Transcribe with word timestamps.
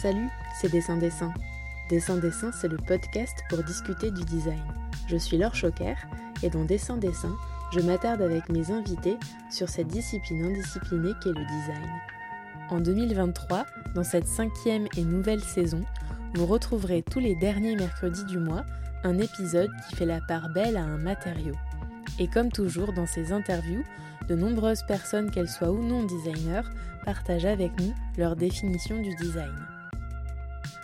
Salut, 0.00 0.30
c'est 0.54 0.72
Dessin 0.72 0.96
Dessin. 0.96 1.30
Dessin 1.90 2.16
Dessin, 2.16 2.52
c'est 2.52 2.68
le 2.68 2.78
podcast 2.78 3.44
pour 3.50 3.62
discuter 3.62 4.10
du 4.10 4.24
design. 4.24 4.62
Je 5.08 5.16
suis 5.18 5.36
Laure 5.36 5.54
Choquer 5.54 5.92
et 6.42 6.48
dans 6.48 6.64
Dessin 6.64 6.96
Dessin, 6.96 7.36
je 7.70 7.80
m'attarde 7.80 8.22
avec 8.22 8.48
mes 8.48 8.70
invités 8.70 9.18
sur 9.50 9.68
cette 9.68 9.88
discipline 9.88 10.46
indisciplinée 10.46 11.12
qu'est 11.22 11.34
le 11.34 11.44
design. 11.44 11.86
En 12.70 12.80
2023, 12.80 13.66
dans 13.94 14.02
cette 14.02 14.26
cinquième 14.26 14.86
et 14.96 15.04
nouvelle 15.04 15.42
saison, 15.42 15.82
vous 16.32 16.46
retrouverez 16.46 17.02
tous 17.02 17.20
les 17.20 17.34
derniers 17.34 17.76
mercredis 17.76 18.24
du 18.24 18.38
mois 18.38 18.64
un 19.04 19.18
épisode 19.18 19.70
qui 19.86 19.96
fait 19.96 20.06
la 20.06 20.22
part 20.22 20.48
belle 20.48 20.78
à 20.78 20.82
un 20.82 20.96
matériau. 20.96 21.52
Et 22.18 22.26
comme 22.26 22.50
toujours 22.50 22.94
dans 22.94 23.06
ces 23.06 23.32
interviews, 23.32 23.84
de 24.28 24.34
nombreuses 24.34 24.84
personnes, 24.88 25.30
qu'elles 25.30 25.48
soient 25.50 25.72
ou 25.72 25.82
non 25.82 26.04
designers, 26.04 26.68
partagent 27.04 27.44
avec 27.44 27.78
nous 27.78 27.92
leur 28.16 28.34
définition 28.34 29.02
du 29.02 29.14
design. 29.16 29.52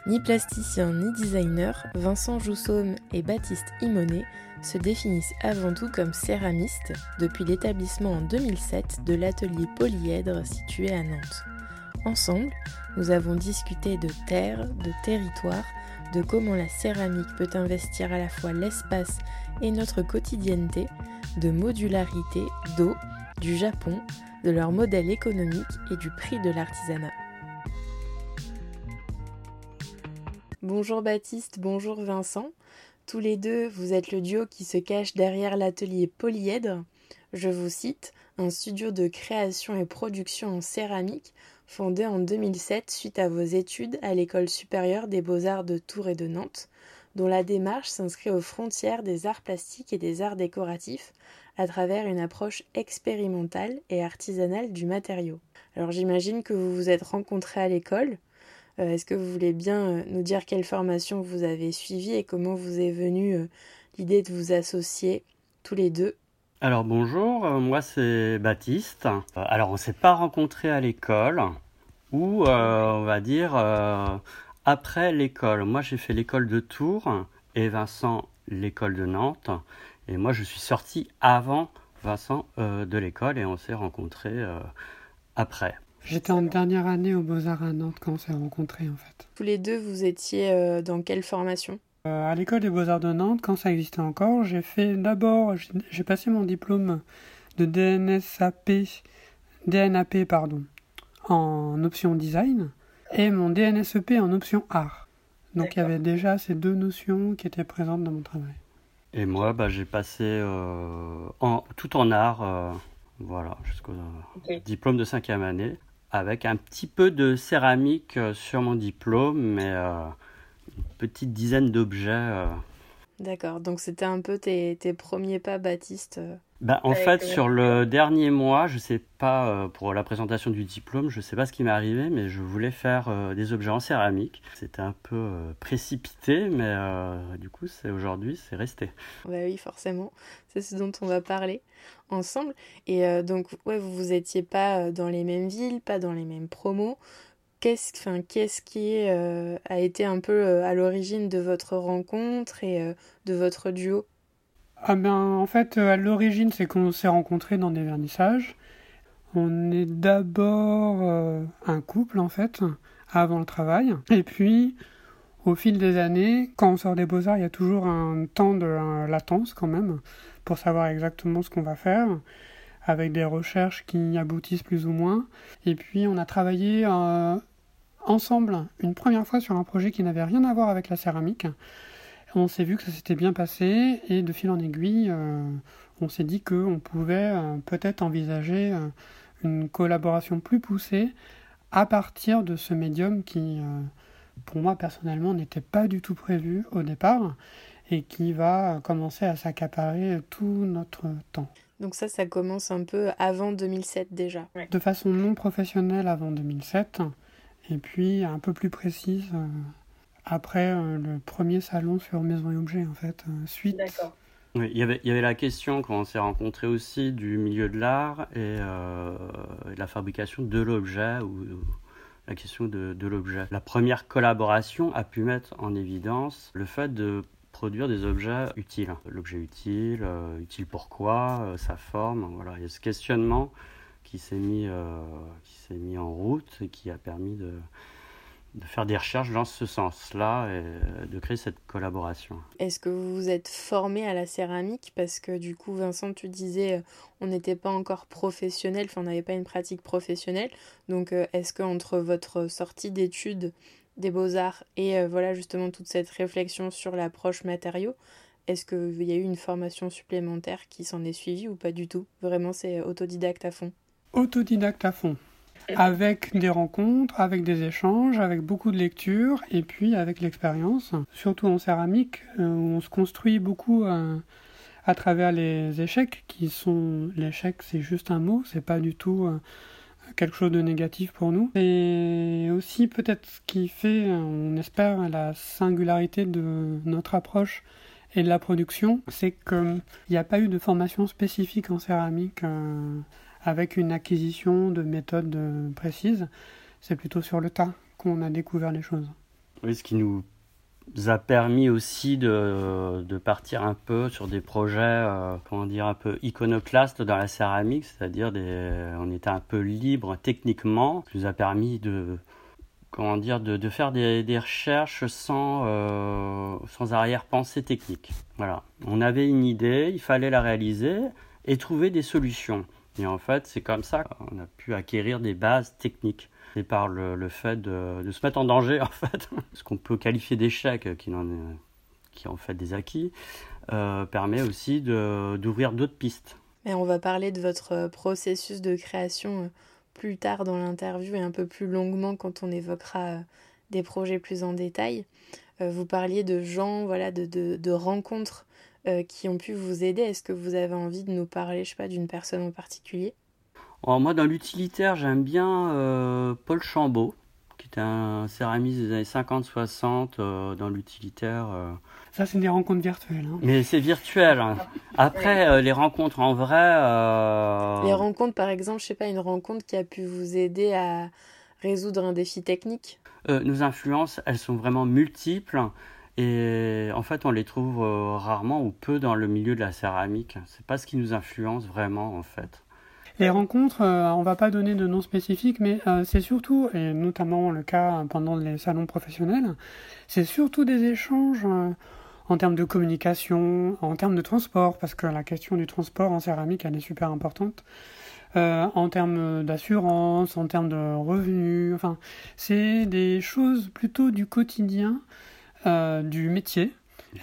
Ni 0.06 0.20
plasticien 0.20 0.92
ni 0.92 1.12
designer, 1.14 1.88
Vincent 1.96 2.38
Joussaume 2.38 2.94
et 3.12 3.22
Baptiste 3.22 3.72
Imonet 3.80 4.24
se 4.62 4.78
définissent 4.78 5.34
avant 5.42 5.74
tout 5.74 5.90
comme 5.90 6.12
céramistes 6.12 6.92
depuis 7.18 7.44
l'établissement 7.44 8.12
en 8.12 8.20
2007 8.20 9.00
de 9.04 9.14
l'atelier 9.14 9.66
Polyèdre 9.76 10.46
situé 10.46 10.92
à 10.92 11.02
Nantes. 11.02 11.44
Ensemble, 12.04 12.52
nous 12.96 13.10
avons 13.10 13.34
discuté 13.34 13.96
de 13.96 14.08
terre, 14.28 14.68
de 14.84 14.92
territoire, 15.04 15.64
de 16.14 16.22
comment 16.22 16.54
la 16.54 16.68
céramique 16.68 17.34
peut 17.36 17.50
investir 17.54 18.12
à 18.12 18.18
la 18.18 18.28
fois 18.28 18.52
l'espace 18.52 19.18
et 19.60 19.72
notre 19.72 20.02
quotidienneté, 20.02 20.86
de 21.38 21.50
modularité, 21.50 22.44
d'eau, 22.76 22.94
du 23.40 23.56
Japon, 23.56 24.00
de 24.44 24.50
leur 24.50 24.70
modèle 24.70 25.10
économique 25.10 25.66
et 25.90 25.96
du 25.96 26.10
prix 26.10 26.40
de 26.42 26.50
l'artisanat. 26.50 27.25
Bonjour 30.68 31.00
Baptiste, 31.00 31.60
bonjour 31.60 32.02
Vincent. 32.02 32.50
Tous 33.06 33.20
les 33.20 33.36
deux, 33.36 33.68
vous 33.68 33.92
êtes 33.92 34.10
le 34.10 34.20
duo 34.20 34.46
qui 34.46 34.64
se 34.64 34.78
cache 34.78 35.14
derrière 35.14 35.56
l'atelier 35.56 36.08
Polyèdre. 36.08 36.82
Je 37.32 37.48
vous 37.48 37.68
cite, 37.68 38.12
un 38.36 38.50
studio 38.50 38.90
de 38.90 39.06
création 39.06 39.76
et 39.76 39.84
production 39.84 40.48
en 40.48 40.60
céramique 40.60 41.34
fondé 41.68 42.04
en 42.04 42.18
2007 42.18 42.90
suite 42.90 43.20
à 43.20 43.28
vos 43.28 43.44
études 43.44 44.00
à 44.02 44.12
l'école 44.12 44.48
supérieure 44.48 45.06
des 45.06 45.22
beaux-arts 45.22 45.62
de 45.62 45.78
Tours 45.78 46.08
et 46.08 46.16
de 46.16 46.26
Nantes, 46.26 46.68
dont 47.14 47.28
la 47.28 47.44
démarche 47.44 47.88
s'inscrit 47.88 48.30
aux 48.30 48.40
frontières 48.40 49.04
des 49.04 49.28
arts 49.28 49.42
plastiques 49.42 49.92
et 49.92 49.98
des 49.98 50.20
arts 50.20 50.34
décoratifs 50.34 51.12
à 51.56 51.68
travers 51.68 52.08
une 52.08 52.18
approche 52.18 52.64
expérimentale 52.74 53.78
et 53.88 54.02
artisanale 54.02 54.72
du 54.72 54.84
matériau. 54.84 55.38
Alors 55.76 55.92
j'imagine 55.92 56.42
que 56.42 56.54
vous 56.54 56.74
vous 56.74 56.90
êtes 56.90 57.04
rencontrés 57.04 57.60
à 57.60 57.68
l'école, 57.68 58.18
est-ce 58.78 59.06
que 59.06 59.14
vous 59.14 59.32
voulez 59.32 59.52
bien 59.52 59.88
euh, 59.88 60.02
nous 60.08 60.22
dire 60.22 60.44
quelle 60.44 60.64
formation 60.64 61.22
vous 61.22 61.42
avez 61.42 61.72
suivie 61.72 62.14
et 62.14 62.24
comment 62.24 62.54
vous 62.54 62.78
est 62.78 62.92
venue 62.92 63.34
euh, 63.34 63.48
l'idée 63.98 64.22
de 64.22 64.32
vous 64.32 64.52
associer 64.52 65.24
tous 65.62 65.74
les 65.74 65.90
deux? 65.90 66.14
Alors 66.60 66.84
bonjour, 66.84 67.44
moi 67.60 67.82
c'est 67.82 68.38
Baptiste. 68.38 69.08
Alors 69.34 69.70
on 69.70 69.76
s'est 69.76 69.92
pas 69.92 70.14
rencontrés 70.14 70.70
à 70.70 70.80
l'école 70.80 71.42
ou 72.12 72.44
on 72.46 73.02
va 73.02 73.20
dire 73.20 73.54
après 74.64 75.12
l'école. 75.12 75.64
Moi 75.64 75.82
j'ai 75.82 75.98
fait 75.98 76.14
l'école 76.14 76.48
de 76.48 76.60
Tours 76.60 77.26
et 77.54 77.68
Vincent 77.68 78.26
l'école 78.48 78.94
de 78.94 79.04
Nantes 79.04 79.50
et 80.08 80.16
moi 80.16 80.32
je 80.32 80.44
suis 80.44 80.60
sorti 80.60 81.08
avant 81.20 81.70
Vincent 82.04 82.46
de 82.56 82.98
l'école 82.98 83.36
et 83.36 83.44
on 83.44 83.58
s'est 83.58 83.74
rencontrés 83.74 84.42
après. 85.36 85.76
J'étais 86.06 86.30
en 86.30 86.42
dernière 86.42 86.86
année 86.86 87.16
aux 87.16 87.22
Beaux-Arts 87.22 87.64
à 87.64 87.72
Nantes 87.72 87.96
quand 88.00 88.12
on 88.12 88.18
s'est 88.18 88.32
rencontrés 88.32 88.88
en 88.88 88.94
fait. 88.94 89.26
Tous 89.34 89.42
les 89.42 89.58
deux, 89.58 89.76
vous 89.76 90.04
étiez 90.04 90.52
euh, 90.52 90.80
dans 90.80 91.02
quelle 91.02 91.24
formation? 91.24 91.80
Euh, 92.06 92.30
À 92.30 92.36
l'école 92.36 92.60
des 92.60 92.70
Beaux-Arts 92.70 93.00
de 93.00 93.12
Nantes, 93.12 93.40
quand 93.42 93.56
ça 93.56 93.72
existait 93.72 94.00
encore, 94.00 94.44
j'ai 94.44 94.62
fait 94.62 94.96
d'abord, 94.96 95.54
j'ai 95.90 96.04
passé 96.04 96.30
mon 96.30 96.44
diplôme 96.44 97.00
de 97.58 97.64
DNSAP, 97.64 98.70
DNAP 99.66 100.24
pardon, 100.26 100.62
en 101.28 101.82
option 101.82 102.14
design 102.14 102.70
et 103.12 103.32
mon 103.32 103.50
DNSEP 103.50 104.12
en 104.12 104.32
option 104.32 104.64
art. 104.70 105.08
Donc 105.56 105.74
il 105.74 105.80
y 105.80 105.82
avait 105.82 105.98
déjà 105.98 106.38
ces 106.38 106.54
deux 106.54 106.74
notions 106.74 107.34
qui 107.34 107.48
étaient 107.48 107.64
présentes 107.64 108.04
dans 108.04 108.12
mon 108.12 108.22
travail. 108.22 108.54
Et 109.12 109.26
moi, 109.26 109.54
bah, 109.54 109.68
j'ai 109.68 109.86
passé 109.86 110.22
euh, 110.22 111.26
en, 111.40 111.64
tout 111.74 111.96
en 111.96 112.12
art, 112.12 112.78
voilà, 113.18 113.56
jusqu'au 113.64 113.92
diplôme 114.64 114.98
de 114.98 115.04
cinquième 115.04 115.42
année 115.42 115.76
avec 116.16 116.44
un 116.44 116.56
petit 116.56 116.86
peu 116.86 117.10
de 117.10 117.36
céramique 117.36 118.16
euh, 118.16 118.34
sur 118.34 118.62
mon 118.62 118.74
diplôme, 118.74 119.40
mais 119.40 119.70
euh, 119.70 120.06
une 120.76 120.84
petite 120.98 121.32
dizaine 121.32 121.70
d'objets. 121.70 122.46
Euh. 123.20 123.24
D'accord, 123.24 123.60
donc 123.60 123.80
c'était 123.80 124.04
un 124.04 124.20
peu 124.20 124.38
tes, 124.38 124.76
tes, 124.76 124.92
premiers 124.92 125.38
pas, 125.38 125.58
Baptiste 125.58 126.20
ben, 126.60 126.80
En 126.82 126.94
fait, 126.94 127.22
sur 127.22 127.48
le 127.48 127.86
dernier 127.86 128.30
mois, 128.30 128.66
je 128.66 128.78
sais 128.78 129.00
pas, 129.18 129.68
pour 129.74 129.94
la 129.94 130.04
présentation 130.04 130.50
du 130.50 130.64
diplôme, 130.64 131.08
je 131.08 131.20
sais 131.20 131.36
pas 131.36 131.46
ce 131.46 131.52
qui 131.52 131.64
m'est 131.64 131.70
arrivé, 131.70 132.10
mais 132.10 132.28
je 132.28 132.42
voulais 132.42 132.70
faire 132.70 133.34
des 133.34 133.52
objets 133.52 133.70
en 133.70 133.80
céramique. 133.80 134.42
C'était 134.54 134.82
un 134.82 134.94
peu 135.02 135.30
précipité, 135.60 136.48
mais 136.48 136.74
du 137.38 137.50
coup, 137.50 137.66
c'est 137.66 137.90
aujourd'hui, 137.90 138.36
c'est 138.36 138.56
resté. 138.56 138.90
Bah 139.24 139.38
oui, 139.44 139.56
forcément, 139.56 140.12
c'est 140.48 140.62
ce 140.62 140.76
dont 140.76 140.92
on 141.00 141.06
va 141.06 141.20
parler 141.20 141.62
ensemble. 142.10 142.54
Et 142.86 143.06
euh, 143.06 143.22
donc, 143.22 143.48
ouais, 143.64 143.78
vous 143.78 143.92
vous 143.92 144.12
étiez 144.12 144.42
pas 144.42 144.78
euh, 144.78 144.90
dans 144.92 145.08
les 145.08 145.24
mêmes 145.24 145.48
villes, 145.48 145.80
pas 145.80 145.98
dans 145.98 146.12
les 146.12 146.24
mêmes 146.24 146.48
promos. 146.48 146.98
Qu'est-ce, 147.60 147.92
enfin, 147.96 148.22
qu'est-ce 148.22 148.60
qui 148.62 149.08
euh, 149.08 149.56
a 149.68 149.80
été 149.80 150.04
un 150.04 150.20
peu 150.20 150.62
à 150.62 150.74
l'origine 150.74 151.28
de 151.28 151.38
votre 151.38 151.76
rencontre 151.76 152.62
et 152.62 152.94
de 153.24 153.34
votre 153.34 153.70
duo? 153.70 154.06
Ah 154.76 154.94
ben, 154.94 155.12
en 155.12 155.46
fait, 155.46 155.78
à 155.78 155.96
l'origine, 155.96 156.52
c'est 156.52 156.66
qu'on 156.66 156.92
s'est 156.92 157.08
rencontrés 157.08 157.58
dans 157.58 157.70
des 157.70 157.82
vernissages. 157.82 158.56
On 159.34 159.70
est 159.70 159.86
d'abord 159.86 161.02
un 161.66 161.80
couple, 161.80 162.18
en 162.20 162.28
fait, 162.28 162.60
avant 163.10 163.38
le 163.38 163.44
travail. 163.46 163.94
Et 164.10 164.22
puis, 164.22 164.76
au 165.44 165.54
fil 165.54 165.78
des 165.78 165.96
années, 165.98 166.50
quand 166.56 166.72
on 166.72 166.76
sort 166.76 166.96
des 166.96 167.06
beaux-arts, 167.06 167.38
il 167.38 167.42
y 167.42 167.44
a 167.44 167.50
toujours 167.50 167.86
un 167.86 168.26
temps 168.26 168.54
de 168.54 168.66
latence 169.08 169.54
quand 169.54 169.66
même 169.66 170.00
pour 170.44 170.58
savoir 170.58 170.86
exactement 170.86 171.42
ce 171.42 171.50
qu'on 171.50 171.62
va 171.62 171.76
faire, 171.76 172.08
avec 172.86 173.12
des 173.12 173.24
recherches 173.24 173.84
qui 173.86 174.16
aboutissent 174.16 174.62
plus 174.62 174.86
ou 174.86 174.92
moins. 174.92 175.26
Et 175.66 175.74
puis 175.74 176.06
on 176.06 176.16
a 176.16 176.24
travaillé 176.24 176.86
euh, 176.86 177.36
ensemble 178.04 178.66
une 178.80 178.94
première 178.94 179.26
fois 179.26 179.40
sur 179.40 179.56
un 179.56 179.64
projet 179.64 179.90
qui 179.90 180.02
n'avait 180.02 180.24
rien 180.24 180.44
à 180.44 180.54
voir 180.54 180.68
avec 180.68 180.88
la 180.88 180.96
céramique. 180.96 181.46
On 182.34 182.48
s'est 182.48 182.64
vu 182.64 182.76
que 182.76 182.82
ça 182.82 182.92
s'était 182.92 183.14
bien 183.14 183.32
passé 183.32 184.00
et 184.08 184.22
de 184.22 184.32
fil 184.32 184.50
en 184.50 184.58
aiguille, 184.58 185.08
euh, 185.10 185.50
on 186.00 186.08
s'est 186.08 186.24
dit 186.24 186.40
qu'on 186.40 186.78
pouvait 186.78 187.32
euh, 187.34 187.56
peut-être 187.64 188.02
envisager 188.02 188.72
une 189.42 189.68
collaboration 189.68 190.40
plus 190.40 190.60
poussée 190.60 191.12
à 191.72 191.86
partir 191.86 192.42
de 192.42 192.56
ce 192.56 192.74
médium 192.74 193.24
qui, 193.24 193.60
pour 194.44 194.60
moi 194.62 194.76
personnellement, 194.76 195.34
n'était 195.34 195.60
pas 195.60 195.88
du 195.88 196.00
tout 196.00 196.14
prévu 196.14 196.64
au 196.70 196.82
départ 196.82 197.36
et 197.90 198.02
qui 198.02 198.32
va 198.32 198.80
commencer 198.82 199.26
à 199.26 199.36
s'accaparer 199.36 200.20
tout 200.30 200.64
notre 200.64 201.06
temps. 201.32 201.50
Donc 201.80 201.94
ça, 201.94 202.08
ça 202.08 202.26
commence 202.26 202.70
un 202.70 202.84
peu 202.84 203.10
avant 203.18 203.52
2007 203.52 204.08
déjà. 204.10 204.48
De 204.70 204.78
façon 204.78 205.10
non 205.10 205.34
professionnelle 205.34 206.08
avant 206.08 206.30
2007, 206.30 207.02
et 207.70 207.78
puis 207.78 208.24
un 208.24 208.38
peu 208.38 208.52
plus 208.52 208.70
précise 208.70 209.30
euh, 209.34 209.46
après 210.24 210.70
euh, 210.70 210.98
le 210.98 211.18
premier 211.18 211.60
salon 211.60 211.98
sur 211.98 212.22
Maison 212.22 212.50
et 212.50 212.56
Objets, 212.56 212.86
en 212.86 212.94
fait, 212.94 213.24
euh, 213.28 213.46
suite. 213.46 213.76
D'accord. 213.76 214.16
Oui, 214.54 214.70
il 214.72 214.78
y, 214.78 214.82
avait, 214.82 215.00
il 215.04 215.08
y 215.08 215.10
avait 215.10 215.20
la 215.20 215.34
question 215.34 215.82
quand 215.82 216.00
on 216.00 216.04
s'est 216.04 216.18
rencontrés 216.18 216.66
aussi 216.66 217.12
du 217.12 217.36
milieu 217.36 217.68
de 217.68 217.78
l'art 217.78 218.26
et 218.34 218.56
la 218.56 219.86
fabrication 219.86 220.44
de 220.44 220.60
l'objet 220.60 221.18
ou, 221.18 221.44
la 222.26 222.34
question 222.34 222.64
de, 222.64 222.94
de 222.94 223.06
l'objet. 223.06 223.46
La 223.50 223.60
première 223.60 224.08
collaboration 224.08 224.94
a 224.94 225.04
pu 225.04 225.24
mettre 225.24 225.54
en 225.58 225.74
évidence 225.74 226.52
le 226.54 226.64
fait 226.64 226.94
de 226.94 227.22
produire 227.56 227.88
des 227.88 228.04
objets 228.04 228.44
utiles. 228.56 228.94
L'objet 229.08 229.38
utile, 229.38 230.00
euh, 230.02 230.38
utile 230.40 230.66
pourquoi, 230.66 231.40
euh, 231.40 231.56
sa 231.56 231.78
forme, 231.78 232.34
voilà. 232.34 232.52
Il 232.58 232.62
y 232.62 232.64
a 232.66 232.68
ce 232.68 232.80
questionnement 232.80 233.50
qui 234.04 234.18
s'est 234.18 234.36
mis, 234.36 234.66
euh, 234.66 235.00
mis 235.70 235.96
en 235.96 236.12
route 236.12 236.58
et 236.60 236.68
qui 236.68 236.90
a 236.90 236.98
permis 236.98 237.34
de, 237.34 237.52
faire 238.66 238.84
des 238.84 238.98
recherches 238.98 239.30
dans 239.30 239.46
ce 239.46 239.64
sens-là 239.64 240.48
et 240.50 241.06
de 241.06 241.18
créer 241.18 241.38
cette 241.38 241.56
collaboration. 241.66 242.36
Est-ce 242.58 242.78
que 242.78 242.90
vous 242.90 243.14
vous 243.14 243.30
êtes 243.30 243.48
formé 243.48 244.06
à 244.06 244.12
la 244.12 244.26
céramike 244.26 244.92
Parce 244.94 245.18
que 245.18 245.38
du 245.38 245.56
coup, 245.56 245.74
Vincent, 245.74 246.12
tu 246.12 246.28
disais, 246.28 246.82
on 247.22 247.26
n'était 247.26 247.56
pas 247.56 247.70
encore 247.70 248.04
professionnel, 248.04 248.86
enfin, 248.90 249.00
on 249.00 249.04
n'avait 249.04 249.22
pas 249.22 249.32
une 249.32 249.44
pratique 249.44 249.80
professionnelle. 249.80 250.50
Donc, 250.90 251.12
est-ce 251.12 251.54
que 251.54 251.62
entre 251.62 251.98
votre 251.98 252.48
sortie 252.48 252.90
d'études 252.90 253.54
des 253.96 254.10
beaux-arts 254.10 254.64
et 254.76 254.98
euh, 254.98 255.08
voilà 255.08 255.34
justement 255.34 255.70
toute 255.70 255.88
cette 255.88 256.10
réflexion 256.10 256.70
sur 256.70 256.96
l'approche 256.96 257.44
matériaux, 257.44 257.94
est-ce 258.46 258.64
qu'il 258.64 259.02
y 259.02 259.12
a 259.12 259.16
eu 259.16 259.22
une 259.22 259.36
formation 259.36 259.90
supplémentaire 259.90 260.68
qui 260.68 260.84
s'en 260.84 261.04
est 261.04 261.12
suivie 261.12 261.48
ou 261.48 261.56
pas 261.56 261.72
du 261.72 261.88
tout? 261.88 262.06
Vraiment, 262.22 262.52
c'est 262.52 262.80
autodidacte 262.80 263.44
à 263.44 263.50
fond. 263.50 263.72
Autodidacte 264.12 264.84
à 264.84 264.92
fond. 264.92 265.16
avec 265.74 266.36
des 266.36 266.48
rencontres, 266.48 267.20
avec 267.20 267.42
des 267.42 267.62
échanges, 267.64 268.20
avec 268.20 268.40
beaucoup 268.40 268.70
de 268.70 268.76
lectures 268.76 269.42
et 269.50 269.62
puis 269.62 269.96
avec 269.96 270.20
l'expérience, 270.20 270.92
surtout 271.12 271.48
en 271.48 271.58
céramique 271.58 272.22
où 272.38 272.42
on 272.42 272.80
se 272.80 272.88
construit 272.88 273.40
beaucoup 273.40 273.84
à 273.84 274.94
travers 274.94 275.32
les 275.32 275.80
échecs 275.80 276.22
qui 276.28 276.50
sont 276.50 277.10
l'échec 277.16 277.62
c'est 277.62 277.80
juste 277.80 278.12
un 278.12 278.20
mot, 278.20 278.42
c'est 278.44 278.60
pas 278.60 278.78
du 278.78 278.94
tout 278.94 279.28
quelque 280.14 280.36
chose 280.36 280.50
de 280.50 280.60
négatif 280.60 281.12
pour 281.12 281.32
nous. 281.32 281.50
Et 281.54 282.50
aussi 282.52 282.86
peut-être 282.86 283.26
ce 283.26 283.40
qui 283.46 283.68
fait, 283.68 284.10
on 284.10 284.56
espère, 284.56 285.08
la 285.08 285.34
singularité 285.34 286.24
de 286.24 286.80
notre 286.84 287.14
approche 287.14 287.64
et 288.14 288.22
de 288.22 288.28
la 288.28 288.38
production, 288.38 289.02
c'est 289.08 289.32
qu'il 289.32 289.82
n'y 290.10 290.16
a 290.16 290.24
pas 290.24 290.38
eu 290.38 290.48
de 290.48 290.58
formation 290.58 291.06
spécifique 291.06 291.70
en 291.70 291.78
céramique 291.78 292.44
euh, 292.44 293.00
avec 293.42 293.76
une 293.76 293.92
acquisition 293.92 294.70
de 294.70 294.82
méthodes 294.82 295.72
précises. 295.74 296.28
C'est 296.80 296.96
plutôt 296.96 297.20
sur 297.20 297.40
le 297.40 297.50
tas 297.50 297.74
qu'on 297.98 298.22
a 298.22 298.30
découvert 298.30 298.72
les 298.72 298.82
choses. 298.82 299.10
Oui, 299.62 299.74
ce 299.74 299.82
qui 299.82 299.96
nous 299.96 300.22
a 301.06 301.18
permis 301.18 301.68
aussi 301.68 302.16
de, 302.16 303.02
de, 303.06 303.18
partir 303.18 303.62
un 303.62 303.74
peu 303.74 304.08
sur 304.08 304.28
des 304.28 304.40
projets, 304.40 304.78
euh, 304.80 305.36
comment 305.48 305.66
dire, 305.66 305.86
un 305.86 305.94
peu 305.94 306.18
iconoclastes 306.22 307.02
dans 307.02 307.16
la 307.16 307.28
céramique, 307.28 307.84
c'est-à-dire 307.84 308.32
on 308.34 309.10
était 309.10 309.28
un 309.28 309.40
peu 309.40 309.60
libre 309.60 310.16
techniquement, 310.16 311.02
qui 311.02 311.18
nous 311.18 311.26
a 311.26 311.32
permis 311.32 311.78
de, 311.78 312.18
comment 312.90 313.18
dire, 313.18 313.40
de, 313.40 313.56
de 313.56 313.68
faire 313.68 313.92
des, 313.92 314.22
des, 314.22 314.38
recherches 314.38 315.06
sans, 315.06 315.64
euh, 315.66 316.56
sans 316.68 316.94
arrière-pensée 316.94 317.62
technique. 317.62 318.10
Voilà, 318.38 318.62
on 318.86 319.00
avait 319.00 319.28
une 319.28 319.44
idée, 319.44 319.90
il 319.92 320.00
fallait 320.00 320.30
la 320.30 320.40
réaliser 320.40 321.00
et 321.44 321.58
trouver 321.58 321.90
des 321.90 322.02
solutions. 322.02 322.64
Et 322.98 323.06
en 323.06 323.18
fait, 323.18 323.46
c'est 323.46 323.60
comme 323.60 323.82
ça 323.82 324.04
qu'on 324.04 324.38
a 324.38 324.46
pu 324.56 324.72
acquérir 324.74 325.20
des 325.20 325.34
bases 325.34 325.76
techniques 325.76 326.30
par 326.62 326.88
le, 326.88 327.28
fait 327.28 327.60
de, 327.60 328.10
se 328.10 328.24
mettre 328.24 328.38
en 328.38 328.44
danger, 328.44 328.80
en 328.82 328.86
fait. 328.86 329.28
Ce 329.52 329.62
qu'on 329.62 329.76
peut 329.76 329.96
qualifier 329.96 330.36
d'échec, 330.36 330.96
qui, 330.96 331.14
en 331.14 331.26
qui 332.16 332.26
en 332.26 332.36
fait 332.36 332.54
des 332.54 332.74
acquis, 332.74 333.12
euh, 333.72 334.04
permet 334.06 334.42
aussi 334.42 334.80
d'ouvrir 334.80 335.72
d'autres 335.72 335.96
pistes. 335.96 336.36
Et 336.64 336.74
on 336.74 336.84
va 336.84 336.98
parler 336.98 337.30
de 337.30 337.40
votre 337.40 337.88
processus 337.88 338.60
de 338.60 338.74
création 338.74 339.44
euh, 339.44 339.48
plus 339.94 340.16
tard 340.16 340.42
dans 340.42 340.58
l'interview 340.58 341.14
et 341.14 341.20
un 341.20 341.30
peu 341.30 341.46
plus 341.46 341.68
longuement 341.68 342.16
quand 342.16 342.42
on 342.42 342.50
évoquera 342.50 343.06
euh, 343.06 343.18
des 343.70 343.84
projets 343.84 344.18
plus 344.18 344.42
en 344.42 344.52
détail. 344.52 345.04
Vous 345.58 345.86
parliez 345.86 346.22
de 346.22 346.42
gens, 346.42 346.84
voilà, 346.84 347.10
de 347.10 347.70
rencontres 347.70 348.44
qui 349.08 349.26
ont 349.26 349.38
pu 349.38 349.54
vous 349.54 349.84
aider. 349.84 350.02
Est-ce 350.02 350.22
que 350.22 350.34
vous 350.34 350.54
avez 350.54 350.74
envie 350.74 351.02
de 351.02 351.10
nous 351.10 351.24
parler, 351.24 351.64
je 351.64 351.70
sais 351.70 351.76
pas, 351.76 351.88
d'une 351.88 352.06
personne 352.06 352.42
en 352.42 352.50
particulier? 352.50 353.14
Moi, 353.86 354.14
dans 354.14 354.24
l'utilitaire, 354.24 354.96
j'aime 354.96 355.22
bien 355.22 355.70
euh, 355.70 356.34
Paul 356.44 356.60
Chambaud, 356.60 357.14
qui 357.56 357.68
était 357.68 357.80
un 357.80 358.26
céramiste 358.26 358.80
des 358.80 358.92
années 358.92 359.02
50-60 359.04 360.14
euh, 360.18 360.54
dans 360.56 360.68
l'utilitaire. 360.68 361.46
Euh. 361.52 361.72
Ça, 362.10 362.26
c'est 362.26 362.38
des 362.38 362.48
rencontres 362.48 362.82
virtuelles. 362.82 363.28
Hein. 363.32 363.38
Mais 363.42 363.62
c'est 363.62 363.78
virtuel. 363.78 364.40
Hein. 364.40 364.56
Après, 364.96 365.62
les 365.62 365.72
rencontres 365.72 366.18
en 366.18 366.34
vrai. 366.34 367.86
Les 367.86 367.94
rencontres, 367.94 368.34
par 368.34 368.48
exemple, 368.48 368.80
je 368.80 368.86
sais 368.86 368.94
pas, 368.94 369.06
une 369.06 369.20
rencontre 369.20 369.64
qui 369.64 369.76
a 369.76 369.84
pu 369.84 370.04
vous 370.04 370.36
aider 370.36 370.74
à 370.74 371.08
résoudre 371.62 372.04
un 372.04 372.12
défi 372.12 372.42
technique? 372.42 372.98
Nos 373.28 373.62
influences, 373.62 374.20
elles 374.24 374.38
sont 374.38 374.56
vraiment 374.56 374.86
multiples. 374.86 375.60
Et 376.16 376.90
en 376.94 377.02
fait, 377.02 377.26
on 377.26 377.30
les 377.30 377.44
trouve 377.44 377.82
rarement 378.16 378.62
ou 378.62 378.70
peu 378.70 378.98
dans 378.98 379.14
le 379.14 379.26
milieu 379.26 379.54
de 379.54 379.60
la 379.60 379.72
céramique. 379.72 380.38
C'est 380.46 380.64
pas 380.64 380.78
ce 380.78 380.86
qui 380.86 380.96
nous 380.96 381.12
influence 381.12 381.66
vraiment, 381.66 382.16
en 382.16 382.22
fait. 382.22 382.65
Les 383.18 383.30
rencontres, 383.30 383.80
euh, 383.80 384.10
on 384.10 384.22
va 384.22 384.36
pas 384.36 384.50
donner 384.50 384.74
de 384.74 384.86
nom 384.86 385.00
spécifique, 385.00 385.58
mais 385.58 385.80
euh, 385.86 386.04
c'est 386.04 386.20
surtout, 386.20 386.68
et 386.74 386.92
notamment 386.92 387.50
le 387.50 387.62
cas 387.62 388.04
pendant 388.10 388.36
les 388.36 388.58
salons 388.58 388.84
professionnels, 388.84 389.54
c'est 390.06 390.24
surtout 390.24 390.66
des 390.66 390.84
échanges 390.84 391.46
euh, 391.46 391.70
en 392.28 392.36
termes 392.36 392.54
de 392.54 392.64
communication, 392.64 393.78
en 393.80 393.96
termes 393.96 394.16
de 394.16 394.20
transport, 394.20 394.76
parce 394.76 394.94
que 394.94 395.06
la 395.06 395.24
question 395.24 395.56
du 395.56 395.66
transport 395.66 396.12
en 396.12 396.20
céramique, 396.20 396.66
elle 396.66 396.76
est 396.76 396.80
super 396.80 397.10
importante. 397.10 397.64
en 398.34 398.88
termes 398.90 399.44
d'assurance, 399.44 400.36
en 400.36 400.46
termes 400.46 400.68
de 400.68 400.94
revenus, 400.94 401.74
enfin, 401.74 401.96
c'est 402.36 402.84
des 402.84 403.22
choses 403.22 403.70
plutôt 403.72 404.10
du 404.10 404.26
quotidien, 404.26 405.00
du 405.64 406.28
métier, 406.28 406.74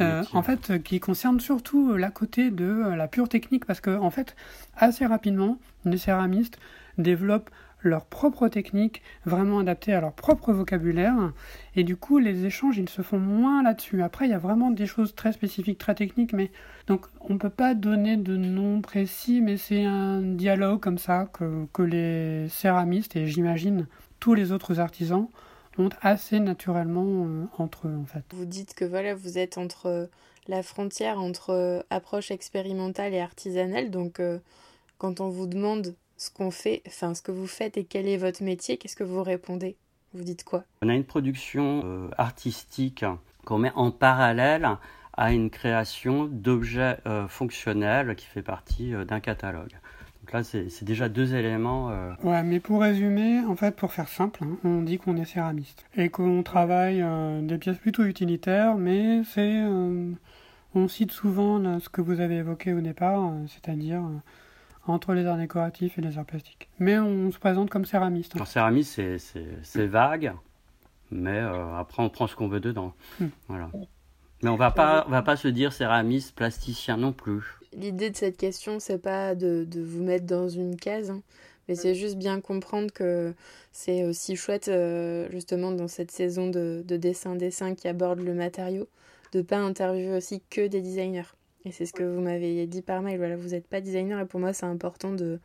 euh, 0.02 0.24
en 0.34 0.44
fait, 0.44 0.82
qui 0.84 1.00
concerne 1.00 1.40
surtout 1.40 1.92
euh, 1.92 1.98
la 1.98 2.12
côté 2.12 2.52
de 2.52 2.66
euh, 2.66 2.96
la 2.96 3.08
pure 3.08 3.30
technique, 3.30 3.66
parce 3.66 3.82
que 3.82 3.96
en 3.96 4.10
fait, 4.10 4.36
assez 4.76 5.06
rapidement, 5.06 5.58
les 5.86 5.98
céramistes 5.98 6.60
développent 6.98 7.50
leur 7.82 8.06
propre 8.06 8.48
technique, 8.48 9.02
vraiment 9.26 9.60
adaptée 9.60 9.94
à 9.94 10.00
leur 10.00 10.14
propre 10.14 10.54
vocabulaire, 10.54 11.34
et 11.76 11.84
du 11.84 11.98
coup, 11.98 12.18
les 12.18 12.46
échanges, 12.46 12.78
ils 12.78 12.88
se 12.88 13.02
font 13.02 13.20
moins 13.20 13.62
là-dessus. 13.62 14.02
Après, 14.02 14.26
il 14.26 14.32
y 14.32 14.34
a 14.34 14.38
vraiment 14.38 14.72
des 14.72 14.86
choses 14.86 15.16
très 15.16 15.34
spécifiques, 15.34 15.80
très 15.80 15.94
techniques, 15.94 16.32
mais 16.32 16.50
donc 16.88 17.08
on 17.20 17.34
ne 17.34 17.40
peut 17.40 17.50
pas 17.50 17.74
donner 17.74 18.16
de 18.16 18.38
nom 18.38 18.80
précis, 18.80 19.42
mais 19.42 19.58
c'est 19.58 19.84
un 19.84 20.22
dialogue 20.22 20.80
comme 20.80 20.98
ça 20.98 21.28
que, 21.34 21.66
que 21.74 21.82
les 21.82 22.48
céramistes, 22.48 23.18
et 23.18 23.28
j'imagine 23.28 23.88
tous 24.22 24.34
les 24.34 24.54
autres 24.54 24.80
artisans, 24.80 25.28
ont 25.78 25.90
assez 26.02 26.40
naturellement 26.40 27.26
euh, 27.26 27.46
entre 27.58 27.88
eux 27.88 27.98
en 27.98 28.06
fait. 28.06 28.24
Vous 28.34 28.46
dites 28.46 28.74
que 28.74 28.86
voilà, 28.86 29.16
vous 29.16 29.38
êtes 29.38 29.58
entre 29.58 29.88
euh, 29.88 30.06
la 30.48 30.64
frontière 30.64 31.20
entre 31.20 31.52
euh, 31.52 31.82
approche 31.90 32.32
expérimentale 32.32 33.14
et 33.14 33.20
artisanale, 33.20 33.92
donc 33.92 34.22
quand 34.98 35.22
on 35.22 35.30
vous 35.30 35.48
demande 35.48 35.96
ce 36.18 36.30
qu'on 36.30 36.52
fait, 36.52 36.82
enfin 36.88 37.14
ce 37.14 37.22
que 37.22 37.32
vous 37.32 37.48
faites 37.48 37.78
et 37.78 37.84
quel 37.84 38.08
est 38.08 38.18
votre 38.18 38.44
métier, 38.44 38.78
qu'est-ce 38.78 38.96
que 38.96 39.04
vous 39.04 39.24
répondez? 39.24 39.76
Vous 40.14 40.24
dites 40.24 40.44
quoi? 40.44 40.64
On 40.82 40.90
a 40.90 40.94
une 40.94 41.04
production 41.04 42.10
artistique 42.18 43.04
qu'on 43.46 43.58
met 43.58 43.72
en 43.76 43.92
parallèle 43.92 44.78
à 45.14 45.34
une 45.34 45.50
création 45.50 46.26
d'objets 46.26 46.98
fonctionnels 47.28 48.16
qui 48.16 48.28
fait 48.28 48.44
partie 48.44 48.94
d'un 49.08 49.20
catalogue. 49.20 49.76
Donc 50.34 50.42
là, 50.42 50.44
c'est 50.44 50.84
déjà 50.84 51.10
deux 51.10 51.36
éléments. 51.36 51.92
Euh, 51.92 52.12
ouais, 52.24 52.42
mais 52.42 52.60
pour 52.60 52.82
résumer, 52.82 53.42
en 53.42 53.56
fait, 53.56 53.76
pour 53.76 53.94
faire 53.94 54.08
simple, 54.08 54.44
hein, 54.44 54.58
on 54.64 54.82
dit 54.82 54.98
qu'on 54.98 55.16
est 55.18 55.26
céramiste 55.26 55.86
et 55.96 56.10
qu'on 56.10 56.42
travaille 56.42 57.04
euh, 57.04 57.42
des 57.42 57.60
pièces 57.60 57.78
plutôt 57.78 58.04
utilitaires, 58.04 58.76
mais 58.76 59.24
c'est. 59.24 59.62
Euh, 59.64 60.12
on 60.74 60.88
cite 60.88 61.12
souvent 61.12 61.80
ce 61.80 61.88
que 61.88 62.02
vous 62.02 62.20
avez 62.20 62.38
évoqué 62.38 62.74
au 62.74 62.82
départ, 62.82 63.32
c'est-à-dire 63.46 64.02
entre 64.88 65.14
les 65.14 65.24
arts 65.28 65.38
décoratifs 65.38 66.00
et 66.00 66.02
les 66.02 66.18
arts 66.18 66.26
plastiques. 66.26 66.68
Mais 66.80 66.98
on 66.98 67.32
se 67.32 67.38
présente 67.38 67.70
comme 67.70 67.86
céramiste. 67.86 68.36
Hein. 68.36 68.46
céramiste, 68.46 69.00
c'est 69.20 69.86
vague, 69.86 70.34
mais 71.12 71.38
après, 71.78 72.02
on 72.02 72.10
prend 72.10 72.26
ce 72.26 72.36
qu'on 72.36 72.48
veut 72.48 72.60
dedans. 72.60 72.96
Hmm. 73.20 73.28
Voilà. 73.48 73.70
Mais 74.42 74.50
on 74.50 74.56
va 74.56 74.72
pas, 74.72 75.06
on 75.06 75.12
va 75.12 75.22
pas 75.22 75.36
se 75.36 75.48
dire 75.48 75.72
céramiste, 75.74 76.34
plasticien 76.36 76.98
non 76.98 77.14
plus 77.14 77.60
l'idée 77.78 78.10
de 78.10 78.16
cette 78.16 78.38
question, 78.38 78.80
c'est 78.80 78.98
pas 78.98 79.36
de, 79.36 79.66
de, 79.70 79.82
vous 79.82 80.04
mettre 80.04 80.26
dans 80.26 80.50
une 80.50 80.76
case, 80.76 81.10
hein, 81.10 81.22
mais 81.68 81.76
c'est 81.76 81.96
juste 81.96 82.18
bien 82.18 82.42
comprendre 82.42 82.92
que 82.92 83.34
c'est 83.72 84.06
aussi 84.06 84.36
chouette, 84.36 84.68
euh, 84.68 85.28
justement, 85.32 85.72
dans 85.72 85.88
cette 85.88 86.12
saison 86.12 86.50
de, 86.50 86.84
de 86.86 86.98
dessin-dessin 86.98 87.76
qui 87.76 87.88
aborde 87.88 88.20
le 88.20 88.34
matériau, 88.34 88.88
de 89.32 89.42
pas 89.42 89.58
interviewer 89.58 90.16
aussi 90.16 90.42
que 90.50 90.68
des 90.68 90.82
designers. 90.82 91.34
Et 91.66 91.72
c'est 91.72 91.86
ce 91.86 91.94
que 91.94 92.04
vous 92.04 92.20
m'avez 92.20 92.68
dit 92.68 92.82
par 92.82 93.02
mail. 93.02 93.18
Voilà, 93.18 93.38
vous 93.38 93.50
n'êtes 93.50 93.68
pas 93.68 93.80
designer 93.80 94.20
et 94.20 94.26
pour 94.26 94.42
moi, 94.42 94.52
c'est 94.52 94.66
important 94.66 95.14
de, 95.14 95.40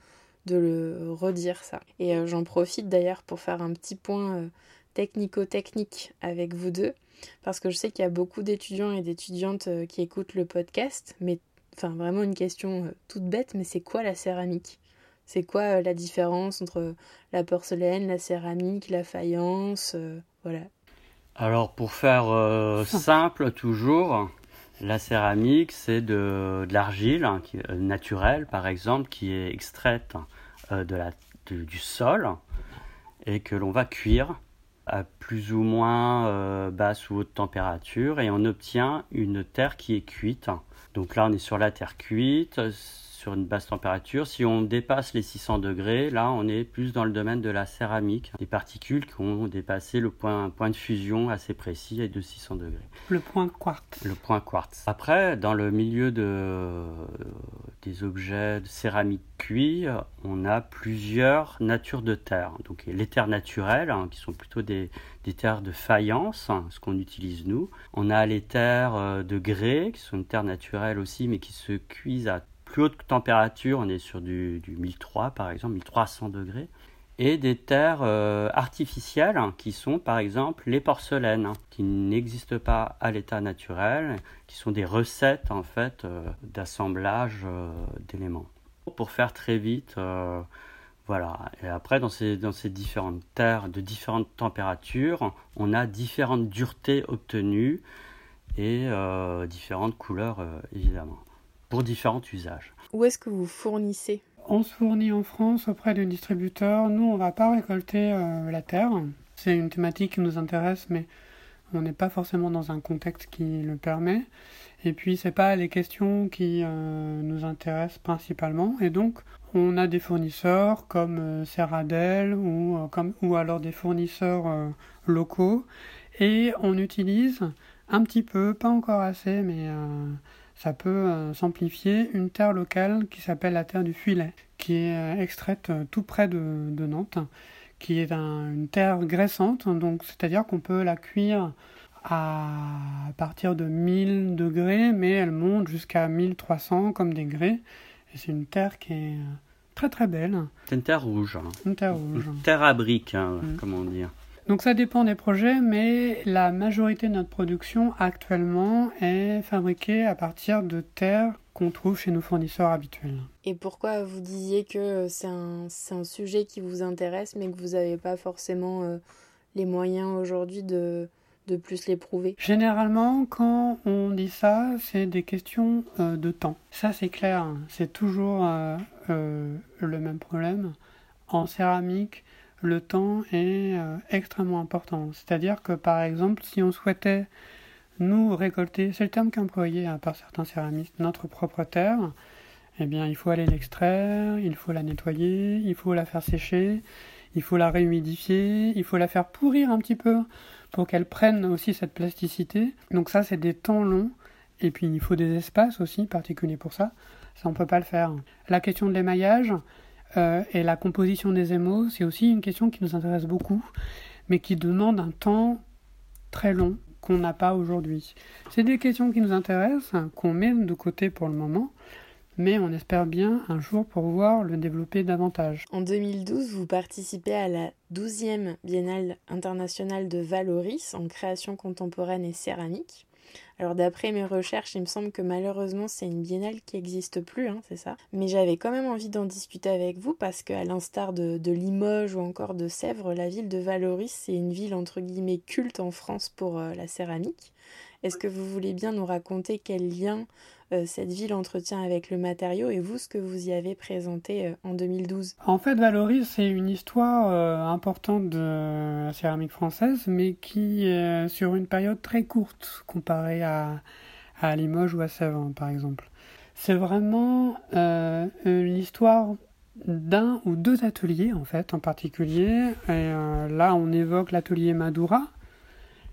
de 0.47 0.57
le 0.57 1.13
redire 1.13 1.63
ça. 1.63 1.81
Et 2.01 2.17
euh, 2.17 2.27
j'en 2.27 2.43
profite 2.43 2.89
d'ailleurs 2.89 3.23
pour 3.23 3.39
faire 3.39 3.63
un 3.63 3.73
petit 3.73 3.95
point 3.95 4.37
euh, 4.37 4.49
technico-technique 4.95 6.13
avec 6.21 6.55
vous 6.55 6.71
deux, 6.71 6.95
parce 7.43 7.61
que 7.61 7.71
je 7.71 7.77
sais 7.77 7.93
qu'il 7.93 8.03
y 8.03 8.07
a 8.07 8.11
beaucoup 8.11 8.43
d'étudiants 8.43 8.93
et 8.93 9.03
d'étudiantes 9.03 9.69
qui 9.89 10.03
écoutent 10.03 10.35
le 10.35 10.45
podcast, 10.45 11.15
mais 11.21 11.39
enfin 11.79 11.95
vraiment 11.95 12.23
une 12.23 12.35
question 12.35 12.87
euh, 12.87 12.95
toute 13.07 13.25
bête, 13.25 13.55
mais 13.55 13.65
c'est 13.65 13.81
quoi 13.81 14.03
la 14.03 14.15
céramique? 14.15 14.81
C'est 15.27 15.45
quoi 15.45 15.63
euh, 15.63 15.83
la 15.83 15.95
différence 15.95 16.61
entre 16.63 16.95
la 17.33 17.45
porcelaine, 17.45 18.09
la 18.09 18.19
céramique, 18.19 18.89
la 18.89 19.05
faïence 19.05 19.93
euh, 19.95 20.19
Voilà. 20.43 20.61
Alors 21.37 21.73
pour 21.73 21.93
faire 21.93 22.85
simple 22.85 23.53
toujours, 23.53 24.29
la 24.81 24.99
céramique 24.99 25.71
c'est 25.71 26.01
de, 26.01 26.67
l'argile 26.69 27.25
hein, 27.25 27.41
naturelle 27.77 28.47
par 28.47 28.67
exemple 28.67 29.09
qui 29.09 29.31
est 29.31 29.55
extraite 29.55 30.17
de 30.73 30.97
la, 30.97 31.13
du 31.47 31.79
sol 31.79 32.29
et 33.25 33.39
que 33.39 33.55
l'on 33.55 33.71
va 33.71 33.85
cuire 33.85 34.41
à 34.87 35.05
plus 35.05 35.53
ou 35.53 35.63
moins 35.63 36.71
basse 36.71 37.09
ou 37.09 37.19
haute 37.19 37.35
température 37.35 38.19
et 38.19 38.31
on 38.31 38.45
obtient 38.45 39.05
une 39.13 39.45
terre 39.45 39.77
qui 39.77 39.95
est 39.95 40.01
cuite 40.01 40.51
donc 40.95 41.17
là, 41.17 41.27
on 41.27 41.33
est 41.33 41.39
sur 41.39 41.59
la 41.59 41.71
terre 41.71 41.97
cuite, 41.97 42.61
sur 43.29 43.35
une 43.35 43.45
basse 43.45 43.67
température. 43.67 44.27
Si 44.27 44.47
on 44.47 44.63
dépasse 44.63 45.13
les 45.13 45.21
600 45.21 45.59
degrés, 45.59 46.09
là, 46.09 46.31
on 46.31 46.49
est 46.49 46.65
plus 46.65 46.95
dans 46.95 47.05
le 47.05 47.11
domaine 47.11 47.43
de 47.43 47.51
la 47.51 47.67
céramique, 47.67 48.33
des 48.39 48.47
particules 48.47 49.05
qui 49.05 49.21
ont 49.21 49.49
dépassé 49.49 50.01
le 50.01 50.11
point, 50.11 50.49
point 50.49 50.71
de 50.71 50.77
fusion 50.77 51.29
assez 51.29 51.53
précis 51.53 52.01
et 52.01 52.09
de 52.09 52.21
600 52.23 52.57
degrés. 52.57 52.89
Le 53.11 53.21
point 53.21 53.49
quartz. 53.49 54.03
Le 54.03 54.15
point 54.15 54.41
quartz. 54.41 54.85
Après, 54.87 55.37
dans 55.37 55.53
le 55.53 55.71
milieu 55.71 56.11
de 56.11 56.85
des 57.83 58.03
objets 58.03 58.61
de 58.61 58.67
céramique 58.67 59.23
cuit, 59.39 59.87
on 60.25 60.45
a 60.45 60.61
plusieurs 60.61 61.57
natures 61.61 62.03
de 62.03 62.15
terre. 62.15 62.53
Donc 62.65 62.85
les 62.87 63.07
terres 63.07 63.29
naturelles, 63.29 63.91
hein, 63.91 64.09
qui 64.11 64.19
sont 64.19 64.33
plutôt 64.33 64.63
des, 64.63 64.91
terres 65.37 65.63
de 65.63 65.73
faïence, 65.73 66.51
hein, 66.51 66.67
ce 66.71 66.81
qu'on 66.81 66.99
utilise 66.99 67.47
nous. 67.47 67.71
On 67.93 68.11
a 68.11 68.27
les 68.27 68.41
terres 68.41 68.95
euh, 68.95 69.23
de 69.23 69.39
grès, 69.39 69.93
qui 69.93 70.01
sont 70.01 70.17
une 70.17 70.25
terre 70.25 70.45
naturelle 70.45 70.99
aussi, 70.99 71.29
mais 71.29 71.39
qui 71.39 71.53
se 71.53 71.73
cuisent 71.75 72.29
à 72.29 72.43
plus 72.69 72.83
haute 72.83 73.07
température. 73.07 73.79
On 73.79 73.89
est 73.89 73.99
sur 73.99 74.21
du, 74.21 74.61
du 74.61 74.77
1003 74.77 75.33
par 75.33 75.51
exemple, 75.51 75.75
1300 75.75 76.29
degrés 76.29 76.69
et 77.19 77.37
des 77.37 77.57
terres 77.57 78.03
euh, 78.03 78.49
artificielles 78.55 79.37
hein, 79.37 79.53
qui 79.59 79.73
sont 79.73 79.99
par 79.99 80.19
exemple 80.19 80.63
les 80.67 80.81
porcelaines 80.81 81.53
qui 81.71 81.83
n'existent 81.83 82.59
pas 82.59 82.97
à 83.01 83.11
l'état 83.11 83.41
naturel, 83.41 84.17
qui 84.47 84.57
sont 84.57 84.71
des 84.71 84.85
recettes 84.85 85.51
en 85.51 85.65
fait 85.65 86.05
euh, 86.05 86.23
d'assemblage 86.43 87.41
euh, 87.45 87.71
d'éléments. 88.09 88.47
Pour 88.97 89.11
faire 89.11 89.35
très 89.35 89.59
vite, 89.59 89.97
voilà. 91.07 91.53
Et 91.63 91.69
après 91.69 92.01
dans 92.01 92.09
ces 92.09 92.71
différentes 92.71 93.21
terres 93.35 93.69
de 93.69 93.83
différentes 93.83 94.35
températures, 94.37 95.35
on 95.57 95.75
a 95.75 95.87
différentes 95.87 96.49
duretés 96.49 97.05
obtenues 97.07 97.83
et 98.57 98.89
différentes 99.47 99.99
couleurs 99.99 100.39
évidemment 100.75 101.19
pour 101.69 101.83
différents 101.83 102.23
usages. 102.33 102.73
Où 102.93 103.05
est-ce 103.05 103.19
que 103.19 103.31
vous 103.31 103.47
fournissez? 103.47 104.23
On 104.49 104.63
se 104.63 104.73
fournit 104.73 105.13
en 105.13 105.23
France 105.23 105.69
auprès 105.69 105.93
de 105.93 106.05
distributeurs. 106.05 106.89
Nous, 106.89 107.05
on 107.05 107.15
ne 107.15 107.19
va 107.19 107.33
pas 107.33 107.55
récolter 107.55 108.13
euh, 108.13 108.51
la 108.51 108.63
terre. 108.63 108.91
C'est 109.37 109.55
une 109.55 109.69
thématique 109.69 110.15
qui 110.15 110.21
nous 110.21 110.39
intéresse, 110.39 110.87
mais 110.89 111.07
on 111.75 111.83
n'est 111.83 111.93
pas 111.93 112.09
forcément 112.09 112.51
dans 112.51 112.73
un 112.73 112.81
contexte 112.81 113.29
qui 113.31 113.61
le 113.61 113.77
permet. 113.77 114.23
Et 114.85 114.95
puis, 114.95 115.19
c'est 115.19 115.33
pas 115.33 115.55
les 115.55 115.69
questions 115.69 116.29
qui 116.31 116.63
euh, 116.65 117.21
nous 117.21 117.45
intéressent 117.45 117.99
principalement. 117.99 118.77
Et 118.81 118.89
donc, 118.89 119.19
on 119.53 119.77
a 119.77 119.87
des 119.87 119.99
fournisseurs 119.99 120.87
comme 120.87 121.19
euh, 121.19 121.45
Serradel 121.45 122.33
ou, 122.33 122.79
comme, 122.91 123.13
ou 123.21 123.37
alors 123.37 123.61
des 123.61 123.73
fournisseurs 123.73 124.47
locaux. 125.07 125.67
Et 126.21 126.55
on 126.63 126.79
utilise 126.79 127.41
un 127.91 128.03
petit 128.03 128.23
peu, 128.23 128.55
pas 128.55 128.71
encore 128.71 129.01
assez, 129.01 129.43
mais 129.43 129.69
ça 130.59 130.73
peut 130.73 130.89
euh, 130.89 131.33
s'amplifier 131.35 132.11
une 132.15 132.31
terre 132.31 132.53
locale 132.53 133.07
qui 133.09 133.21
s'appelle 133.21 133.53
la 133.53 133.65
terre 133.65 133.85
du 133.85 133.95
Fuilet, 133.95 134.35
qui 134.59 134.75
est 134.75 134.97
euh, 134.97 135.23
extraite 135.23 135.71
euh, 135.71 135.85
tout 135.89 136.03
près 136.03 136.27
de, 136.27 136.39
Nantes, 136.87 137.19
qui 137.79 138.01
est 138.01 138.11
une 138.11 138.67
terre 138.69 138.99
graissante, 138.99 139.69
donc 139.69 140.03
c'est-à-dire 140.05 140.45
qu'on 140.45 140.59
peut 140.59 140.83
la 140.83 140.97
cuire 140.97 141.53
à 142.03 142.49
partir 143.17 143.55
de 143.55 143.65
1000 143.65 144.35
degrés, 144.35 144.93
mais 144.93 145.13
elle 145.13 145.31
monte 145.31 145.69
jusqu'à 145.69 146.09
1300 146.09 146.93
comme 146.93 147.15
des 147.15 147.25
grès. 147.25 147.61
Et 148.13 148.19
c'est 148.19 148.33
une 148.33 148.47
terre 148.47 148.79
qui 148.79 148.95
est 148.95 149.17
très 149.77 149.89
très 149.89 150.09
belle. 150.09 150.47
C'est 150.67 150.75
une 150.75 150.83
terre 150.83 151.05
rouge. 151.05 151.37
Hein. 151.37 151.49
Une 151.67 151.77
terre 151.77 151.95
rouge. 151.95 152.27
Une 152.27 152.43
terre 152.43 152.63
à 152.63 152.75
briques, 152.75 153.15
hein, 153.15 153.41
mm. 153.43 153.57
comment 153.59 153.85
dire. 153.85 154.11
Donc 154.49 154.63
ça 154.63 154.73
dépend 154.73 155.05
des 155.05 155.15
projets, 155.15 155.61
mais 155.61 156.23
la 156.25 156.53
majorité 156.53 157.09
de 157.09 157.15
notre 157.15 157.29
production 157.29 157.93
actuellement 157.99 158.91
est 159.03 159.43
fabriquée 159.43 160.07
à 160.07 160.15
partir 160.15 160.63
de 160.63 160.81
terres 160.81 161.35
qu'on 161.53 161.71
trouve 161.71 161.99
chez 161.99 162.11
nos 162.11 162.23
fournisseurs 162.23 162.71
habituels. 162.71 163.19
Et 163.45 163.55
pourquoi 163.55 164.05
vous 164.05 164.21
disiez 164.21 164.65
que 164.65 165.07
c'est 165.09 165.27
un, 165.27 165.67
un, 165.91 166.05
sujet 166.05 166.47
qui 166.47 166.61
vous 166.61 166.83
intéresse, 166.83 167.37
mais 167.37 167.51
que 167.51 167.59
vous 167.59 167.73
n'avez 167.73 167.99
pas 167.99 168.17
forcément 168.17 168.85
euh, 168.85 168.97
les 169.55 169.67
moyens 169.67 170.13
aujourd'hui 170.13 170.63
de, 170.63 171.11
de 171.47 171.57
plus 171.57 171.87
l'éprouver? 171.87 172.35
Généralement, 172.39 173.27
quand 173.27 173.79
on 173.85 174.09
dit 174.09 174.31
ça, 174.31 174.71
c'est 174.81 175.05
des 175.05 175.25
questions 175.25 175.85
euh, 176.01 176.17
de 176.17 176.31
temps. 176.31 176.57
Ça, 176.71 176.95
c'est 176.95 177.11
clair, 177.11 177.47
c'est 177.69 177.93
toujours 177.93 178.47
euh, 178.47 178.79
le 179.09 179.99
même 179.99 180.19
problème. 180.19 180.73
En 181.29 181.45
céramique, 181.45 182.25
le 182.63 182.81
temps 182.81 183.23
est 183.33 183.77
euh, 183.79 183.97
extrêmement 184.11 184.61
important. 184.61 185.11
C'est-à-dire 185.13 185.63
que 185.63 185.73
par 185.73 186.01
exemple, 186.03 186.43
si 186.45 186.63
on 186.63 186.73
souhaitait 186.73 187.27
nous 187.99 188.35
récolter, 188.37 188.93
c'est 188.93 189.05
le 189.05 189.11
terme 189.11 189.31
qu'employé 189.31 189.87
hein, 189.87 189.99
par 189.99 190.17
certains 190.17 190.45
céramistes, 190.45 190.95
notre 190.99 191.27
propre 191.27 191.65
terre, 191.65 191.99
eh 192.79 192.87
bien 192.87 193.07
il 193.07 193.17
faut 193.17 193.31
aller 193.31 193.47
l'extraire, 193.47 194.39
il 194.39 194.55
faut 194.55 194.73
la 194.73 194.83
nettoyer, 194.83 195.57
il 195.57 195.75
faut 195.75 195.95
la 195.95 196.05
faire 196.05 196.23
sécher, 196.23 196.83
il 197.35 197.43
faut 197.43 197.57
la 197.57 197.71
réhumidifier, 197.71 198.73
il 198.77 198.85
faut 198.85 198.99
la 198.99 199.09
faire 199.09 199.27
pourrir 199.27 199.71
un 199.71 199.79
petit 199.79 199.97
peu 199.97 200.19
pour 200.71 200.87
qu'elle 200.87 201.07
prenne 201.07 201.45
aussi 201.45 201.75
cette 201.75 201.95
plasticité. 201.95 202.75
Donc 202.91 203.11
ça 203.11 203.23
c'est 203.23 203.37
des 203.37 203.55
temps 203.55 203.83
longs 203.83 204.11
et 204.61 204.71
puis 204.71 204.87
il 204.87 205.01
faut 205.01 205.17
des 205.17 205.37
espaces 205.37 205.81
aussi 205.81 206.07
particuliers 206.07 206.57
pour 206.57 206.73
ça. 206.73 206.93
Ça 207.35 207.49
on 207.49 207.53
peut 207.53 207.67
pas 207.67 207.79
le 207.79 207.85
faire. 207.85 208.13
La 208.49 208.61
question 208.61 208.87
de 208.87 208.93
l'émaillage, 208.93 209.53
euh, 210.17 210.43
et 210.53 210.63
la 210.63 210.77
composition 210.77 211.33
des 211.33 211.53
émaux, 211.53 211.89
c'est 211.91 212.05
aussi 212.05 212.31
une 212.31 212.41
question 212.41 212.71
qui 212.71 212.83
nous 212.83 212.95
intéresse 212.95 213.25
beaucoup, 213.25 213.63
mais 214.29 214.41
qui 214.41 214.57
demande 214.57 215.01
un 215.01 215.11
temps 215.11 215.61
très 216.31 216.53
long 216.53 216.79
qu'on 217.01 217.19
n'a 217.19 217.33
pas 217.33 217.55
aujourd'hui. 217.55 218.15
C'est 218.51 218.65
des 218.65 218.79
questions 218.79 219.13
qui 219.13 219.21
nous 219.21 219.33
intéressent, 219.33 220.03
qu'on 220.15 220.33
met 220.33 220.53
de 220.53 220.75
côté 220.75 221.11
pour 221.11 221.29
le 221.29 221.35
moment, 221.35 221.73
mais 222.37 222.59
on 222.59 222.73
espère 222.73 223.05
bien 223.05 223.43
un 223.49 223.61
jour 223.61 223.85
pouvoir 223.85 224.45
le 224.45 224.57
développer 224.57 225.03
davantage. 225.03 225.65
En 225.73 225.81
2012, 225.81 226.53
vous 226.53 226.67
participez 226.67 227.35
à 227.35 227.49
la 227.49 227.73
12e 227.93 228.57
Biennale 228.65 229.17
internationale 229.29 230.09
de 230.09 230.19
Valoris 230.19 230.95
en 230.95 231.09
création 231.09 231.57
contemporaine 231.57 232.25
et 232.25 232.33
céramique. 232.33 233.08
Alors 233.61 233.75
d'après 233.75 234.13
mes 234.13 234.25
recherches, 234.25 234.77
il 234.77 234.83
me 234.83 234.87
semble 234.87 235.11
que 235.11 235.23
malheureusement 235.23 235.89
c'est 235.89 236.07
une 236.07 236.23
biennale 236.23 236.61
qui 236.65 236.77
n'existe 236.77 237.21
plus, 237.21 237.49
hein, 237.49 237.61
c'est 237.69 237.77
ça. 237.77 237.97
Mais 238.13 238.29
j'avais 238.29 238.57
quand 238.57 238.71
même 238.71 238.87
envie 238.87 239.09
d'en 239.09 239.25
discuter 239.25 239.69
avec 239.69 239.99
vous 239.99 240.15
parce 240.15 240.45
qu'à 240.45 240.63
l'instar 240.63 241.13
de, 241.13 241.41
Limoges 241.51 242.15
ou 242.15 242.21
encore 242.21 242.55
de 242.55 242.69
Sèvres, 242.69 243.15
la 243.15 243.29
ville 243.29 243.49
de 243.49 243.59
Valoris 243.59 244.13
c'est 244.13 244.35
une 244.35 244.53
ville 244.53 244.75
entre 244.75 245.01
guillemets 245.01 245.39
culte 245.39 245.81
en 245.81 245.91
France 245.91 246.29
pour 246.29 246.59
euh, 246.59 246.75
la 246.75 246.87
céramique. 246.87 247.53
Est-ce 248.05 248.17
que 248.17 248.29
vous 248.29 248.49
voulez 248.49 248.75
bien 248.75 248.93
nous 248.93 249.05
raconter 249.05 249.59
quel 249.59 249.89
lien 249.89 250.27
cette 250.87 251.13
ville 251.13 251.33
entretient 251.33 251.83
avec 251.83 252.11
le 252.11 252.19
matériau 252.19 252.69
et 252.69 252.81
vous 252.81 252.99
ce 252.99 253.09
que 253.09 253.19
vous 253.19 253.49
y 253.49 253.53
avez 253.53 253.75
présenté 253.75 254.47
euh, 254.47 254.53
en 254.65 254.75
2012 254.75 255.37
En 255.47 255.59
fait, 255.59 255.75
Valoris, 255.75 256.29
c'est 256.29 256.49
une 256.49 256.69
histoire 256.69 257.31
euh, 257.31 257.73
importante 257.73 258.29
de 258.29 259.07
la 259.07 259.13
céramique 259.13 259.51
française, 259.51 260.07
mais 260.07 260.35
qui 260.35 260.87
est 260.87 261.29
sur 261.29 261.55
une 261.55 261.67
période 261.67 262.03
très 262.03 262.25
courte 262.25 262.85
comparée 262.87 263.43
à, 263.43 263.81
Limoges 264.57 264.95
ou 264.95 265.01
à 265.01 265.09
Sèvres, 265.09 265.51
par 265.57 265.69
exemple. 265.69 266.11
C'est 266.55 266.75
vraiment 266.75 267.57
l'histoire 268.45 269.35
d'un 269.87 270.41
ou 270.45 270.55
deux 270.55 270.85
ateliers, 270.85 271.33
en 271.33 271.45
fait, 271.45 271.75
en 271.75 271.79
particulier. 271.79 272.75
Là, 272.89 273.75
on 273.75 273.91
évoque 273.93 274.31
l'atelier 274.33 274.75
Madura, 274.75 275.29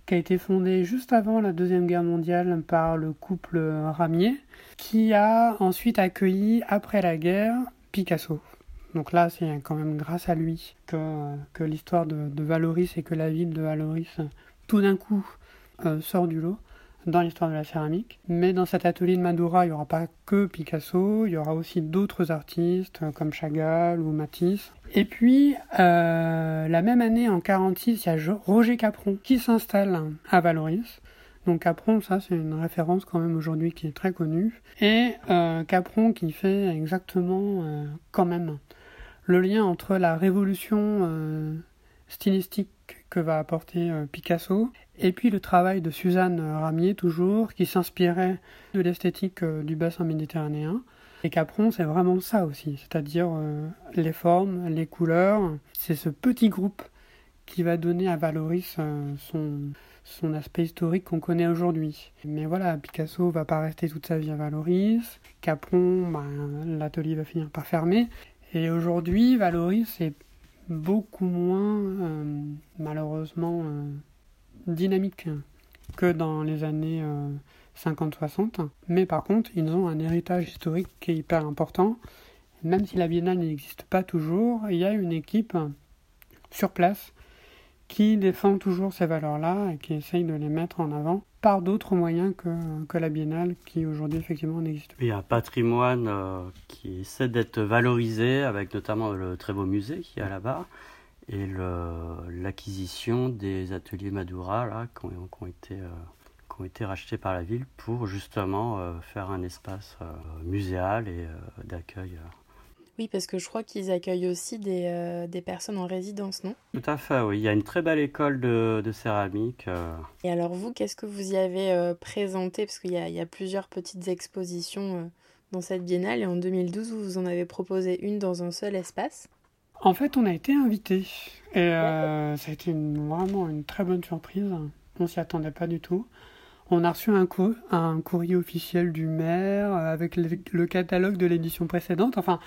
qui 0.05 0.13
a 0.13 0.17
été 0.17 0.37
fondé 0.37 0.83
juste 0.83 1.13
avant 1.13 1.41
la 1.41 1.51
Deuxième 1.51 1.87
Guerre 1.87 2.03
mondiale 2.03 2.61
par 2.65 2.97
le 2.97 3.11
couple 3.13 3.59
Ramier, 3.59 4.35
qui 4.77 5.13
a 5.13 5.55
ensuite 5.59 5.99
accueilli, 5.99 6.63
après 6.67 7.01
la 7.01 7.17
guerre, 7.17 7.55
Picasso. 7.91 8.39
Donc 8.93 9.11
là, 9.11 9.29
c'est 9.29 9.59
quand 9.63 9.75
même 9.75 9.97
grâce 9.97 10.29
à 10.29 10.35
lui 10.35 10.75
que, 10.85 11.35
que 11.53 11.63
l'histoire 11.63 12.05
de, 12.05 12.29
Valoris 12.41 12.97
et 12.97 13.03
que 13.03 13.15
la 13.15 13.29
ville 13.29 13.49
de 13.49 13.61
Valoris, 13.61 14.17
tout 14.67 14.81
d'un 14.81 14.95
coup, 14.95 15.25
euh, 15.85 15.99
sort 16.01 16.27
du 16.27 16.39
lot 16.39 16.57
dans 17.05 17.21
l'histoire 17.21 17.49
de 17.49 17.55
la 17.55 17.63
céramique. 17.63 18.19
Mais 18.27 18.53
dans 18.53 18.65
cet 18.65 18.85
atelier 18.85 19.15
de 19.15 19.21
Madura, 19.21 19.65
il 19.65 19.69
n'y 19.69 19.73
aura 19.73 19.85
pas 19.85 20.07
que 20.25 20.45
Picasso, 20.45 21.25
il 21.25 21.33
y 21.33 21.37
aura 21.37 21.53
aussi 21.53 21.81
d'autres 21.81 22.31
artistes 22.31 22.99
euh, 23.03 23.11
comme 23.11 23.31
Chagall 23.31 23.99
ou 23.99 24.11
Matisse. 24.11 24.73
Et 24.93 25.05
puis, 25.05 25.55
euh, 25.79 26.67
la 26.67 26.81
même 26.81 27.01
année, 27.01 27.29
en 27.29 27.39
46, 27.39 28.05
il 28.05 28.09
y 28.09 28.11
a 28.11 28.33
Roger 28.45 28.77
Capron 28.77 29.17
qui 29.21 29.39
s'installe 29.39 29.99
à 30.29 30.41
Valoris. 30.41 31.01
Donc 31.45 31.61
Capron, 31.61 32.01
ça 32.01 32.19
c'est 32.19 32.33
une 32.33 32.55
référence 32.55 33.05
quand 33.05 33.19
même 33.19 33.37
aujourd'hui 33.37 33.71
qui 33.71 33.85
est 33.85 33.95
très 33.95 34.13
connue. 34.13 34.63
Et 34.81 35.11
euh, 35.29 35.63
Capron 35.63 36.11
qui 36.11 36.31
fait 36.31 36.69
exactement 36.69 37.63
quand 38.09 38.25
même 38.25 38.57
le 39.25 39.41
lien 39.41 39.63
entre 39.63 39.97
la 39.97 40.15
révolution 40.15 41.07
stylistique 42.07 42.69
va 43.19 43.39
apporter 43.39 43.91
Picasso 44.11 44.71
et 44.97 45.11
puis 45.11 45.29
le 45.29 45.39
travail 45.39 45.81
de 45.81 45.89
Suzanne 45.89 46.39
Ramier, 46.39 46.95
toujours, 46.95 47.53
qui 47.53 47.65
s'inspirait 47.65 48.39
de 48.73 48.81
l'esthétique 48.81 49.43
euh, 49.43 49.63
du 49.63 49.75
bassin 49.75 50.05
méditerranéen. 50.05 50.81
Et 51.23 51.29
Capron, 51.29 51.71
c'est 51.71 51.83
vraiment 51.83 52.19
ça 52.21 52.45
aussi, 52.45 52.77
c'est-à-dire 52.77 53.27
euh, 53.31 53.67
les 53.95 54.13
formes, 54.13 54.69
les 54.69 54.85
couleurs. 54.85 55.41
C'est 55.73 55.95
ce 55.95 56.09
petit 56.09 56.49
groupe 56.49 56.83
qui 57.45 57.63
va 57.63 57.77
donner 57.77 58.07
à 58.07 58.15
Valoris 58.15 58.75
euh, 58.79 59.13
son, 59.17 59.71
son 60.03 60.33
aspect 60.33 60.63
historique 60.63 61.05
qu'on 61.05 61.19
connaît 61.19 61.47
aujourd'hui. 61.47 62.13
Mais 62.23 62.45
voilà, 62.45 62.77
Picasso 62.77 63.29
va 63.31 63.43
pas 63.43 63.59
rester 63.59 63.89
toute 63.89 64.05
sa 64.05 64.17
vie 64.17 64.31
à 64.31 64.35
Valoris. 64.35 65.19
Capron, 65.41 66.07
ben, 66.09 66.77
l'atelier 66.77 67.15
va 67.15 67.25
finir 67.25 67.49
par 67.49 67.65
fermer. 67.65 68.07
Et 68.53 68.69
aujourd'hui, 68.69 69.35
Valoris 69.35 69.99
est 69.99 70.13
beaucoup 70.69 71.25
moins, 71.25 71.81
malheureusement, 72.79 73.63
dynamique 74.67 75.27
que 75.95 76.11
dans 76.11 76.43
les 76.43 76.63
années 76.63 77.03
50-60. 77.77 78.67
Mais 78.87 79.05
par 79.05 79.23
contre, 79.23 79.51
ils 79.55 79.69
ont 79.69 79.87
un 79.87 79.99
héritage 79.99 80.49
historique 80.49 80.87
qui 80.99 81.11
est 81.11 81.15
hyper 81.15 81.45
important. 81.45 81.97
Même 82.63 82.85
si 82.85 82.97
la 82.97 83.07
biennale 83.07 83.39
n'existe 83.39 83.83
pas 83.83 84.03
toujours, 84.03 84.61
il 84.69 84.77
y 84.77 84.85
a 84.85 84.91
une 84.91 85.11
équipe 85.11 85.57
sur 86.51 86.71
place 86.71 87.13
qui 87.87 88.17
défend 88.17 88.57
toujours 88.57 88.93
ces 88.93 89.05
valeurs-là 89.05 89.73
et 89.73 89.77
qui 89.77 89.93
essaye 89.93 90.23
de 90.23 90.33
les 90.33 90.49
mettre 90.49 90.79
en 90.79 90.91
avant 90.91 91.23
par 91.45 91.61
d'autres 91.61 91.93
moyens 91.93 92.33
que, 92.35 92.49
que, 92.85 92.97
la 92.97 93.07
biennale 93.07 93.55
qui 93.67 93.85
aujourd'hui 93.85 94.17
effectivement 94.17 94.61
n'existe 94.61 94.95
pas. 94.95 94.97
Il 94.99 95.05
y 95.09 95.11
a 95.11 95.17
un 95.17 95.21
patrimoine 95.21 96.07
euh, 96.07 96.39
qui 96.67 97.01
essaie 97.01 97.29
d'être 97.29 97.61
valorisé 97.61 98.41
avec 98.41 98.73
notamment 98.73 99.11
le 99.11 99.37
très 99.37 99.53
beau 99.53 99.67
musée 99.67 99.99
qui 99.99 100.19
est 100.19 100.27
là-bas 100.27 100.65
et 101.29 101.45
l'acquisition 102.31 103.29
des 103.29 103.73
ateliers 103.73 104.09
Madura 104.09 104.65
là, 104.65 104.87
qui, 104.99 105.05
ont, 105.05 105.09
qui 105.09 105.43
ont 105.43 105.45
été, 105.45 105.75
euh, 105.75 105.87
qui 106.49 106.61
ont 106.61 106.65
été 106.65 106.83
rachetés 106.83 107.19
par 107.19 107.35
la 107.35 107.43
ville 107.43 107.67
pour 107.77 108.07
justement 108.07 108.79
euh, 108.79 108.99
faire 109.01 109.29
un 109.29 109.43
espace 109.43 109.99
muséal 110.41 111.07
et 111.07 111.27
d'accueil. 111.63 112.17
Oui, 112.97 113.09
parce 113.09 113.27
que 113.27 113.37
je 113.37 113.47
crois 113.47 113.63
qu'ils 113.63 113.91
accueillent 113.91 114.27
aussi 114.27 114.57
des, 114.57 114.85
euh, 114.85 115.27
des, 115.27 115.41
personnes 115.41 115.77
en 115.77 115.85
résidence, 115.85 116.45
non? 116.45 116.55
Tout 116.73 116.89
à 116.89 116.95
fait, 116.95 117.19
oui. 117.21 117.39
Il 117.39 117.41
y 117.41 117.49
a 117.49 117.51
une 117.51 117.63
très 117.63 117.81
belle 117.81 117.99
école 117.99 118.39
de, 118.39 118.81
de 118.83 118.91
céramique. 118.93 119.65
Euh. 119.67 119.95
Et 120.23 120.31
alors 120.31 120.53
vous, 120.53 120.71
qu'est-ce 120.71 120.95
que 120.95 121.05
vous 121.05 121.33
y 121.33 121.37
avez 121.37 121.73
euh, 121.73 121.93
présenté? 121.93 122.65
Parce 122.65 122.79
qu'il 122.79 122.91
y, 122.91 123.11
y 123.11 123.19
a, 123.19 123.25
plusieurs 123.25 123.67
petites 123.67 124.07
expositions 124.07 125.11
dans 125.51 125.61
cette 125.61 125.83
biennale 125.83 126.21
et 126.21 126.25
en 126.25 126.37
2012, 126.37 126.93
vous 126.93 127.17
en 127.17 127.25
avez 127.25 127.45
proposé 127.45 128.05
une 128.05 128.17
dans 128.17 128.43
un 128.43 128.51
seul 128.51 128.75
espace? 128.75 129.27
En 129.81 129.93
fait, 129.93 130.15
on 130.15 130.25
a 130.25 130.33
été 130.33 130.53
invités 130.53 131.05
et 131.53 131.69
ça 131.69 132.33
a 132.47 132.51
été 132.51 132.71
une, 132.71 133.09
vraiment 133.09 133.49
une 133.49 133.65
très 133.65 133.83
bonne 133.83 134.03
surprise. 134.03 134.49
On 134.99 135.07
s'y 135.07 135.19
attendait 135.19 135.51
pas 135.51 135.67
du 135.67 135.81
tout. 135.81 136.07
On 136.71 136.83
a 136.83 136.91
reçu 136.91 137.11
un, 137.11 137.27
un 137.71 138.01
courrier 138.01 138.35
officiel 138.35 138.91
du 138.91 139.05
maire 139.05 139.73
avec 139.73 140.15
le, 140.15 140.39
le 140.51 140.65
catalogue 140.65 141.15
de 141.15 141.27
l'édition 141.27 141.67
précédente. 141.67 142.17
Enfin, 142.17 142.39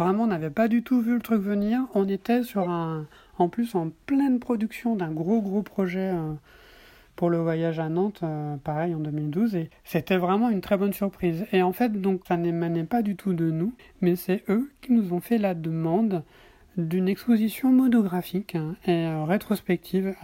Vraiment, 0.00 0.24
on 0.24 0.28
n'avait 0.28 0.48
pas 0.48 0.68
du 0.68 0.82
tout 0.82 1.02
vu 1.02 1.12
le 1.12 1.20
truc 1.20 1.42
venir. 1.42 1.82
On 1.92 2.08
était 2.08 2.42
sur 2.42 2.70
un, 2.70 3.06
en 3.36 3.50
plus 3.50 3.74
en 3.74 3.90
pleine 4.06 4.40
production 4.40 4.96
d'un 4.96 5.10
gros 5.10 5.42
gros 5.42 5.60
projet 5.60 6.12
euh, 6.14 6.32
pour 7.16 7.28
le 7.28 7.36
voyage 7.36 7.78
à 7.78 7.90
Nantes, 7.90 8.20
euh, 8.22 8.56
pareil 8.56 8.94
en 8.94 8.98
2012, 9.00 9.56
et 9.56 9.68
c'était 9.84 10.16
vraiment 10.16 10.48
une 10.48 10.62
très 10.62 10.78
bonne 10.78 10.94
surprise. 10.94 11.44
Et 11.52 11.62
en 11.62 11.72
fait, 11.72 12.00
donc 12.00 12.22
ça 12.26 12.38
n'émanait 12.38 12.84
pas 12.84 13.02
du 13.02 13.14
tout 13.14 13.34
de 13.34 13.50
nous, 13.50 13.74
mais 14.00 14.16
c'est 14.16 14.42
eux 14.48 14.70
qui 14.80 14.92
nous 14.92 15.12
ont 15.12 15.20
fait 15.20 15.36
la 15.36 15.52
demande 15.52 16.22
d'une 16.78 17.06
exposition 17.06 17.70
monographique 17.70 18.54
hein, 18.54 18.76
et 18.86 19.04
euh, 19.06 19.24
rétrospective. 19.24 20.14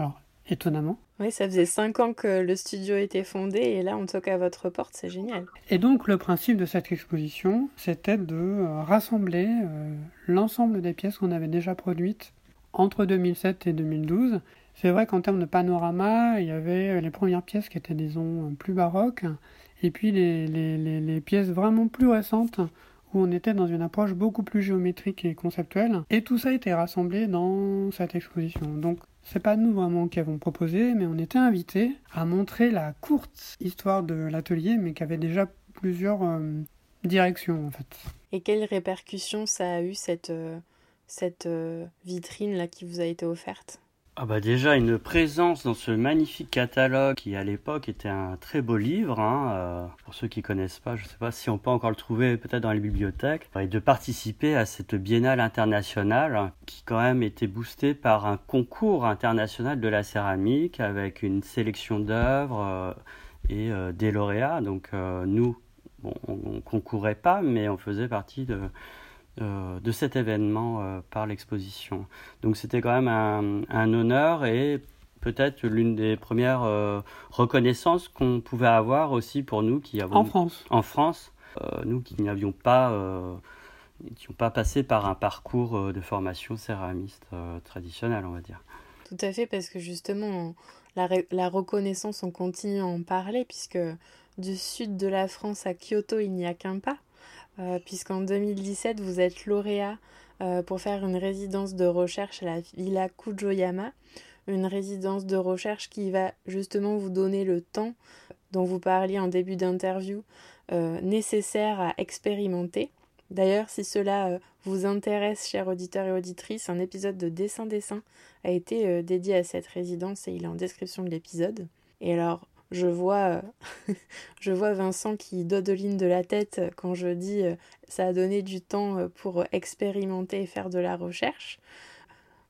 Étonnamment. 0.49 0.99
Oui, 1.19 1.31
ça 1.31 1.47
faisait 1.47 1.67
cinq 1.67 1.99
ans 2.01 2.13
que 2.13 2.41
le 2.41 2.57
studio 2.57 2.97
était 2.97 3.25
fondé 3.25 3.59
et 3.59 3.83
là 3.83 3.97
on 3.97 4.07
toque 4.07 4.29
à 4.29 4.37
votre 4.37 4.69
porte, 4.69 4.93
c'est 4.95 5.09
génial. 5.09 5.47
Et 5.71 5.79
donc 5.79 6.07
le 6.07 6.19
principe 6.19 6.57
de 6.57 6.67
cette 6.67 6.93
exposition, 6.93 7.69
c'était 7.77 8.19
de 8.19 8.35
euh, 8.35 8.83
rassembler 8.83 9.49
euh, 9.49 9.95
l'ensemble 10.27 10.83
des 10.83 10.93
pièces 10.93 11.19
qu'on 11.19 11.33
avait 11.33 11.49
déjà 11.49 11.75
produites 11.75 12.33
entre 12.73 13.07
2007 13.07 13.67
et 13.67 13.73
2012. 13.73 14.41
C'est 14.75 14.91
vrai 14.91 15.07
qu'en 15.07 15.23
termes 15.23 15.41
de 15.41 15.47
panorama, 15.47 16.39
il 16.41 16.49
y 16.49 16.51
avait 16.51 16.91
euh, 16.91 17.01
les 17.01 17.11
premières 17.11 17.43
pièces 17.43 17.71
qui 17.71 17.79
étaient, 17.79 17.95
disons, 17.95 18.55
plus 18.59 18.75
baroques, 18.75 19.25
et 19.83 19.91
puis 19.91 20.13
les, 20.13 20.47
les, 20.47 20.77
les, 20.77 21.01
les 21.01 21.21
pièces 21.23 21.49
vraiment 21.49 21.89
plus 21.89 22.09
récentes 22.09 22.61
où 23.15 23.21
on 23.21 23.31
était 23.31 23.55
dans 23.55 23.67
une 23.67 23.83
approche 23.83 24.13
beaucoup 24.13 24.43
plus 24.43 24.63
géométrique 24.63 25.25
et 25.25 25.35
conceptuelle. 25.35 26.03
Et 26.11 26.23
tout 26.23 26.39
ça 26.39 26.51
a 26.51 26.53
été 26.53 26.73
rassemblé 26.75 27.27
dans 27.27 27.91
cette 27.93 28.15
exposition. 28.15 28.67
Donc 28.77 28.99
c'est 29.23 29.41
pas 29.41 29.57
nous 29.57 29.73
vraiment 29.73 30.09
qui 30.09 30.21
avons 30.21 30.39
proposé, 30.39 30.95
mais 30.95 31.07
on 31.07 31.19
était 31.19 31.39
invités 31.39 31.93
à 32.13 32.25
montrer 32.25 32.71
la 32.71 32.93
courte 33.01 33.57
histoire 33.61 34.03
de 34.03 34.15
l'atelier, 34.15 34.77
mais 34.77 34.93
qui 34.93 35.03
avait 35.03 35.19
déjà 35.19 35.49
plusieurs 35.75 36.23
euh, 36.23 36.63
directions 37.05 37.67
en 37.67 37.71
fait. 37.71 37.87
Et 38.33 38.41
quelles 38.41 38.65
répercussions 38.65 39.47
ça 39.47 39.75
a 39.75 39.83
eu 39.83 39.95
cette, 39.95 40.31
euh, 40.31 40.59
cette 41.07 41.47
euh, 41.47 41.87
vitrine 42.05 42.55
là 42.55 42.67
qui 42.67 42.85
vous 42.85 43.01
a 43.01 43.05
été 43.05 43.25
offerte? 43.27 43.81
Ah 44.19 44.25
bah 44.25 44.41
déjà 44.41 44.77
une 44.77 44.99
présence 44.99 45.65
dans 45.65 45.75
ce 45.75 45.91
magnifique 45.91 46.51
catalogue 46.51 47.17
qui 47.17 47.37
à 47.37 47.45
l'époque 47.45 47.91
était 47.91 48.09
un 48.09 48.39
très 48.41 48.63
beau 48.63 48.79
livre. 48.79 49.21
Hein, 49.21 49.53
euh, 49.53 49.87
pour 50.05 50.15
ceux 50.15 50.27
qui 50.27 50.41
connaissent 50.41 50.79
pas, 50.79 50.97
je 50.97 51.05
sais 51.05 51.19
pas 51.19 51.31
si 51.31 51.51
on 51.51 51.59
peut 51.59 51.69
encore 51.69 51.91
le 51.91 51.97
trouver 51.97 52.39
peut-être 52.39 52.63
dans 52.63 52.73
les 52.73 52.81
bibliothèques. 52.81 53.51
Et 53.61 53.67
de 53.67 53.79
participer 53.79 54.57
à 54.57 54.65
cette 54.65 54.95
biennale 54.95 55.39
internationale 55.39 56.53
qui 56.65 56.83
quand 56.87 56.99
même 56.99 57.23
était 57.23 57.47
boostée 57.47 57.93
par 57.93 58.25
un 58.25 58.39
concours 58.39 59.05
international 59.05 59.81
de 59.81 59.89
la 59.89 60.03
céramique 60.03 60.81
avec 60.81 61.23
une 61.23 61.43
sélection 61.43 62.01
d'œuvres 62.01 62.63
euh, 62.63 62.93
et 63.51 63.71
euh, 63.71 63.93
des 63.93 64.13
lauréats. 64.13 64.63
Donc 64.63 64.93
nous, 64.95 65.59
bon, 65.99 66.15
on, 66.27 66.39
on 66.57 66.61
concourait 66.63 67.17
pas, 67.17 67.43
mais 67.43 67.69
on 67.69 67.77
faisait 67.77 68.09
partie 68.09 68.47
de 68.47 68.61
euh, 69.43 69.81
de 69.81 69.93
cet 69.93 70.17
événement 70.17 70.81
euh, 70.81 71.01
par 71.11 71.27
l'exposition. 71.27 72.07
Donc 72.43 72.57
c'était 72.57 72.81
quand 72.81 73.03
même 73.03 73.67
un, 73.69 73.93
honneur 73.93 74.47
et 74.47 74.81
peut-être 75.21 75.67
l'une 75.67 75.95
des 75.95 76.17
premières 76.17 76.63
euh, 76.63 77.03
reconnaissances 77.31 78.09
qu'on 78.09 78.41
pouvait 78.41 78.67
avoir 78.67 79.13
aussi 79.13 79.43
pour 79.43 79.63
nous 79.63 79.81
qui 79.81 80.01
avons 80.01 80.17
en 80.17 80.25
France. 80.25 80.65
En 80.71 80.81
France, 80.81 81.33
nous 81.85 82.01
qui 82.01 82.23
n'avions 82.23 82.53
pas 82.53 82.91
qui 84.15 84.29
n'ont 84.29 84.37
pas 84.37 84.51
passé 84.51 84.83
par 84.83 85.05
un 85.05 85.15
parcours 85.15 85.93
de 85.93 86.01
formation 86.01 86.57
céramiste 86.57 87.27
traditionnel, 87.65 88.25
on 88.25 88.33
va 88.33 88.41
dire. 88.41 88.63
Tout 89.07 89.17
à 89.21 89.33
fait, 89.33 89.47
parce 89.47 89.69
que 89.69 89.79
justement, 89.79 90.55
la, 90.97 91.09
la, 91.31 91.49
reconnaissance, 91.49 92.23
on 92.23 92.31
continue 92.31 92.81
à 92.81 92.87
en 92.87 93.03
parler, 93.03 93.45
puisque 93.47 93.79
du 94.39 94.57
sud 94.57 94.97
de 94.97 95.07
la 95.07 95.29
France 95.29 95.67
à 95.67 95.75
Kyoto, 95.75 96.19
il 96.19 96.33
n'y 96.33 96.47
a 96.47 96.55
qu'un 96.55 96.79
pas. 96.79 96.99
Euh, 97.59 97.79
puisqu'en 97.79 98.21
2017, 98.21 99.01
vous 99.01 99.21
êtes 99.21 99.47
lauréat 99.47 99.99
euh, 100.43 100.63
pour 100.63 100.81
faire 100.81 101.05
une 101.07 101.17
résidence 101.17 101.75
de 101.75 101.87
recherche 101.87 102.43
à 102.43 102.47
la 102.47 102.61
Villa 102.77 103.09
Kujoyama, 103.09 103.93
une 104.47 104.67
résidence 104.67 105.25
de 105.25 105.37
recherche 105.37 105.89
qui 105.89 106.11
va 106.11 106.33
justement 106.47 106.97
vous 106.97 107.09
donner 107.09 107.45
le 107.45 107.63
temps 107.63 107.95
dont 108.53 108.65
vous 108.65 108.79
parliez 108.79 109.19
en 109.19 109.29
début 109.29 109.57
d'interview 109.57 110.23
euh, 110.73 111.01
nécessaire 111.01 111.81
à 111.81 111.95
expérimenter. 111.97 112.91
D'ailleurs, 113.31 113.71
si 113.71 113.85
cela 113.85 114.39
vous 114.65 114.87
intéresse, 114.87 115.49
chers 115.49 115.67
auditeurs 115.67 116.07
et 116.07 116.13
auditrices, 116.13 116.69
un 116.69 116.79
épisode 116.79 117.17
de 117.17 117.29
Dessin 117.29 117.67
Dessin 117.67 118.03
a 118.45 118.51
été 118.51 119.03
dédié 119.03 119.35
à 119.35 119.43
cette 119.43 119.67
résidence 119.67 120.29
et 120.29 120.33
il 120.33 120.45
est 120.45 120.49
en 120.49 120.55
description 120.55 121.03
de 121.03 121.11
l'épisode. 121.11 121.67
Et 122.01 122.13
alors, 122.13 122.47
je 122.71 122.87
vois, 122.87 123.43
euh, 123.89 123.95
je 124.41 124.53
vois 124.53 124.73
Vincent 124.75 125.17
qui 125.17 125.45
dodeline 125.45 125.97
de 125.97 126.07
la 126.07 126.25
tête 126.25 126.61
quand 126.77 126.95
je 126.95 127.09
dis 127.09 127.43
euh, 127.43 127.55
ça 127.89 128.07
a 128.07 128.13
donné 128.13 128.43
du 128.43 128.61
temps 128.61 128.99
euh, 128.99 129.09
pour 129.09 129.45
expérimenter 129.53 130.43
et 130.43 130.47
faire 130.47 130.71
de 130.71 130.79
la 130.79 130.97
recherche. 130.97 131.59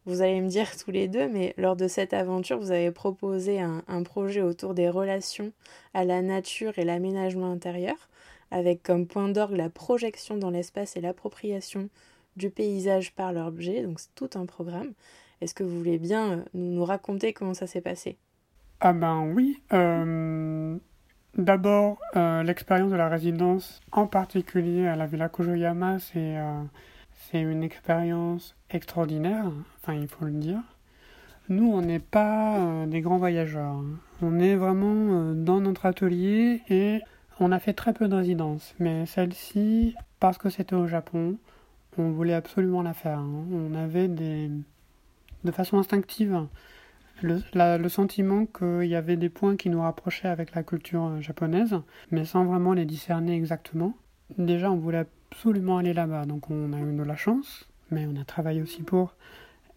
Vous 0.07 0.23
allez 0.23 0.41
me 0.41 0.49
dire 0.49 0.77
tous 0.77 0.93
les 0.93 1.09
deux, 1.09 1.29
mais 1.29 1.53
lors 1.59 1.77
de 1.77 1.89
cette 1.89 2.13
aventure, 2.15 2.59
vous 2.59 2.71
avez 2.71 2.93
proposé 2.93 3.61
un, 3.61 3.83
un 3.89 4.03
projet 4.05 4.41
autour 4.41 4.73
des 4.75 4.89
relations 4.89 5.53
à 5.95 6.05
la 6.05 6.23
nature 6.23 6.79
et 6.79 6.85
l'aménagement 6.85 7.51
intérieur, 7.51 8.09
avec 8.53 8.83
comme 8.85 9.07
point 9.09 9.29
d'orgue 9.29 9.57
la 9.57 9.69
projection 9.71 10.37
dans 10.37 10.51
l'espace 10.51 10.97
et 10.97 11.01
l'appropriation 11.01 11.89
du 12.37 12.51
paysage 12.51 13.15
par 13.15 13.33
l'objet, 13.33 13.83
donc 13.83 13.99
c'est 13.99 14.15
tout 14.15 14.31
un 14.35 14.47
programme. 14.47 14.93
Est-ce 15.41 15.55
que 15.55 15.65
vous 15.65 15.77
voulez 15.79 15.99
bien 15.99 16.45
nous 16.55 16.85
raconter 16.85 17.33
comment 17.33 17.55
ça 17.55 17.67
s'est 17.67 17.81
passé? 17.81 18.17
Ah 18.81 18.93
ben 18.93 19.33
oui. 19.35 19.63
Euh, 19.73 20.77
d'abord, 21.37 21.99
euh, 22.17 22.43
l'expérience 22.43 22.91
de 22.91 22.97
la 22.97 23.09
résidence, 23.09 23.81
en 23.93 24.07
particulier 24.07 24.87
à 24.87 24.97
la 24.97 25.07
Villa 25.07 25.29
Kujoyama, 25.29 25.99
c'est 25.99 26.37
euh, 26.37 26.63
une 27.33 27.63
expérience 27.63 28.55
extraordinaire, 28.71 29.51
enfin 29.81 29.95
il 29.95 30.09
faut 30.09 30.27
le 30.27 30.33
dire. 30.33 30.61
Nous, 31.49 31.71
on 31.73 31.81
n'est 31.81 32.01
pas 32.01 32.87
des 32.87 33.01
grands 33.01 33.19
voyageurs. 33.19 33.81
On 34.21 34.41
est 34.41 34.57
vraiment 34.57 35.33
dans 35.33 35.61
notre 35.61 35.87
atelier 35.87 36.63
et 36.69 37.01
on 37.39 37.53
a 37.53 37.61
fait 37.61 37.73
très 37.73 37.93
peu 37.93 38.09
de 38.09 38.17
résidences. 38.17 38.75
Mais 38.81 39.07
celle-ci, 39.07 39.95
parce 40.19 40.39
que 40.39 40.51
c'était 40.51 40.75
au 40.75 40.89
Japon, 40.89 41.37
on 41.99 42.11
voulait 42.11 42.35
absolument 42.35 42.83
la 42.83 42.95
faire. 42.95 43.21
Hein. 43.21 43.45
On 43.53 43.75
avait 43.75 44.09
des... 44.09 44.51
de 45.45 45.51
façon 45.53 45.79
instinctive 45.79 46.47
le, 47.23 47.41
le 47.55 47.89
sentiment 47.89 48.47
qu'il 48.47 48.89
y 48.89 48.95
avait 48.95 49.17
des 49.17 49.29
points 49.29 49.57
qui 49.57 49.71
nous 49.71 49.81
rapprochaient 49.81 50.29
avec 50.29 50.55
la 50.55 50.63
culture 50.63 51.05
euh, 51.05 51.21
japonaise, 51.21 51.77
mais 52.11 52.25
sans 52.25 52.45
vraiment 52.45 52.73
les 52.73 52.85
discerner 52.85 53.35
exactement. 53.35 53.95
Déjà, 54.39 54.71
on 54.71 54.77
voulait 54.77 55.07
absolument 55.31 55.79
aller 55.79 55.93
là-bas, 55.93 56.27
donc 56.27 56.51
on 56.51 56.73
a 56.73 56.81
eu 56.81 56.97
de 56.97 57.03
la 57.03 57.17
chance, 57.17 57.69
mais 57.91 58.07
on 58.07 58.21
a 58.21 58.25
travaillé 58.25 58.63
aussi 58.63 58.83
pour 58.83 59.15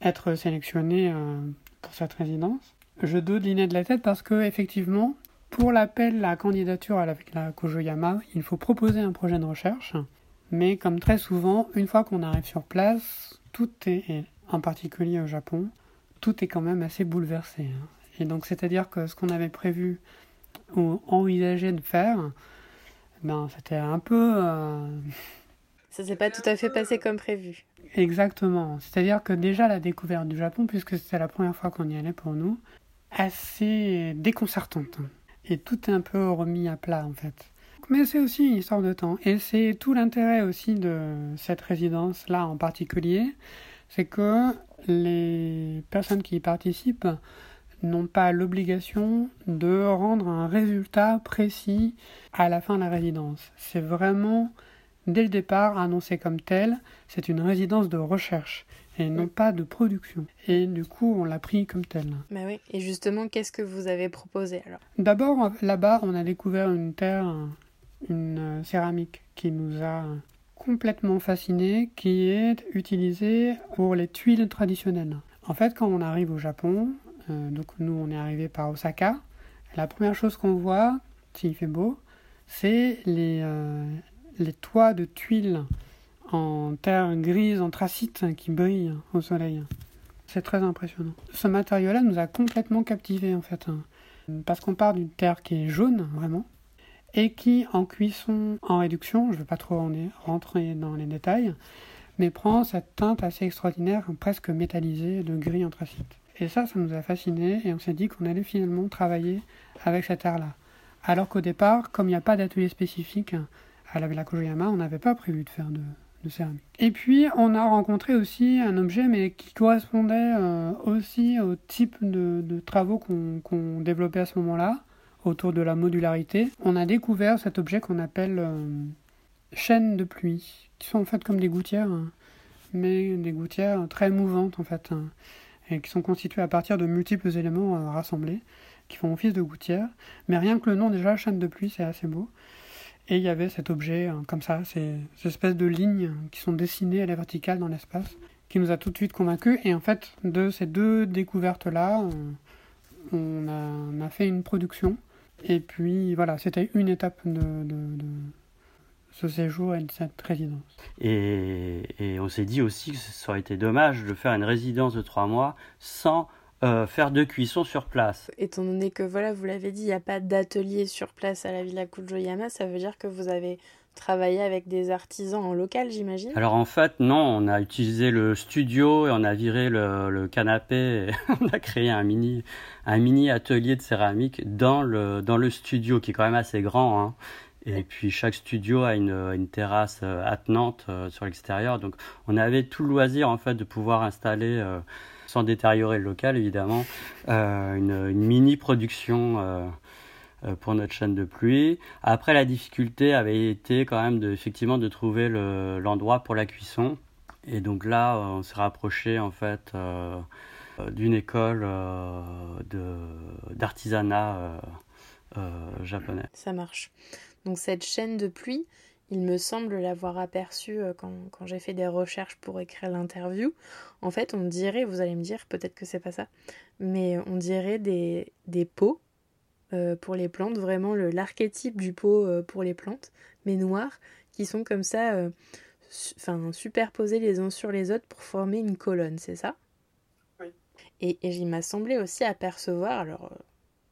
être 0.02 0.36
sélectionné 0.36 1.12
euh, 1.14 1.40
pour 1.82 1.94
cette 1.94 2.14
résidence. 2.14 2.76
Je 3.02 3.18
dodelinais 3.18 3.68
de 3.68 3.74
la 3.74 3.86
tête 3.86 4.02
parce 4.02 4.22
que, 4.22 4.42
effectivement, 4.42 5.16
pour 5.50 5.72
l'appel 5.72 6.24
à 6.26 6.36
candidature 6.36 6.98
la, 6.98 7.16
la 7.34 7.52
Kojoyama, 7.52 8.20
il 8.36 8.44
faut 8.44 8.58
proposer 8.58 9.00
un 9.00 9.12
projet 9.12 9.40
de 9.40 9.46
recherche, 9.46 9.96
mais 10.52 10.78
comme 10.78 11.00
très 11.00 11.18
souvent, 11.18 11.68
une 11.76 11.88
fois 11.88 12.04
qu'on 12.04 12.24
arrive 12.24 12.46
sur 12.46 12.64
place, 12.64 13.40
tout 13.52 13.70
est, 13.86 14.26
en 14.50 14.62
particulier 14.62 15.20
au 15.20 15.28
Japon, 15.28 15.70
tout 16.22 16.44
est 16.44 16.48
quand 16.48 16.62
même 16.62 16.82
assez 16.82 17.04
bouleversé. 17.04 17.64
Hein. 17.64 17.88
Et 18.20 18.26
donc, 18.26 18.46
c'est-à-dire 18.46 18.90
que 18.90 19.08
ce 19.08 19.16
qu'on 19.16 19.30
avait 19.30 19.50
prévu 19.50 20.00
ou 20.76 21.02
envisagé 21.08 21.72
de 21.72 21.82
faire, 21.82 22.32
ben, 23.24 23.48
c'était 23.56 23.76
un 23.76 24.00
peu... 24.00 24.44
Ça 25.90 26.04
s'est 26.04 26.16
pas 26.16 26.30
tout 26.30 26.42
à 26.46 26.56
fait 26.56 26.70
passé 26.70 27.00
comme 27.00 27.18
prévu. 27.18 27.66
Exactement. 27.96 28.78
C'est-à-dire 28.80 29.24
que 29.24 29.34
déjà 29.34 29.68
la 29.68 29.80
découverte 29.80 30.28
du 30.28 30.38
Japon, 30.38 30.68
puisque 30.68 30.98
c'était 30.98 31.20
la 31.20 31.28
première 31.28 31.56
fois 31.56 31.72
qu'on 31.72 31.90
y 31.90 31.98
allait 31.98 32.14
pour 32.14 32.34
nous, 32.34 32.60
assez 33.12 34.14
déconcertante. 34.16 35.00
Et 35.46 35.58
tout 35.58 35.90
est 35.90 35.94
un 35.94 36.02
peu 36.02 36.30
remis 36.30 36.68
à 36.68 36.78
plat 36.78 37.06
en 37.06 37.14
fait. 37.14 37.52
Mais 37.90 38.06
c'est 38.06 38.20
aussi 38.20 38.48
une 38.48 38.58
histoire 38.58 38.82
de 38.82 38.94
temps. 38.94 39.18
Et 39.24 39.40
c'est 39.40 39.76
tout 39.80 39.94
l'intérêt 39.94 40.42
aussi 40.42 40.76
de 40.76 41.34
cette 41.38 41.62
résidence-là 41.62 42.46
en 42.46 42.56
particulier, 42.56 43.36
c'est 43.90 44.06
que 44.06 44.54
les 44.88 45.84
personnes 45.90 46.24
qui 46.24 46.38
y 46.38 46.40
participent 46.40 47.08
n'ont 47.84 48.08
pas 48.08 48.32
l'obligation 48.32 49.30
de 49.48 49.86
rendre 49.86 50.28
un 50.28 50.48
résultat 50.48 51.22
précis 51.24 51.96
à 52.34 52.50
la 52.50 52.62
fin 52.62 52.76
de 52.76 52.82
la 52.82 52.90
résidence. 52.90 53.52
C'est 53.58 53.82
vraiment, 53.82 54.52
dès 55.08 55.24
le 55.24 55.30
départ, 55.30 55.78
annoncé 55.78 56.18
comme 56.18 56.42
tel, 56.42 56.78
c'est 57.08 57.30
une 57.30 57.42
résidence 57.42 57.90
de 57.90 57.98
recherche 57.98 58.66
et 58.98 59.10
non 59.10 59.28
pas 59.28 59.54
de 59.54 59.64
production. 59.64 60.26
Et 60.48 60.68
du 60.68 60.84
coup, 60.84 61.16
on 61.18 61.24
l'a 61.24 61.40
pris 61.40 61.66
comme 61.66 61.86
tel. 61.86 62.08
Bah 62.32 62.42
oui. 62.46 62.60
Et 62.72 62.82
justement, 62.82 63.30
qu'est-ce 63.30 63.52
que 63.52 63.62
vous 63.62 63.88
avez 63.88 64.10
proposé 64.10 64.62
alors? 64.66 64.80
D'abord, 64.98 65.52
là-bas, 65.62 66.00
on 66.04 66.14
a 66.14 66.24
découvert 66.26 66.70
une 66.70 66.94
terre, 66.94 67.34
une 68.10 68.62
céramique 68.66 69.22
qui 69.36 69.52
nous 69.52 69.82
a 69.82 70.04
complètement 70.60 71.20
fasciné, 71.20 71.90
qui 71.96 72.30
est 72.30 72.64
utilisée 72.74 73.56
pour 73.74 73.96
les 73.96 74.08
tuiles 74.08 74.48
traditionnelles. 74.48 75.18
En 75.48 75.56
fait, 75.56 75.74
quand 75.76 75.88
on 75.88 76.02
arrive 76.02 76.32
au 76.32 76.38
Japon, 76.38 76.90
euh, 77.32 77.50
donc 77.50 77.68
nous 77.80 77.94
on 77.94 78.12
est 78.12 78.18
arrivé 78.18 78.48
par 78.50 78.70
Osaka, 78.70 79.16
la 79.76 79.88
première 79.88 80.14
chose 80.14 80.38
qu'on 80.38 80.56
voit, 80.56 81.00
s'il 81.34 81.56
fait 81.56 81.66
beau, 81.66 81.98
c'est 82.46 83.00
les, 83.06 83.40
euh, 83.42 83.90
les 84.38 84.54
toits 84.54 84.94
de 84.94 85.06
tuiles 85.06 85.64
en 86.32 86.76
terre 86.76 87.16
grise, 87.16 87.62
anthracite, 87.62 88.36
qui 88.36 88.52
brillent 88.52 88.94
au 89.14 89.22
soleil. 89.22 89.64
C'est 90.28 90.42
très 90.44 90.62
impressionnant. 90.62 91.14
Ce 91.34 91.48
matériau-là 91.48 92.02
nous 92.02 92.20
a 92.20 92.28
complètement 92.28 92.84
captivés 92.84 93.34
en 93.34 93.42
fait. 93.42 93.68
Hein. 93.68 93.80
Parce 94.46 94.60
qu'on 94.60 94.76
part 94.76 94.94
d'une 94.94 95.10
terre 95.10 95.42
qui 95.42 95.64
est 95.64 95.70
jaune, 95.70 96.08
vraiment, 96.14 96.46
et 97.14 97.32
qui, 97.32 97.66
en 97.74 97.86
cuisson 97.86 98.58
en 98.62 98.80
réduction, 98.80 99.28
je 99.28 99.34
ne 99.34 99.40
vais 99.40 99.46
pas 99.46 99.58
trop 99.58 99.80
en 99.80 99.92
rentrer 100.26 100.74
dans 100.74 100.96
les 100.96 101.06
détails, 101.06 101.54
mais 102.18 102.30
prend 102.30 102.64
cette 102.64 102.96
teinte 102.96 103.24
assez 103.24 103.46
extraordinaire, 103.46 104.06
presque 104.20 104.50
métallisée, 104.50 105.24
de 105.24 105.36
gris 105.36 105.66
anthracite. 105.66 106.18
Et 106.40 106.48
ça, 106.48 106.66
ça 106.66 106.80
nous 106.80 106.94
a 106.94 107.02
fascinés, 107.02 107.62
et 107.66 107.74
on 107.74 107.80
s'est 107.80 107.94
dit 107.94 108.08
qu'on 108.08 108.26
allait 108.26 108.44
finalement 108.44 108.88
travailler 108.88 109.42
avec 109.84 110.06
cette 110.06 110.22
terre-là. 110.22 110.56
Alors 111.04 111.28
qu'au 111.28 111.42
départ, 111.42 111.92
comme 111.92 112.08
il 112.08 112.12
n'y 112.12 112.16
a 112.16 112.22
pas 112.22 112.38
d'atelier 112.38 112.70
spécifique 112.70 113.36
à 113.92 114.00
la 114.00 114.08
Villa 114.08 114.24
Kojoyama, 114.24 114.70
on 114.70 114.78
n'avait 114.78 115.00
pas 115.00 115.16
prévu 115.16 115.44
de 115.44 115.50
faire 115.50 115.70
de, 115.70 115.82
de 116.24 116.30
céramique. 116.30 116.64
Et 116.80 116.92
puis 116.92 117.28
on 117.36 117.56
a 117.56 117.64
rencontré 117.64 118.16
aussi 118.16 118.60
un 118.60 118.78
objet 118.78 119.08
mais 119.08 119.32
qui 119.32 119.54
correspondait 119.54 120.34
euh, 120.38 120.72
aussi 120.84 121.40
au 121.40 121.56
type 121.56 121.96
de, 122.02 122.60
travaux 122.66 123.00
qu'on 123.00 123.82
développait 123.82 124.22
à 124.22 124.26
ce 124.26 124.38
moment-là 124.40 124.80
autour 125.30 125.54
de 125.54 125.62
la 125.62 125.76
modularité. 125.76 126.50
On 126.64 126.76
a 126.76 126.86
découvert 126.86 127.40
cet 127.40 127.60
objet 127.60 127.80
qu'on 127.80 128.00
appelle 128.00 128.40
euh, 128.40 128.84
chaînes 129.54 129.98
de 129.98 130.04
pluie, 130.04 130.70
qui 130.80 130.88
sont 130.88 131.00
en 131.00 131.06
fait 131.06 131.24
comme 131.24 131.40
des 131.40 131.50
gouttières, 131.50 131.90
hein, 131.90 132.12
mais 132.74 133.16
des 133.16 133.32
gouttières 133.32 133.88
très 133.90 134.10
mouvantes 134.10 134.60
en 134.60 134.64
fait, 134.64 134.92
hein, 134.92 135.06
et 135.70 135.80
qui 135.80 135.90
sont 135.90 136.02
constituées 136.02 136.42
à 136.42 136.48
partir 136.48 136.78
de 136.78 136.86
multiples 136.86 137.36
éléments 137.38 137.78
euh, 137.78 137.90
rassemblés, 137.90 138.42
qui 138.88 138.98
font 138.98 139.14
office 139.14 139.34
de 139.34 139.42
gouttières. 139.42 139.88
Mais 140.28 140.38
rien 140.38 140.60
que 140.60 140.70
le 140.70 140.76
nom 140.76 140.90
déjà, 140.90 141.16
chaîne 141.16 141.40
de 141.40 141.48
pluie, 141.48 141.70
c'est 141.70 141.84
assez 141.84 142.08
beau. 142.08 142.30
Et 143.08 143.18
il 143.18 143.24
y 143.24 143.30
avait 143.30 143.50
cet 143.50 143.72
objet, 143.72 144.06
hein, 144.06 144.24
comme 144.28 144.44
ça, 144.44 144.64
ces, 144.66 144.96
espèces 145.26 145.56
de 145.56 145.66
lignes 145.66 146.12
qui 146.32 146.42
sont 146.42 146.54
dessinées 146.54 147.02
à 147.02 147.06
la 147.08 147.16
verticale 147.16 147.58
dans 147.58 147.68
l'espace, 147.68 148.18
qui 148.50 148.60
nous 148.60 148.70
a 148.70 148.78
tout 148.78 148.92
de 148.92 148.98
suite 148.98 149.14
convaincus. 149.14 149.60
Et 149.64 149.74
en 149.74 149.80
fait, 149.80 150.12
de 150.24 150.52
ces 150.52 150.68
deux 150.68 151.08
découvertes-là, 151.08 152.04
on, 153.12 154.02
a, 154.02 154.10
fait 154.10 154.28
une 154.28 154.44
production. 154.44 154.96
Et 155.44 155.60
puis 155.60 156.16
voilà, 156.16 156.38
c'était 156.38 156.70
une 156.74 156.90
étape 156.90 157.20
de, 157.26 157.66
ce 159.12 159.28
séjour 159.28 159.76
et 159.76 159.82
de 159.82 159.92
cette 159.92 160.22
résidence. 160.22 160.78
Et, 161.02 161.84
et 162.00 162.20
on 162.20 162.30
s'est 162.30 162.46
dit 162.46 162.62
aussi 162.62 162.92
que 162.92 162.98
ça 162.98 163.32
aurait 163.32 163.40
été 163.40 163.58
dommage 163.58 164.04
de 164.04 164.14
faire 164.14 164.34
une 164.34 164.44
résidence 164.44 164.94
de 164.94 165.02
trois 165.02 165.28
mois 165.28 165.56
sans 165.80 166.28
euh, 166.62 166.88
faire 166.88 167.12
de 167.12 167.24
cuisson 167.24 167.64
sur 167.64 167.86
place. 167.86 168.30
Étant 168.38 168.66
donné 168.66 168.92
que, 168.92 169.02
voilà, 169.02 169.32
vous 169.32 169.46
l'avez 169.46 169.72
dit, 169.72 169.84
il 169.84 169.86
n'y 169.86 169.94
a 169.94 170.02
pas 170.02 170.20
d'atelier 170.20 170.88
sur 170.88 171.08
place 171.14 171.46
à 171.46 171.54
la 171.54 171.64
Villa 171.64 171.86
Kujoyama, 171.86 172.50
ça 172.50 172.66
veut 172.66 172.80
dire 172.80 172.98
que 172.98 173.08
vous 173.08 173.30
avez 173.30 173.60
travaillé 174.00 174.42
avec 174.42 174.68
des 174.68 174.90
artisans 174.90 175.44
en 175.44 175.54
local, 175.54 175.92
j'imagine? 175.92 176.32
Alors 176.36 176.56
en 176.56 176.66
fait, 176.66 177.00
non, 177.00 177.18
on 177.18 177.48
a 177.48 177.62
utilisé 177.62 178.10
le 178.10 178.34
studio 178.34 179.08
et 179.08 179.12
on 179.12 179.24
a 179.24 179.34
viré 179.34 179.70
le, 179.70 180.28
canapé 180.32 180.76
et 180.76 181.12
on 181.42 181.48
a 181.50 181.60
créé 181.60 181.90
un 181.90 182.04
mini, 182.04 182.44
un 182.86 182.98
mini 182.98 183.30
atelier 183.30 183.76
de 183.76 183.82
céramique 183.82 184.42
dans 184.46 184.82
le, 184.82 185.22
dans 185.22 185.38
le 185.38 185.50
studio 185.50 186.00
qui 186.00 186.12
est 186.12 186.14
quand 186.14 186.26
même 186.26 186.34
assez 186.34 186.62
grand. 186.62 187.02
Hein. 187.02 187.14
Et 187.66 187.84
puis 187.84 188.10
chaque 188.10 188.34
studio 188.34 188.84
a 188.84 188.96
une, 188.96 189.12
une 189.12 189.48
terrasse 189.48 190.00
euh, 190.02 190.24
attenante 190.26 190.86
euh, 190.90 191.10
sur 191.10 191.26
l'extérieur. 191.26 191.78
Donc 191.78 191.96
on 192.28 192.38
avait 192.38 192.64
tout 192.64 192.84
le 192.84 192.90
loisir 192.90 193.30
en 193.30 193.38
fait 193.38 193.54
de 193.54 193.64
pouvoir 193.64 194.04
installer 194.04 194.64
sans 195.30 195.44
détériorer 195.44 196.00
le 196.00 196.06
local 196.06 196.38
évidemment, 196.38 196.86
euh, 197.28 197.76
une, 197.76 198.12
mini 198.14 198.58
production 198.58 199.40
euh, 199.40 199.42
euh, 199.44 199.68
pour 200.60 200.76
notre 200.76 200.94
chaîne 200.94 201.16
de 201.16 201.24
pluie. 201.24 201.80
Après, 202.04 202.34
la 202.34 202.46
difficulté 202.46 203.14
avait 203.14 203.50
été 203.50 203.86
quand 203.86 204.02
même 204.02 204.20
de, 204.20 204.32
effectivement 204.32 204.78
de 204.78 204.88
trouver 204.88 205.30
l'endroit 205.30 206.24
pour 206.24 206.36
la 206.36 206.46
cuisson. 206.46 206.98
Et 207.46 207.62
donc 207.62 207.86
là, 207.86 208.18
on 208.18 208.44
s'est 208.44 208.56
rapproché 208.56 209.20
en 209.20 209.32
fait 209.32 209.74
d'une 210.92 211.14
école 211.14 211.68
d'artisanat 213.56 214.62
japonais. 215.84 216.26
Ça 216.34 216.54
marche. 216.54 216.92
Donc 217.46 217.58
cette 217.58 217.84
chaîne 217.84 218.18
de 218.18 218.28
pluie, 218.28 218.66
il 219.12 219.22
me 219.22 219.38
semble 219.38 219.80
l'avoir 219.80 220.18
aperçu 220.18 220.80
euh, 220.80 220.94
quand, 220.94 221.46
j'ai 221.46 221.60
fait 221.60 221.74
des 221.74 221.88
recherches 221.88 222.36
pour 222.38 222.60
écrire 222.60 222.90
l'interview. 222.90 223.54
En 224.02 224.12
fait, 224.12 224.34
on 224.34 224.44
dirait, 224.44 224.84
vous 224.84 225.02
allez 225.02 225.16
me 225.16 225.24
dire, 225.24 225.46
peut-être 225.48 225.76
que 225.76 225.86
c'est 225.86 226.00
pas 226.00 226.12
ça, 226.12 226.28
mais 226.80 227.18
on 227.26 227.36
dirait 227.36 227.80
des, 227.80 228.32
des 228.48 228.66
pots 228.66 229.00
euh, 229.74 229.96
pour 229.96 230.16
les 230.16 230.30
plantes, 230.30 230.58
vraiment 230.58 230.96
l'archétype 230.96 231.80
du 231.80 231.94
pot 231.94 232.26
euh, 232.26 232.42
pour 232.42 232.64
les 232.64 232.74
plantes, 232.74 233.12
mais 233.46 233.56
noirs, 233.56 234.00
qui 234.32 234.46
sont 234.46 234.64
comme 234.64 234.84
ça, 234.84 235.30
enfin, 236.18 236.52
superposés 236.52 237.20
les 237.20 237.40
uns 237.40 237.50
sur 237.50 237.72
les 237.72 237.92
autres 237.92 238.06
pour 238.08 238.22
former 238.22 238.60
une 238.60 238.78
colonne, 238.78 239.18
c'est 239.18 239.36
ça? 239.36 239.56
Oui. 240.40 240.48
Et, 241.02 241.18
et 241.22 241.30
il 241.30 241.48
m'a 241.48 241.62
semblé 241.62 241.98
aussi 241.98 242.24
apercevoir, 242.24 243.00
alors 243.00 243.32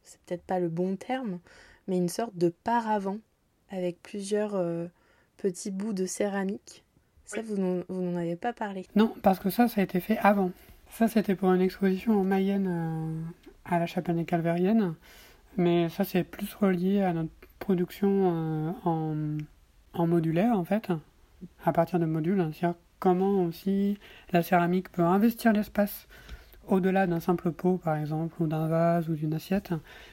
c'est 0.04 0.20
peut-être 0.22 0.44
pas 0.44 0.60
le 0.60 0.70
bon 0.70 0.96
terme, 0.96 1.40
mais 1.88 1.98
une 1.98 2.10
sorte 2.10 2.36
de 2.38 2.50
paravent 2.50 3.20
avec 3.70 4.02
plusieurs 4.02 4.62
petits 5.36 5.72
bouts 5.72 5.94
de 5.94 6.06
céramique. 6.06 6.84
Ça, 7.26 7.42
vous 7.42 7.58
n'en 7.58 8.16
avez 8.16 8.38
pas 8.38 8.54
parlé? 8.54 8.86
Non, 8.96 9.13
parce 9.22 9.40
que 9.40 9.50
ça, 9.50 9.68
ça 9.68 9.82
a 9.82 9.84
été 9.84 10.00
fait 10.00 10.18
avant. 10.20 10.52
Ça, 10.92 11.10
c'était 11.10 11.36
pour 11.36 11.52
une 11.52 11.60
exposition 11.60 12.18
en 12.18 12.24
Mayenne 12.24 12.68
euh, 12.70 13.22
à 13.66 13.80
la 13.80 13.86
chapelle 13.86 14.16
des 14.16 14.24
Calvériennes. 14.24 14.96
Mais 15.58 15.89
ça, 15.89 16.04
c'est 16.04 16.24
plus 16.24 16.54
relié 16.54 17.02
à 17.02 17.13
notre 17.13 17.32
production 17.60 18.72
euh, 18.86 19.38
en, 19.93 20.08
modulaire, 20.08 20.58
en 20.58 20.63
fait, 20.63 20.89
à 21.65 21.74
partir 21.74 22.00
de 22.00 22.06
modules. 22.06 22.48
C'est-à-dire 22.54 22.78
comment 23.00 23.43
aussi 23.43 23.98
la 24.32 24.43
céramique 24.43 24.91
peut 24.91 25.04
investir 25.04 25.54
l'espace 25.54 26.08
au-delà 26.67 27.08
d'un 27.08 27.20
simple 27.20 27.52
pot, 27.52 27.78
par 27.84 27.96
exemple, 27.96 28.36
ou 28.41 28.48
d'un 28.48 28.67
vase 28.67 29.10
ou 29.10 29.15
d'une 29.15 29.34
assiette, 29.34 29.72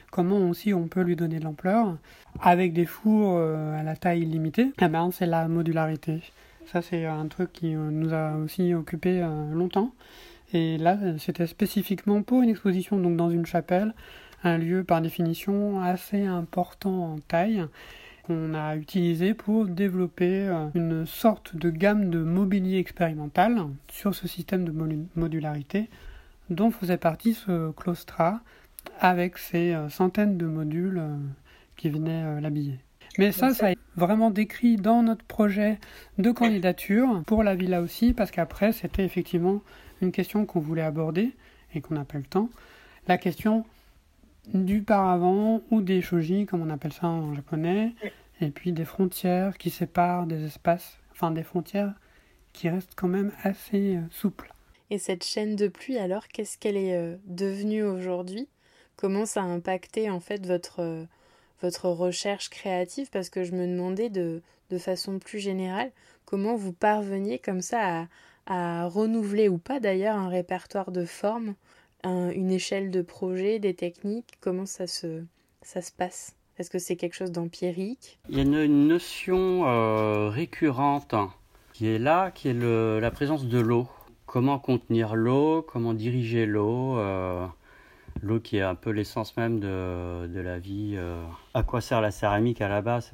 comment 0.09 0.49
aussi 0.49 0.73
on 0.73 0.87
peut 0.87 1.01
lui 1.01 1.15
donner 1.15 1.39
de 1.39 1.43
l'ampleur 1.43 1.97
avec 2.39 2.73
des 2.73 2.85
fours 2.85 3.35
euh, 3.37 3.79
à 3.79 3.83
la 3.83 3.95
taille 3.95 4.25
limitée 4.25 4.71
Eh 4.81 4.87
ben, 4.87 5.11
c'est 5.11 5.25
la 5.25 5.47
modularité. 5.47 6.21
Ça, 6.65 6.81
c'est 6.81 7.05
un 7.05 7.27
truc 7.27 7.51
qui 7.51 7.75
euh, 7.75 7.91
nous 7.91 8.13
a 8.13 8.35
aussi 8.37 8.73
occupé 8.73 9.23
longtemps. 9.53 9.91
Et 10.53 10.77
là, 10.77 10.97
c'était 11.17 11.47
spécifiquement 11.47 12.21
pour 12.21 12.41
une 12.41 12.49
exposition, 12.49 12.97
donc 12.97 13.17
dans 13.17 13.29
une 13.29 13.45
chapelle, 13.45 13.93
un 14.45 14.57
lieu 14.57 14.83
par 14.83 15.01
définition 15.01 15.81
assez 15.81 16.23
important 16.25 17.13
en 17.13 17.19
taille 17.19 17.65
qu'on 18.25 18.53
a 18.53 18.75
utilisé 18.75 19.33
pour 19.33 19.65
développer 19.65 20.49
une 20.73 21.05
sorte 21.05 21.55
de 21.55 21.69
gamme 21.69 22.09
de 22.09 22.19
mobilier 22.19 22.79
expérimental 22.79 23.59
sur 23.89 24.15
ce 24.15 24.27
système 24.27 24.65
de 24.65 24.73
modularité 25.15 25.89
dont 26.49 26.71
faisait 26.71 26.97
partie 26.97 27.33
ce 27.33 27.71
claustra 27.71 28.41
avec 28.99 29.37
ses 29.37 29.73
euh, 29.73 29.89
centaines 29.89 30.37
de 30.37 30.45
modules 30.45 30.99
euh, 30.99 31.17
qui 31.75 31.89
venaient 31.89 32.23
euh, 32.23 32.39
l'habiller. 32.39 32.79
Mais 33.17 33.31
ça, 33.31 33.53
ça 33.53 33.71
est 33.71 33.77
vraiment 33.95 34.29
décrit 34.29 34.75
dans 34.75 35.01
notre 35.01 35.23
projet 35.23 35.79
de 36.17 36.31
candidature 36.31 37.23
pour 37.25 37.43
la 37.43 37.55
villa 37.55 37.81
aussi, 37.81 38.13
parce 38.13 38.29
qu'après, 38.29 38.73
c'était 38.73 39.05
effectivement 39.05 39.61
une 40.01 40.11
question 40.11 40.45
qu'on 40.45 40.59
voulait 40.59 40.81
aborder 40.81 41.31
et 41.73 41.81
qu'on 41.81 41.95
n'a 41.95 42.03
pas 42.03 42.17
le 42.17 42.25
temps. 42.25 42.49
La 43.07 43.17
question 43.17 43.65
du 44.53 44.81
paravent 44.83 45.61
ou 45.71 45.81
des 45.81 46.01
shoji, 46.01 46.45
comme 46.45 46.61
on 46.61 46.69
appelle 46.69 46.93
ça 46.93 47.07
en 47.07 47.33
japonais, 47.33 47.93
et 48.41 48.49
puis 48.49 48.71
des 48.71 48.85
frontières 48.85 49.57
qui 49.57 49.69
séparent 49.69 50.25
des 50.25 50.45
espaces, 50.45 50.97
enfin 51.11 51.31
des 51.31 51.43
frontières 51.43 51.93
qui 52.53 52.69
restent 52.69 52.95
quand 52.95 53.07
même 53.07 53.31
assez 53.43 53.97
euh, 53.97 54.01
souples. 54.11 54.53
Et 54.89 54.97
cette 54.97 55.23
chaîne 55.23 55.55
de 55.55 55.67
pluie, 55.67 55.97
alors, 55.97 56.27
qu'est-ce 56.27 56.57
qu'elle 56.57 56.77
est 56.77 56.95
euh, 56.95 57.17
devenue 57.25 57.83
aujourd'hui? 57.83 58.47
Comment 58.95 59.25
ça 59.25 59.41
a 59.41 59.45
impacté 59.45 60.09
en 60.09 60.19
fait 60.19 60.45
votre, 60.45 60.81
euh, 60.81 61.05
votre 61.61 61.89
recherche 61.89 62.49
créative? 62.49 63.09
Parce 63.11 63.29
que 63.29 63.43
je 63.43 63.51
me 63.51 63.67
demandais 63.67 64.09
de, 64.09 64.41
de 64.69 64.77
façon 64.77 65.19
plus 65.19 65.39
générale 65.39 65.91
comment 66.25 66.55
vous 66.55 66.73
parveniez 66.73 67.39
comme 67.39 67.61
ça 67.61 68.01
à, 68.01 68.07
à 68.45 68.87
renouveler 68.87 69.49
ou 69.49 69.57
pas 69.57 69.79
d'ailleurs 69.79 70.15
un 70.15 70.29
répertoire 70.29 70.91
de 70.91 71.05
formes, 71.05 71.55
une 72.03 72.51
échelle 72.51 72.91
de 72.91 73.01
projet, 73.01 73.59
des 73.59 73.73
techniques, 73.73 74.33
comment 74.39 74.65
ça 74.65 74.85
se, 74.87 75.23
ça 75.61 75.81
se 75.81 75.91
passe? 75.91 76.35
Est-ce 76.57 76.69
que 76.69 76.79
c'est 76.79 76.95
quelque 76.95 77.15
chose 77.15 77.31
d'empirique? 77.31 78.19
Il 78.29 78.37
y 78.37 78.39
a 78.39 78.43
une, 78.43 78.87
notion 78.87 79.67
euh, 79.67 80.29
récurrente 80.29 81.15
qui 81.73 81.87
est 81.87 81.99
là, 81.99 82.31
qui 82.31 82.47
est 82.47 82.53
le, 82.53 82.99
la 82.99 83.11
présence 83.11 83.45
de 83.45 83.59
l'eau. 83.59 83.87
Comment 84.25 84.57
contenir 84.57 85.15
l'eau, 85.15 85.61
comment 85.61 85.93
diriger 85.93 86.45
l'eau, 86.45 86.97
euh, 86.97 87.45
l'eau 88.21 88.39
qui 88.39 88.57
est 88.57 88.61
un 88.61 88.75
peu 88.75 88.91
l'essence 88.91 89.35
même 89.35 89.59
de, 89.59 90.27
de, 90.27 90.39
la 90.39 90.57
vie. 90.57 90.93
Euh. 90.95 91.25
À 91.53 91.63
quoi 91.63 91.81
sert 91.81 91.99
la 91.99 92.11
céramique 92.11 92.61
à 92.61 92.69
la 92.69 92.81
base? 92.81 93.11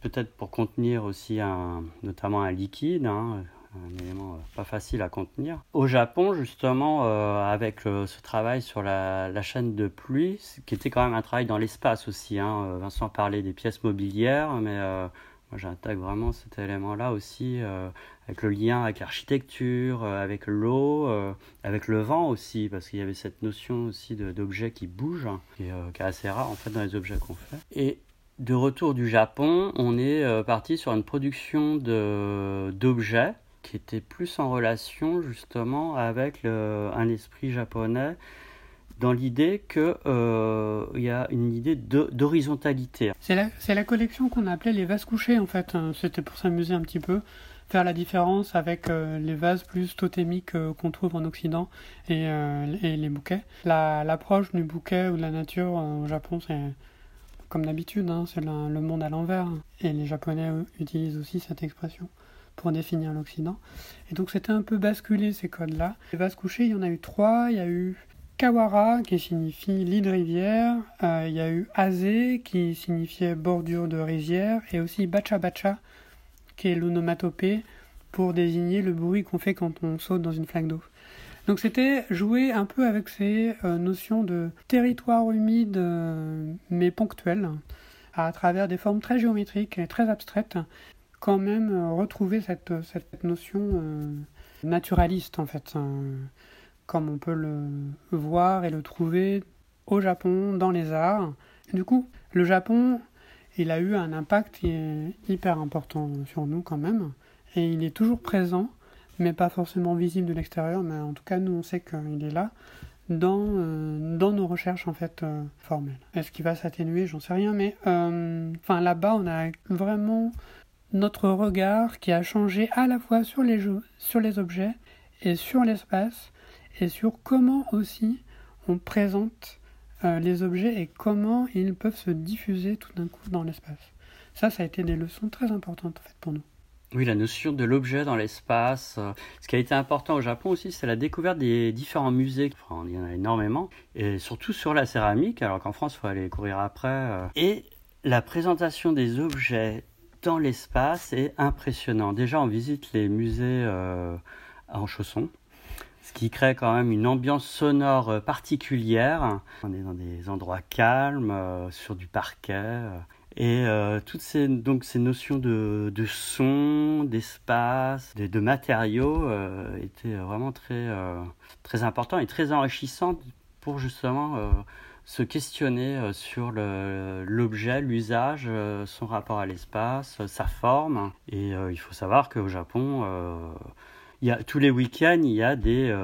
Peut-être 0.00 0.32
pour 0.36 0.50
contenir 0.50 1.04
aussi 1.04 1.40
un, 1.40 1.82
notamment 2.04 2.42
un 2.42 2.52
liquide, 2.52 3.06
hein, 3.06 3.44
un 3.76 4.04
élément 4.04 4.34
euh, 4.34 4.38
pas 4.54 4.64
facile 4.64 5.02
à 5.02 5.08
contenir. 5.08 5.62
Au 5.72 5.86
Japon, 5.86 6.34
justement, 6.34 7.04
euh, 7.04 7.42
avec 7.42 7.80
ce 7.80 8.22
travail 8.22 8.62
sur 8.62 8.82
la, 8.82 9.42
chaîne 9.42 9.74
de 9.74 9.88
pluie, 9.88 10.40
qui 10.66 10.74
était 10.74 10.90
quand 10.90 11.04
même 11.04 11.14
un 11.14 11.22
travail 11.22 11.46
dans 11.46 11.58
l'espace 11.58 12.08
aussi. 12.08 12.38
Hein. 12.38 12.64
Euh, 12.64 12.78
Vincent 12.78 13.08
parlait 13.08 13.42
des 13.42 13.52
pièces 13.52 13.82
mobilières, 13.82 14.52
mais 14.54 14.78
moi 15.50 15.58
j'attaque 15.58 15.98
vraiment 15.98 16.32
cet 16.32 16.58
élément-là 16.58 17.12
aussi, 17.12 17.60
avec 18.26 18.42
le 18.42 18.50
lien 18.50 18.82
avec 18.82 18.98
l'architecture, 18.98 20.04
avec 20.04 20.46
l'eau, 20.46 21.08
avec 21.62 21.86
le 21.86 22.00
vent 22.00 22.28
aussi, 22.28 22.68
parce 22.70 22.88
qu'il 22.88 22.98
y 22.98 23.02
avait 23.02 23.14
cette 23.14 23.42
notion 23.42 23.86
aussi 23.86 24.16
d'objets 24.16 24.70
qui 24.70 24.86
bougent, 24.86 25.28
qui, 25.56 25.64
qui, 25.92 26.02
est 26.02 26.04
assez 26.04 26.30
rare 26.30 26.50
en 26.50 26.54
fait 26.54 26.70
dans 26.70 26.82
les 26.82 26.94
objets 26.94 27.18
qu'on 27.18 27.34
fait. 27.34 27.58
Et 27.72 28.00
de 28.38 28.54
retour 28.54 28.94
du 28.94 29.08
Japon, 29.08 29.72
on 29.76 29.98
est 29.98 30.42
parti 30.44 30.78
sur 30.78 30.92
une 30.92 31.04
production 31.04 31.76
d'objets 31.76 33.34
qui 33.64 33.76
était 33.76 34.00
plus 34.00 34.38
en 34.38 34.50
relation 34.50 35.22
justement 35.22 35.96
avec 35.96 36.44
un 36.44 37.08
esprit 37.08 37.50
japonais 37.50 38.16
dans 39.00 39.12
l'idée 39.12 39.62
qu'il 39.68 39.94
euh, 40.06 40.86
y 40.94 41.10
a 41.10 41.26
une 41.30 41.54
idée 41.54 41.74
d'horizontalité. 41.76 43.12
C'est 43.20 43.34
la, 43.34 43.48
la, 43.68 43.84
collection 43.84 44.28
qu'on 44.28 44.46
appelait 44.46 44.72
les 44.72 44.84
vases 44.84 45.04
couchés 45.04 45.38
en 45.38 45.46
fait. 45.46 45.74
Hein. 45.74 45.92
C'était 45.94 46.22
pour 46.22 46.36
s'amuser 46.36 46.74
un 46.74 46.80
petit 46.80 47.00
peu, 47.00 47.20
faire 47.68 47.84
la 47.84 47.92
différence 47.92 48.54
avec 48.54 48.88
euh, 48.88 49.18
les 49.18 49.34
vases 49.34 49.64
plus 49.64 49.96
totémiques 49.96 50.54
euh, 50.54 50.72
qu'on 50.74 50.90
trouve 50.90 51.16
en 51.16 51.24
Occident 51.24 51.68
et, 52.08 52.24
et 52.24 52.96
les 52.96 53.08
bouquets. 53.08 53.42
L'approche 53.64 54.52
du 54.52 54.62
bouquet 54.62 55.08
ou 55.08 55.16
de 55.16 55.22
la 55.22 55.30
nature 55.30 55.72
au 55.72 56.06
Japon, 56.06 56.40
c'est 56.40 56.60
comme 57.48 57.66
d'habitude, 57.66 58.10
hein, 58.10 58.24
c'est 58.26 58.40
le 58.40 58.80
monde 58.80 59.02
à 59.02 59.08
l'envers. 59.08 59.48
Et 59.80 59.92
les 59.92 60.06
Japonais 60.06 60.50
utilisent 60.80 61.16
aussi 61.16 61.40
cette 61.40 61.62
expression 61.62 62.08
pour 62.56 62.72
définir 62.72 63.12
l'Occident. 63.12 63.58
Et 64.10 64.14
donc 64.14 64.30
c'était 64.30 64.52
un 64.52 64.62
peu 64.62 64.78
basculé 64.78 65.32
ces 65.32 65.48
codes-là. 65.48 65.96
Les 66.12 66.18
vases 66.18 66.34
couchés, 66.34 66.64
il 66.64 66.70
y 66.70 66.74
en 66.74 66.82
a 66.82 66.88
eu 66.88 66.98
trois. 66.98 67.48
Il 67.50 67.56
y 67.56 67.60
a 67.60 67.66
eu 67.66 67.96
Kawara 68.36 69.00
qui 69.02 69.18
signifie 69.18 69.84
lit 69.84 70.00
de 70.00 70.10
rivière, 70.10 70.74
euh, 71.04 71.24
il 71.28 71.34
y 71.34 71.40
a 71.40 71.50
eu 71.50 71.68
Aze 71.74 72.42
qui 72.44 72.74
signifiait 72.74 73.36
bordure 73.36 73.86
de 73.86 73.96
rivière, 73.96 74.60
et 74.72 74.80
aussi 74.80 75.06
Bacha 75.06 75.38
Bacha 75.38 75.78
qui 76.56 76.68
est 76.68 76.74
l'onomatopée 76.74 77.62
pour 78.10 78.32
désigner 78.32 78.82
le 78.82 78.92
bruit 78.92 79.22
qu'on 79.22 79.38
fait 79.38 79.54
quand 79.54 79.82
on 79.84 79.98
saute 79.98 80.22
dans 80.22 80.32
une 80.32 80.46
flaque 80.46 80.66
d'eau. 80.66 80.82
Donc 81.46 81.60
c'était 81.60 82.06
jouer 82.10 82.50
un 82.50 82.64
peu 82.64 82.86
avec 82.86 83.08
ces 83.08 83.54
euh, 83.64 83.78
notions 83.78 84.24
de 84.24 84.50
territoire 84.66 85.30
humide 85.30 85.76
euh, 85.76 86.52
mais 86.70 86.90
ponctuel 86.90 87.50
à 88.14 88.32
travers 88.32 88.66
des 88.66 88.78
formes 88.78 89.00
très 89.00 89.18
géométriques 89.18 89.78
et 89.78 89.86
très 89.86 90.08
abstraites 90.08 90.58
quand 91.20 91.38
même 91.38 91.72
euh, 91.72 91.92
retrouver 91.92 92.40
cette, 92.40 92.72
cette 92.82 93.24
notion 93.24 93.60
euh, 93.62 94.14
naturaliste 94.62 95.38
en 95.38 95.46
fait, 95.46 95.72
hein, 95.74 95.90
comme 96.86 97.08
on 97.08 97.18
peut 97.18 97.34
le 97.34 97.66
voir 98.12 98.64
et 98.64 98.70
le 98.70 98.82
trouver 98.82 99.42
au 99.86 100.00
Japon 100.00 100.54
dans 100.54 100.70
les 100.70 100.92
arts. 100.92 101.32
Du 101.72 101.84
coup, 101.84 102.10
le 102.32 102.44
Japon, 102.44 103.00
il 103.56 103.70
a 103.70 103.78
eu 103.78 103.94
un 103.94 104.12
impact 104.12 104.60
hyper 105.28 105.58
important 105.58 106.10
sur 106.26 106.46
nous 106.46 106.62
quand 106.62 106.76
même, 106.76 107.12
et 107.56 107.70
il 107.70 107.84
est 107.84 107.94
toujours 107.94 108.20
présent, 108.20 108.68
mais 109.18 109.32
pas 109.32 109.48
forcément 109.48 109.94
visible 109.94 110.26
de 110.26 110.34
l'extérieur, 110.34 110.82
mais 110.82 110.98
en 110.98 111.12
tout 111.14 111.24
cas 111.24 111.38
nous 111.38 111.52
on 111.52 111.62
sait 111.62 111.80
qu'il 111.80 112.22
est 112.24 112.30
là 112.32 112.50
dans, 113.08 113.46
euh, 113.46 114.16
dans 114.18 114.32
nos 114.32 114.46
recherches 114.46 114.88
en 114.88 114.94
fait 114.94 115.24
formelles. 115.58 116.00
Est-ce 116.14 116.32
qu'il 116.32 116.44
va 116.44 116.54
s'atténuer? 116.54 117.06
J'en 117.06 117.20
sais 117.20 117.34
rien, 117.34 117.52
mais 117.52 117.76
là-bas 117.84 119.14
on 119.14 119.26
a 119.26 119.50
vraiment 119.68 120.32
notre 120.94 121.28
regard 121.28 121.98
qui 121.98 122.12
a 122.12 122.22
changé 122.22 122.70
à 122.72 122.86
la 122.86 122.98
fois 122.98 123.24
sur 123.24 123.42
les, 123.42 123.60
sur 123.98 124.20
les 124.20 124.38
objets 124.38 124.72
et 125.22 125.34
sur 125.34 125.62
l'espace 125.64 126.32
et 126.80 126.88
sur 126.88 127.12
comment 127.22 127.66
aussi 127.72 128.22
on 128.68 128.78
présente 128.78 129.60
euh, 130.04 130.20
les 130.20 130.42
objets 130.42 130.80
et 130.80 130.86
comment 130.86 131.46
ils 131.54 131.74
peuvent 131.74 131.96
se 131.96 132.10
diffuser 132.10 132.76
tout 132.76 132.92
d'un 132.94 133.08
coup 133.08 133.28
dans 133.28 133.42
l'espace. 133.42 133.92
Ça, 134.34 134.50
ça 134.50 134.62
a 134.62 134.66
été 134.66 134.82
des 134.82 134.96
leçons 134.96 135.28
très 135.28 135.50
importantes 135.50 135.98
en 135.98 136.08
fait 136.08 136.16
pour 136.20 136.32
nous. 136.32 136.42
Oui, 136.94 137.04
la 137.04 137.16
notion 137.16 137.52
de 137.52 137.64
l'objet 137.64 138.04
dans 138.04 138.14
l'espace. 138.14 138.96
Euh, 138.98 139.12
ce 139.40 139.48
qui 139.48 139.56
a 139.56 139.58
été 139.58 139.74
important 139.74 140.14
au 140.14 140.20
Japon 140.20 140.50
aussi, 140.50 140.70
c'est 140.70 140.86
la 140.86 140.94
découverte 140.94 141.38
des 141.38 141.72
différents 141.72 142.12
musées. 142.12 142.52
Enfin, 142.68 142.84
il 142.86 142.94
y 142.94 142.98
en 142.98 143.04
a 143.04 143.12
énormément. 143.12 143.68
Et 143.96 144.18
surtout 144.18 144.52
sur 144.52 144.74
la 144.74 144.86
céramique, 144.86 145.42
alors 145.42 145.58
qu'en 145.58 145.72
France, 145.72 145.94
il 145.96 145.98
faut 145.98 146.06
aller 146.06 146.28
courir 146.28 146.60
après. 146.60 146.88
Euh. 146.88 147.26
Et 147.34 147.64
la 148.04 148.22
présentation 148.22 148.92
des 148.92 149.18
objets 149.18 149.82
dans 150.24 150.38
l'espace 150.38 151.12
est 151.12 151.34
impressionnant. 151.36 152.14
Déjà, 152.14 152.40
on 152.40 152.46
visite 152.46 152.92
les 152.94 153.08
musées 153.08 153.44
euh, 153.44 154.16
en 154.68 154.86
chaussons, 154.86 155.28
ce 156.02 156.14
qui 156.14 156.30
crée 156.30 156.54
quand 156.54 156.72
même 156.72 156.90
une 156.90 157.06
ambiance 157.06 157.44
sonore 157.46 158.08
euh, 158.08 158.20
particulière. 158.20 159.40
On 159.62 159.72
est 159.72 159.82
dans 159.82 159.92
des 159.92 160.30
endroits 160.30 160.62
calmes, 160.62 161.30
euh, 161.30 161.70
sur 161.70 161.94
du 161.94 162.06
parquet. 162.06 162.80
et 163.36 163.66
toutes 164.06 164.22
ces, 164.22 164.48
donc, 164.48 164.84
ces 164.84 164.98
notions 164.98 165.36
de, 165.36 165.92
de 165.94 166.06
son, 166.06 167.04
d'espace, 167.04 168.14
de, 168.14 168.26
de, 168.26 168.40
matériaux 168.40 169.28
étaient 169.82 170.14
vraiment 170.14 170.52
très, 170.52 170.88
très 171.62 171.82
importantes 171.82 172.22
et 172.22 172.26
très 172.26 172.52
enrichissantes 172.52 173.20
pour 173.60 173.78
justement 173.78 174.38
se 175.04 175.22
questionner 175.22 175.96
euh, 175.96 176.12
sur 176.12 176.50
l'objet, 176.50 177.80
l'usage, 177.80 178.46
euh, 178.48 178.86
son 178.86 179.06
rapport 179.06 179.38
à 179.38 179.46
l'espace, 179.46 180.18
euh, 180.20 180.26
sa 180.26 180.46
forme. 180.46 181.12
Et 181.30 181.50
il 181.50 181.76
faut 181.76 181.94
savoir 181.94 182.28
qu'au 182.28 182.48
Japon, 182.48 183.04
il 184.22 184.28
y 184.28 184.30
a, 184.30 184.42
tous 184.42 184.58
les 184.58 184.70
week-ends, 184.70 185.20
il 185.22 185.32
y 185.32 185.42
a 185.42 185.56
des, 185.56 185.94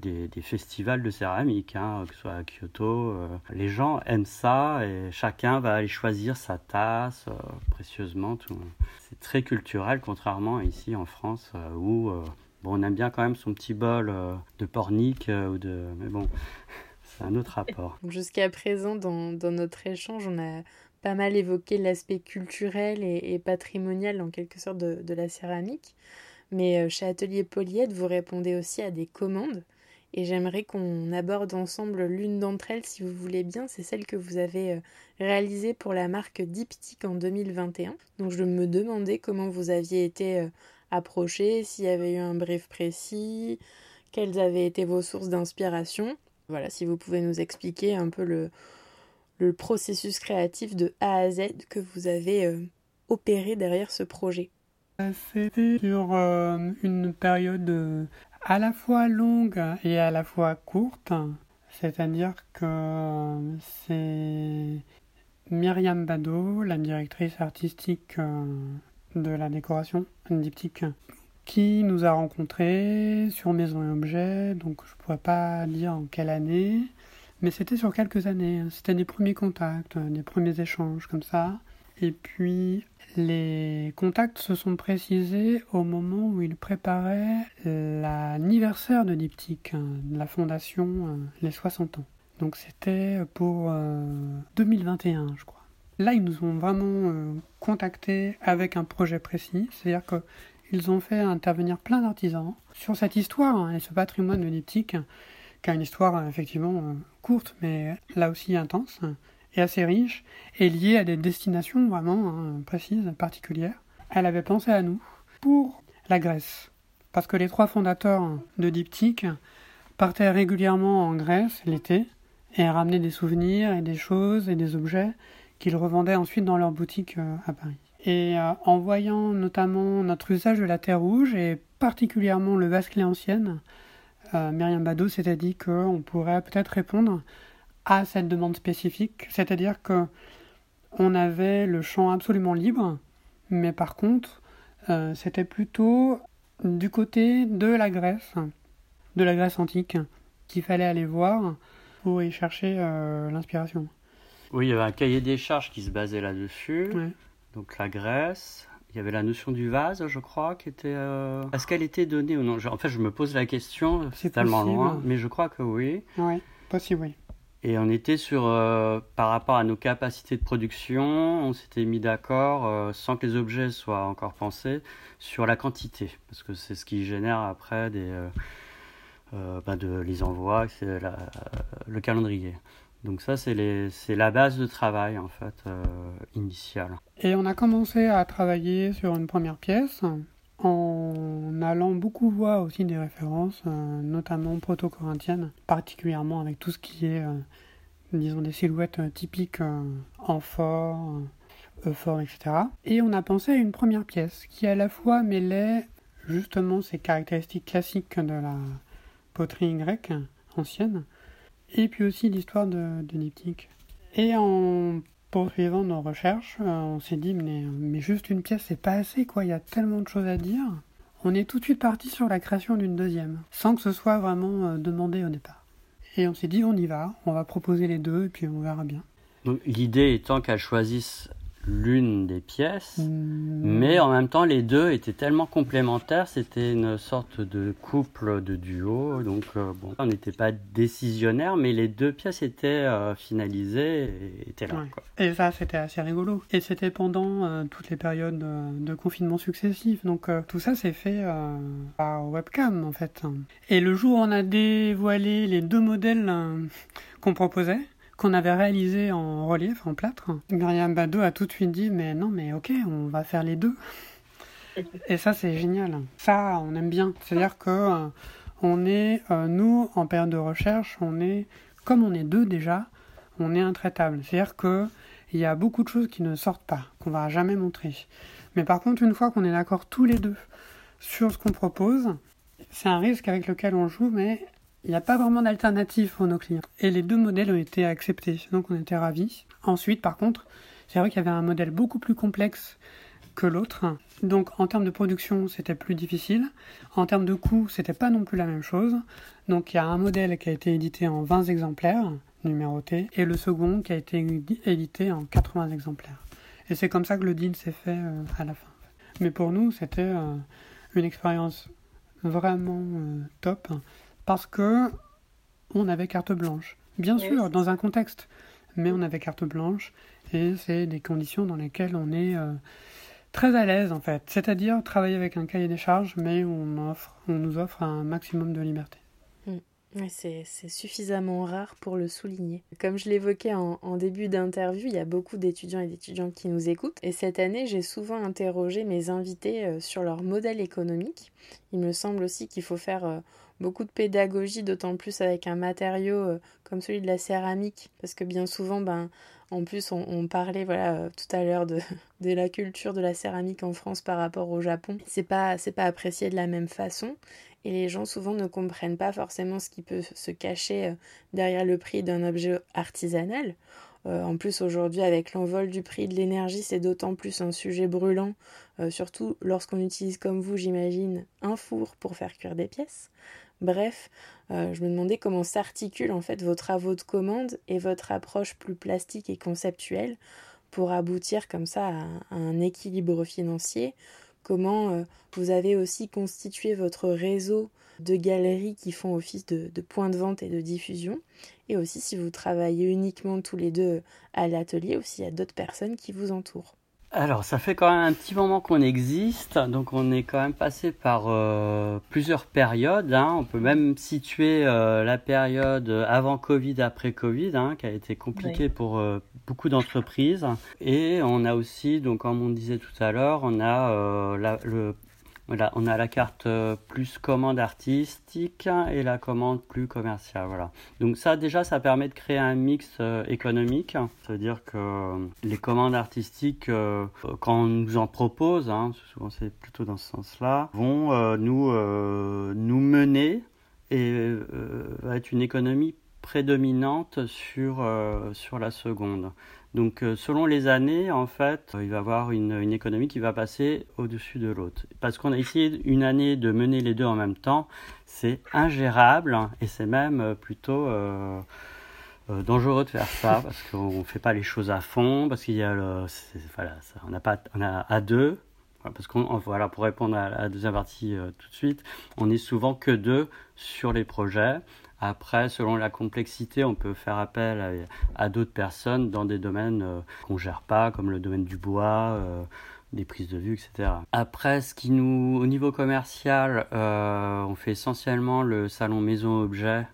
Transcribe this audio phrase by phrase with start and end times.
[0.00, 3.14] des, festivals de céramique, hein, que ce soit à Kyoto.
[3.50, 7.26] les gens aiment ça et chacun va aller choisir sa tasse
[7.70, 8.38] précieusement.
[9.00, 12.10] C'est très culturel, contrairement ici en France où
[12.62, 14.12] bon, on aime bien quand même son petit bol
[14.58, 15.88] de pornic ou de.
[15.98, 16.28] Mais bon
[17.22, 17.98] un autre rapport.
[18.08, 20.62] Jusqu'à présent, dans, notre échange, on a
[21.02, 25.94] pas mal évoqué l'aspect culturel et, patrimonial en quelque sorte de, la céramique.
[26.52, 29.64] Mais euh, chez Atelier Polyède, vous répondez aussi à des commandes.
[30.12, 33.68] Et j'aimerais qu'on aborde ensemble l'une d'entre elles, si vous voulez bien.
[33.68, 34.80] C'est celle que vous avez euh,
[35.20, 37.94] réalisée pour la marque Diptyque en 2021.
[38.18, 40.48] Donc je me demandais comment vous aviez été euh,
[40.90, 43.58] approché, s'il y avait eu un brief précis,
[44.10, 46.16] quelles avaient été vos sources d'inspiration.
[46.50, 48.50] Voilà, si vous pouvez nous expliquer un peu le,
[49.54, 52.60] processus créatif de A à Z que vous avez euh,
[53.08, 54.50] opéré derrière ce projet.
[55.32, 58.04] C'était sur euh, une période euh,
[58.42, 61.12] à la fois longue et à la fois courte.
[61.70, 64.82] C'est-à-dire que c'est
[65.50, 68.44] Myriam Bado, la directrice artistique euh,
[69.14, 70.84] de la décoration, diptyque,
[71.50, 76.04] qui nous a rencontrés sur Maison et Objets, donc je ne pourrais pas dire en
[76.08, 76.82] quelle année,
[77.42, 78.62] mais c'était sur quelques années.
[78.70, 81.58] C'était des premiers contacts, des premiers échanges comme ça.
[82.00, 82.84] Et puis
[83.16, 90.28] les contacts se sont précisés au moment où il préparait l'anniversaire de Diptyque, de la
[90.28, 92.06] fondation, euh, les 60 ans.
[92.38, 93.72] Donc c'était pour
[94.54, 95.60] 2021, euh, je crois.
[96.00, 100.22] Là, ils nous ont vraiment euh, contactés avec un projet précis, c'est-à-dire
[100.70, 104.96] qu'ils ont fait intervenir plein d'artisans sur cette histoire hein, et ce patrimoine de Diptyque,
[105.62, 109.00] qui a une histoire effectivement courte, mais là aussi intense
[109.54, 110.24] et assez riche,
[110.58, 113.82] et liée à des destinations vraiment hein, précises, particulières.
[114.10, 115.02] Elle avait pensé à nous
[115.40, 116.70] pour la Grèce,
[117.12, 119.26] parce que les trois fondateurs de Diptyque
[119.96, 122.06] partaient régulièrement en Grèce l'été
[122.54, 125.10] et ramenaient des souvenirs et des choses et des objets
[125.58, 127.89] qu'ils revendaient ensuite dans leur boutique euh, à Paris.
[128.04, 132.96] Et euh, en voyant notamment notre usage de la terre rouge et particulièrement le vasque
[132.98, 133.60] ancienne,
[134.34, 137.22] euh, Myriam Bado s'était dit qu'on pourrait peut-être répondre
[137.84, 140.06] à cette demande spécifique, c'est-à-dire que
[140.98, 142.98] on avait le champ absolument libre,
[143.48, 144.42] mais par contre,
[144.88, 146.20] euh, c'était plutôt
[146.64, 148.34] du côté de la Grèce,
[149.16, 149.96] de la Grèce antique,
[150.48, 151.54] qu'il fallait aller voir
[152.02, 153.86] pour y chercher euh, l'inspiration.
[154.52, 156.90] Oui, il y avait un cahier des charges qui se basait là-dessus.
[157.54, 160.94] Donc la Grèce, il y avait la notion du vase, je crois, qui était.
[160.94, 162.58] Euh, est-ce qu'elle était donnée ou non?
[162.66, 166.02] En fait, je me pose la question, c'est tellement loin, mais je crois que oui.
[166.18, 167.14] Oui, possible, oui.
[167.62, 171.02] Et on était sur, euh, par rapport à nos capacités de production,
[171.46, 174.80] on s'était mis d'accord, euh, sans que les objets soient encore pensés,
[175.18, 178.10] sur la quantité, parce que c'est ce qui génère après des,
[179.34, 180.86] euh, bah, de, les envois, c'est
[181.86, 182.54] le calendrier.
[183.04, 183.54] Donc ça, c'est
[184.10, 185.64] la base de travail, en fait,
[186.34, 186.98] initiale.
[187.22, 190.02] Et on a commencé à travailler sur une première pièce,
[190.62, 197.06] en allant beaucoup voir aussi des références, euh, notamment proto-corinthiennes, particulièrement avec tout ce qui
[197.06, 197.34] est, euh,
[198.12, 199.62] disons, des silhouettes euh, typiques
[200.40, 201.20] fort,
[201.92, 202.38] fort, etc.
[202.84, 205.86] Et on a pensé à une première pièce qui à la fois mêlait
[206.28, 208.54] justement ces caractéristiques classiques de la
[209.32, 210.12] poterie grecque
[210.56, 211.04] ancienne,
[211.74, 213.30] et puis aussi l'histoire de, de.
[214.16, 218.80] Et en poursuivant nos recherches, euh, on s'est dit mais, mais juste une pièce c'est
[218.80, 220.64] pas assez quoi, il y a tellement de choses à dire.
[221.22, 224.18] On est tout de suite parti sur la création d'une deuxième, sans que ce soit
[224.18, 225.64] vraiment euh, demandé au départ.
[226.16, 228.60] Et on s'est dit on y va, on va proposer les deux et puis on
[228.60, 229.02] verra bien.
[229.64, 231.28] L'idée étant qu'elle choisisse
[231.70, 233.60] l'une des pièces, hmm.
[233.62, 238.56] mais en même temps les deux étaient tellement complémentaires, c'était une sorte de couple de
[238.56, 244.04] duo, donc euh, bon, on n'était pas décisionnaire, mais les deux pièces étaient euh, finalisées
[244.04, 244.84] et étaient là.
[245.18, 250.04] Et ça c'était assez rigolo, et c'était pendant euh, toutes les périodes de confinement successifs,
[250.04, 251.24] donc tout ça s'est fait
[251.96, 253.22] par webcam en fait.
[253.68, 256.30] Et le jour où on a dévoilé les deux modèles
[257.20, 257.80] qu'on proposait,
[258.20, 260.30] qu'on avait réalisé en relief, en plâtre.
[260.50, 263.56] Myriam Bado a tout de suite dit mais non mais ok on va faire les
[263.56, 263.74] deux.
[265.08, 266.02] Et ça c'est génial.
[266.18, 267.14] Ça on aime bien.
[267.22, 268.08] C'est-à-dire que euh,
[268.60, 271.46] on est euh, nous en période de recherche, on est
[271.84, 272.88] comme on est deux déjà,
[273.38, 274.20] on est intraitable.
[274.22, 274.86] C'est-à-dire que
[275.32, 277.96] il y a beaucoup de choses qui ne sortent pas, qu'on va jamais montrer.
[278.54, 280.36] Mais par contre une fois qu'on est d'accord tous les deux
[280.98, 282.14] sur ce qu'on propose,
[282.70, 284.44] c'est un risque avec lequel on joue, mais
[284.84, 286.62] il n'y a pas vraiment d'alternative pour nos clients.
[286.78, 289.44] Et les deux modèles ont été acceptés, donc on était ravis.
[289.62, 290.46] Ensuite, par contre,
[290.88, 292.78] c'est vrai qu'il y avait un modèle beaucoup plus complexe
[293.34, 293.96] que l'autre.
[294.22, 296.44] Donc en termes de production, c'était plus difficile.
[296.96, 298.94] En termes de coût, c'était pas non plus la même chose.
[299.48, 302.12] Donc il y a un modèle qui a été édité en 20 exemplaires,
[302.44, 304.18] numérotés, et le second qui a été
[304.64, 306.24] édité en 80 exemplaires.
[306.68, 308.68] Et c'est comme ça que le deal s'est fait euh, à la fin.
[309.20, 310.36] Mais pour nous, c'était euh,
[310.94, 311.68] une expérience
[312.22, 313.68] vraiment euh, top
[314.26, 314.90] parce que
[315.74, 316.76] on avait carte blanche.
[316.98, 318.28] Bien sûr, dans un contexte,
[318.76, 319.92] mais on avait carte blanche
[320.32, 322.52] et c'est des conditions dans lesquelles on est euh,
[323.32, 324.22] très à l'aise en fait.
[324.26, 328.52] C'est-à-dire travailler avec un cahier des charges, mais on, offre, on nous offre un maximum
[328.52, 328.98] de liberté.
[330.08, 332.62] C'est suffisamment rare pour le souligner.
[332.78, 336.68] Comme je l'évoquais en, début d'interview, il y a beaucoup d'étudiants et d'étudiantes qui nous
[336.68, 336.98] écoutent.
[337.02, 341.32] Et cette année, j'ai souvent interrogé mes invités euh, sur leur modèle économique.
[341.72, 343.18] Il me semble aussi qu'il faut faire euh,
[343.60, 348.14] beaucoup de pédagogie, d'autant plus avec un matériau euh, comme celui de la céramique, parce
[348.14, 349.10] que bien souvent, ben,
[349.50, 351.80] en plus, on, parlait euh, tout à l'heure de,
[352.22, 354.98] la culture de la céramique en France par rapport au Japon.
[355.06, 357.16] C'est pas pas apprécié de la même façon
[357.64, 360.94] et les gens souvent ne comprennent pas forcément ce qui peut se cacher euh,
[361.34, 363.54] derrière le prix d'un objet artisanal.
[364.06, 368.32] En plus, aujourd'hui, avec l'envol du prix de l'énergie, c'est d'autant plus un sujet brûlant,
[368.88, 373.10] surtout lorsqu'on utilise comme vous, j'imagine, un four pour faire cuire des pièces.
[373.60, 374.10] Bref,
[374.50, 378.54] euh, je me demandais comment s'articulent en fait vos travaux de commande et votre approche
[378.54, 380.16] plus plastique et conceptuelle
[380.70, 383.94] pour aboutir comme ça à, un équilibre financier.
[384.42, 385.02] Comment euh,
[385.34, 390.42] vous avez aussi constitué votre réseau de galeries qui font office de, points de vente
[390.42, 391.20] et de diffusion.
[391.68, 394.02] Et aussi si vous travaillez uniquement tous les deux
[394.32, 396.76] à l'atelier ou s'il y a d'autres personnes qui vous entourent.
[397.12, 400.52] Alors, ça fait quand même un petit moment qu'on existe, donc on est quand même
[400.52, 403.12] passé par euh, plusieurs périodes.
[403.12, 403.34] Hein.
[403.36, 408.14] On peut même situer euh, la période avant Covid, après Covid, hein, qui a été
[408.14, 410.46] compliquée pour euh, beaucoup d'entreprises.
[410.80, 414.94] Et on a aussi, donc comme on disait tout à l'heure, on a le
[415.50, 420.46] voilà, on a la carte euh, plus commande artistique et la commande plus commerciale.
[420.46, 420.70] Voilà.
[421.00, 423.96] Donc ça déjà, ça permet de créer un mix euh, économique.
[424.22, 426.70] C'est-à-dire que euh, les commandes artistiques,
[427.40, 432.80] quand on nous en propose, hein, souvent c'est plutôt dans ce sens-là, vont nous, nous
[432.80, 433.42] mener
[433.90, 434.32] et
[435.10, 437.84] être une économie prédominante sur,
[438.34, 439.32] sur la seconde.
[439.74, 443.32] Donc euh, selon les années, en fait, il va y avoir une, économie qui va
[443.32, 444.86] passer au-dessus de l'autre.
[445.00, 447.68] Parce qu'on a essayé une année de mener les deux en même temps,
[448.04, 451.40] c'est ingérable et c'est même euh, plutôt euh,
[452.28, 455.54] dangereux de faire ça parce qu'on ne fait pas les choses à fond, parce qu'il
[455.54, 456.06] y a le,
[456.56, 458.38] voilà, on n'a pas, on a à deux.
[458.82, 461.82] Parce qu'on voilà pour répondre à la deuxième partie tout de suite,
[462.16, 464.56] on est souvent que deux sur les projets.
[465.00, 470.00] Après, selon la complexité, on peut faire appel à, d'autres personnes dans des domaines euh,
[470.26, 472.42] qu'on ne gère pas, comme le domaine du bois, euh,
[472.92, 473.90] des prises de vue, etc.
[474.12, 479.86] Après, ce qui nous, au niveau commercial, euh, on fait essentiellement le salon maison objet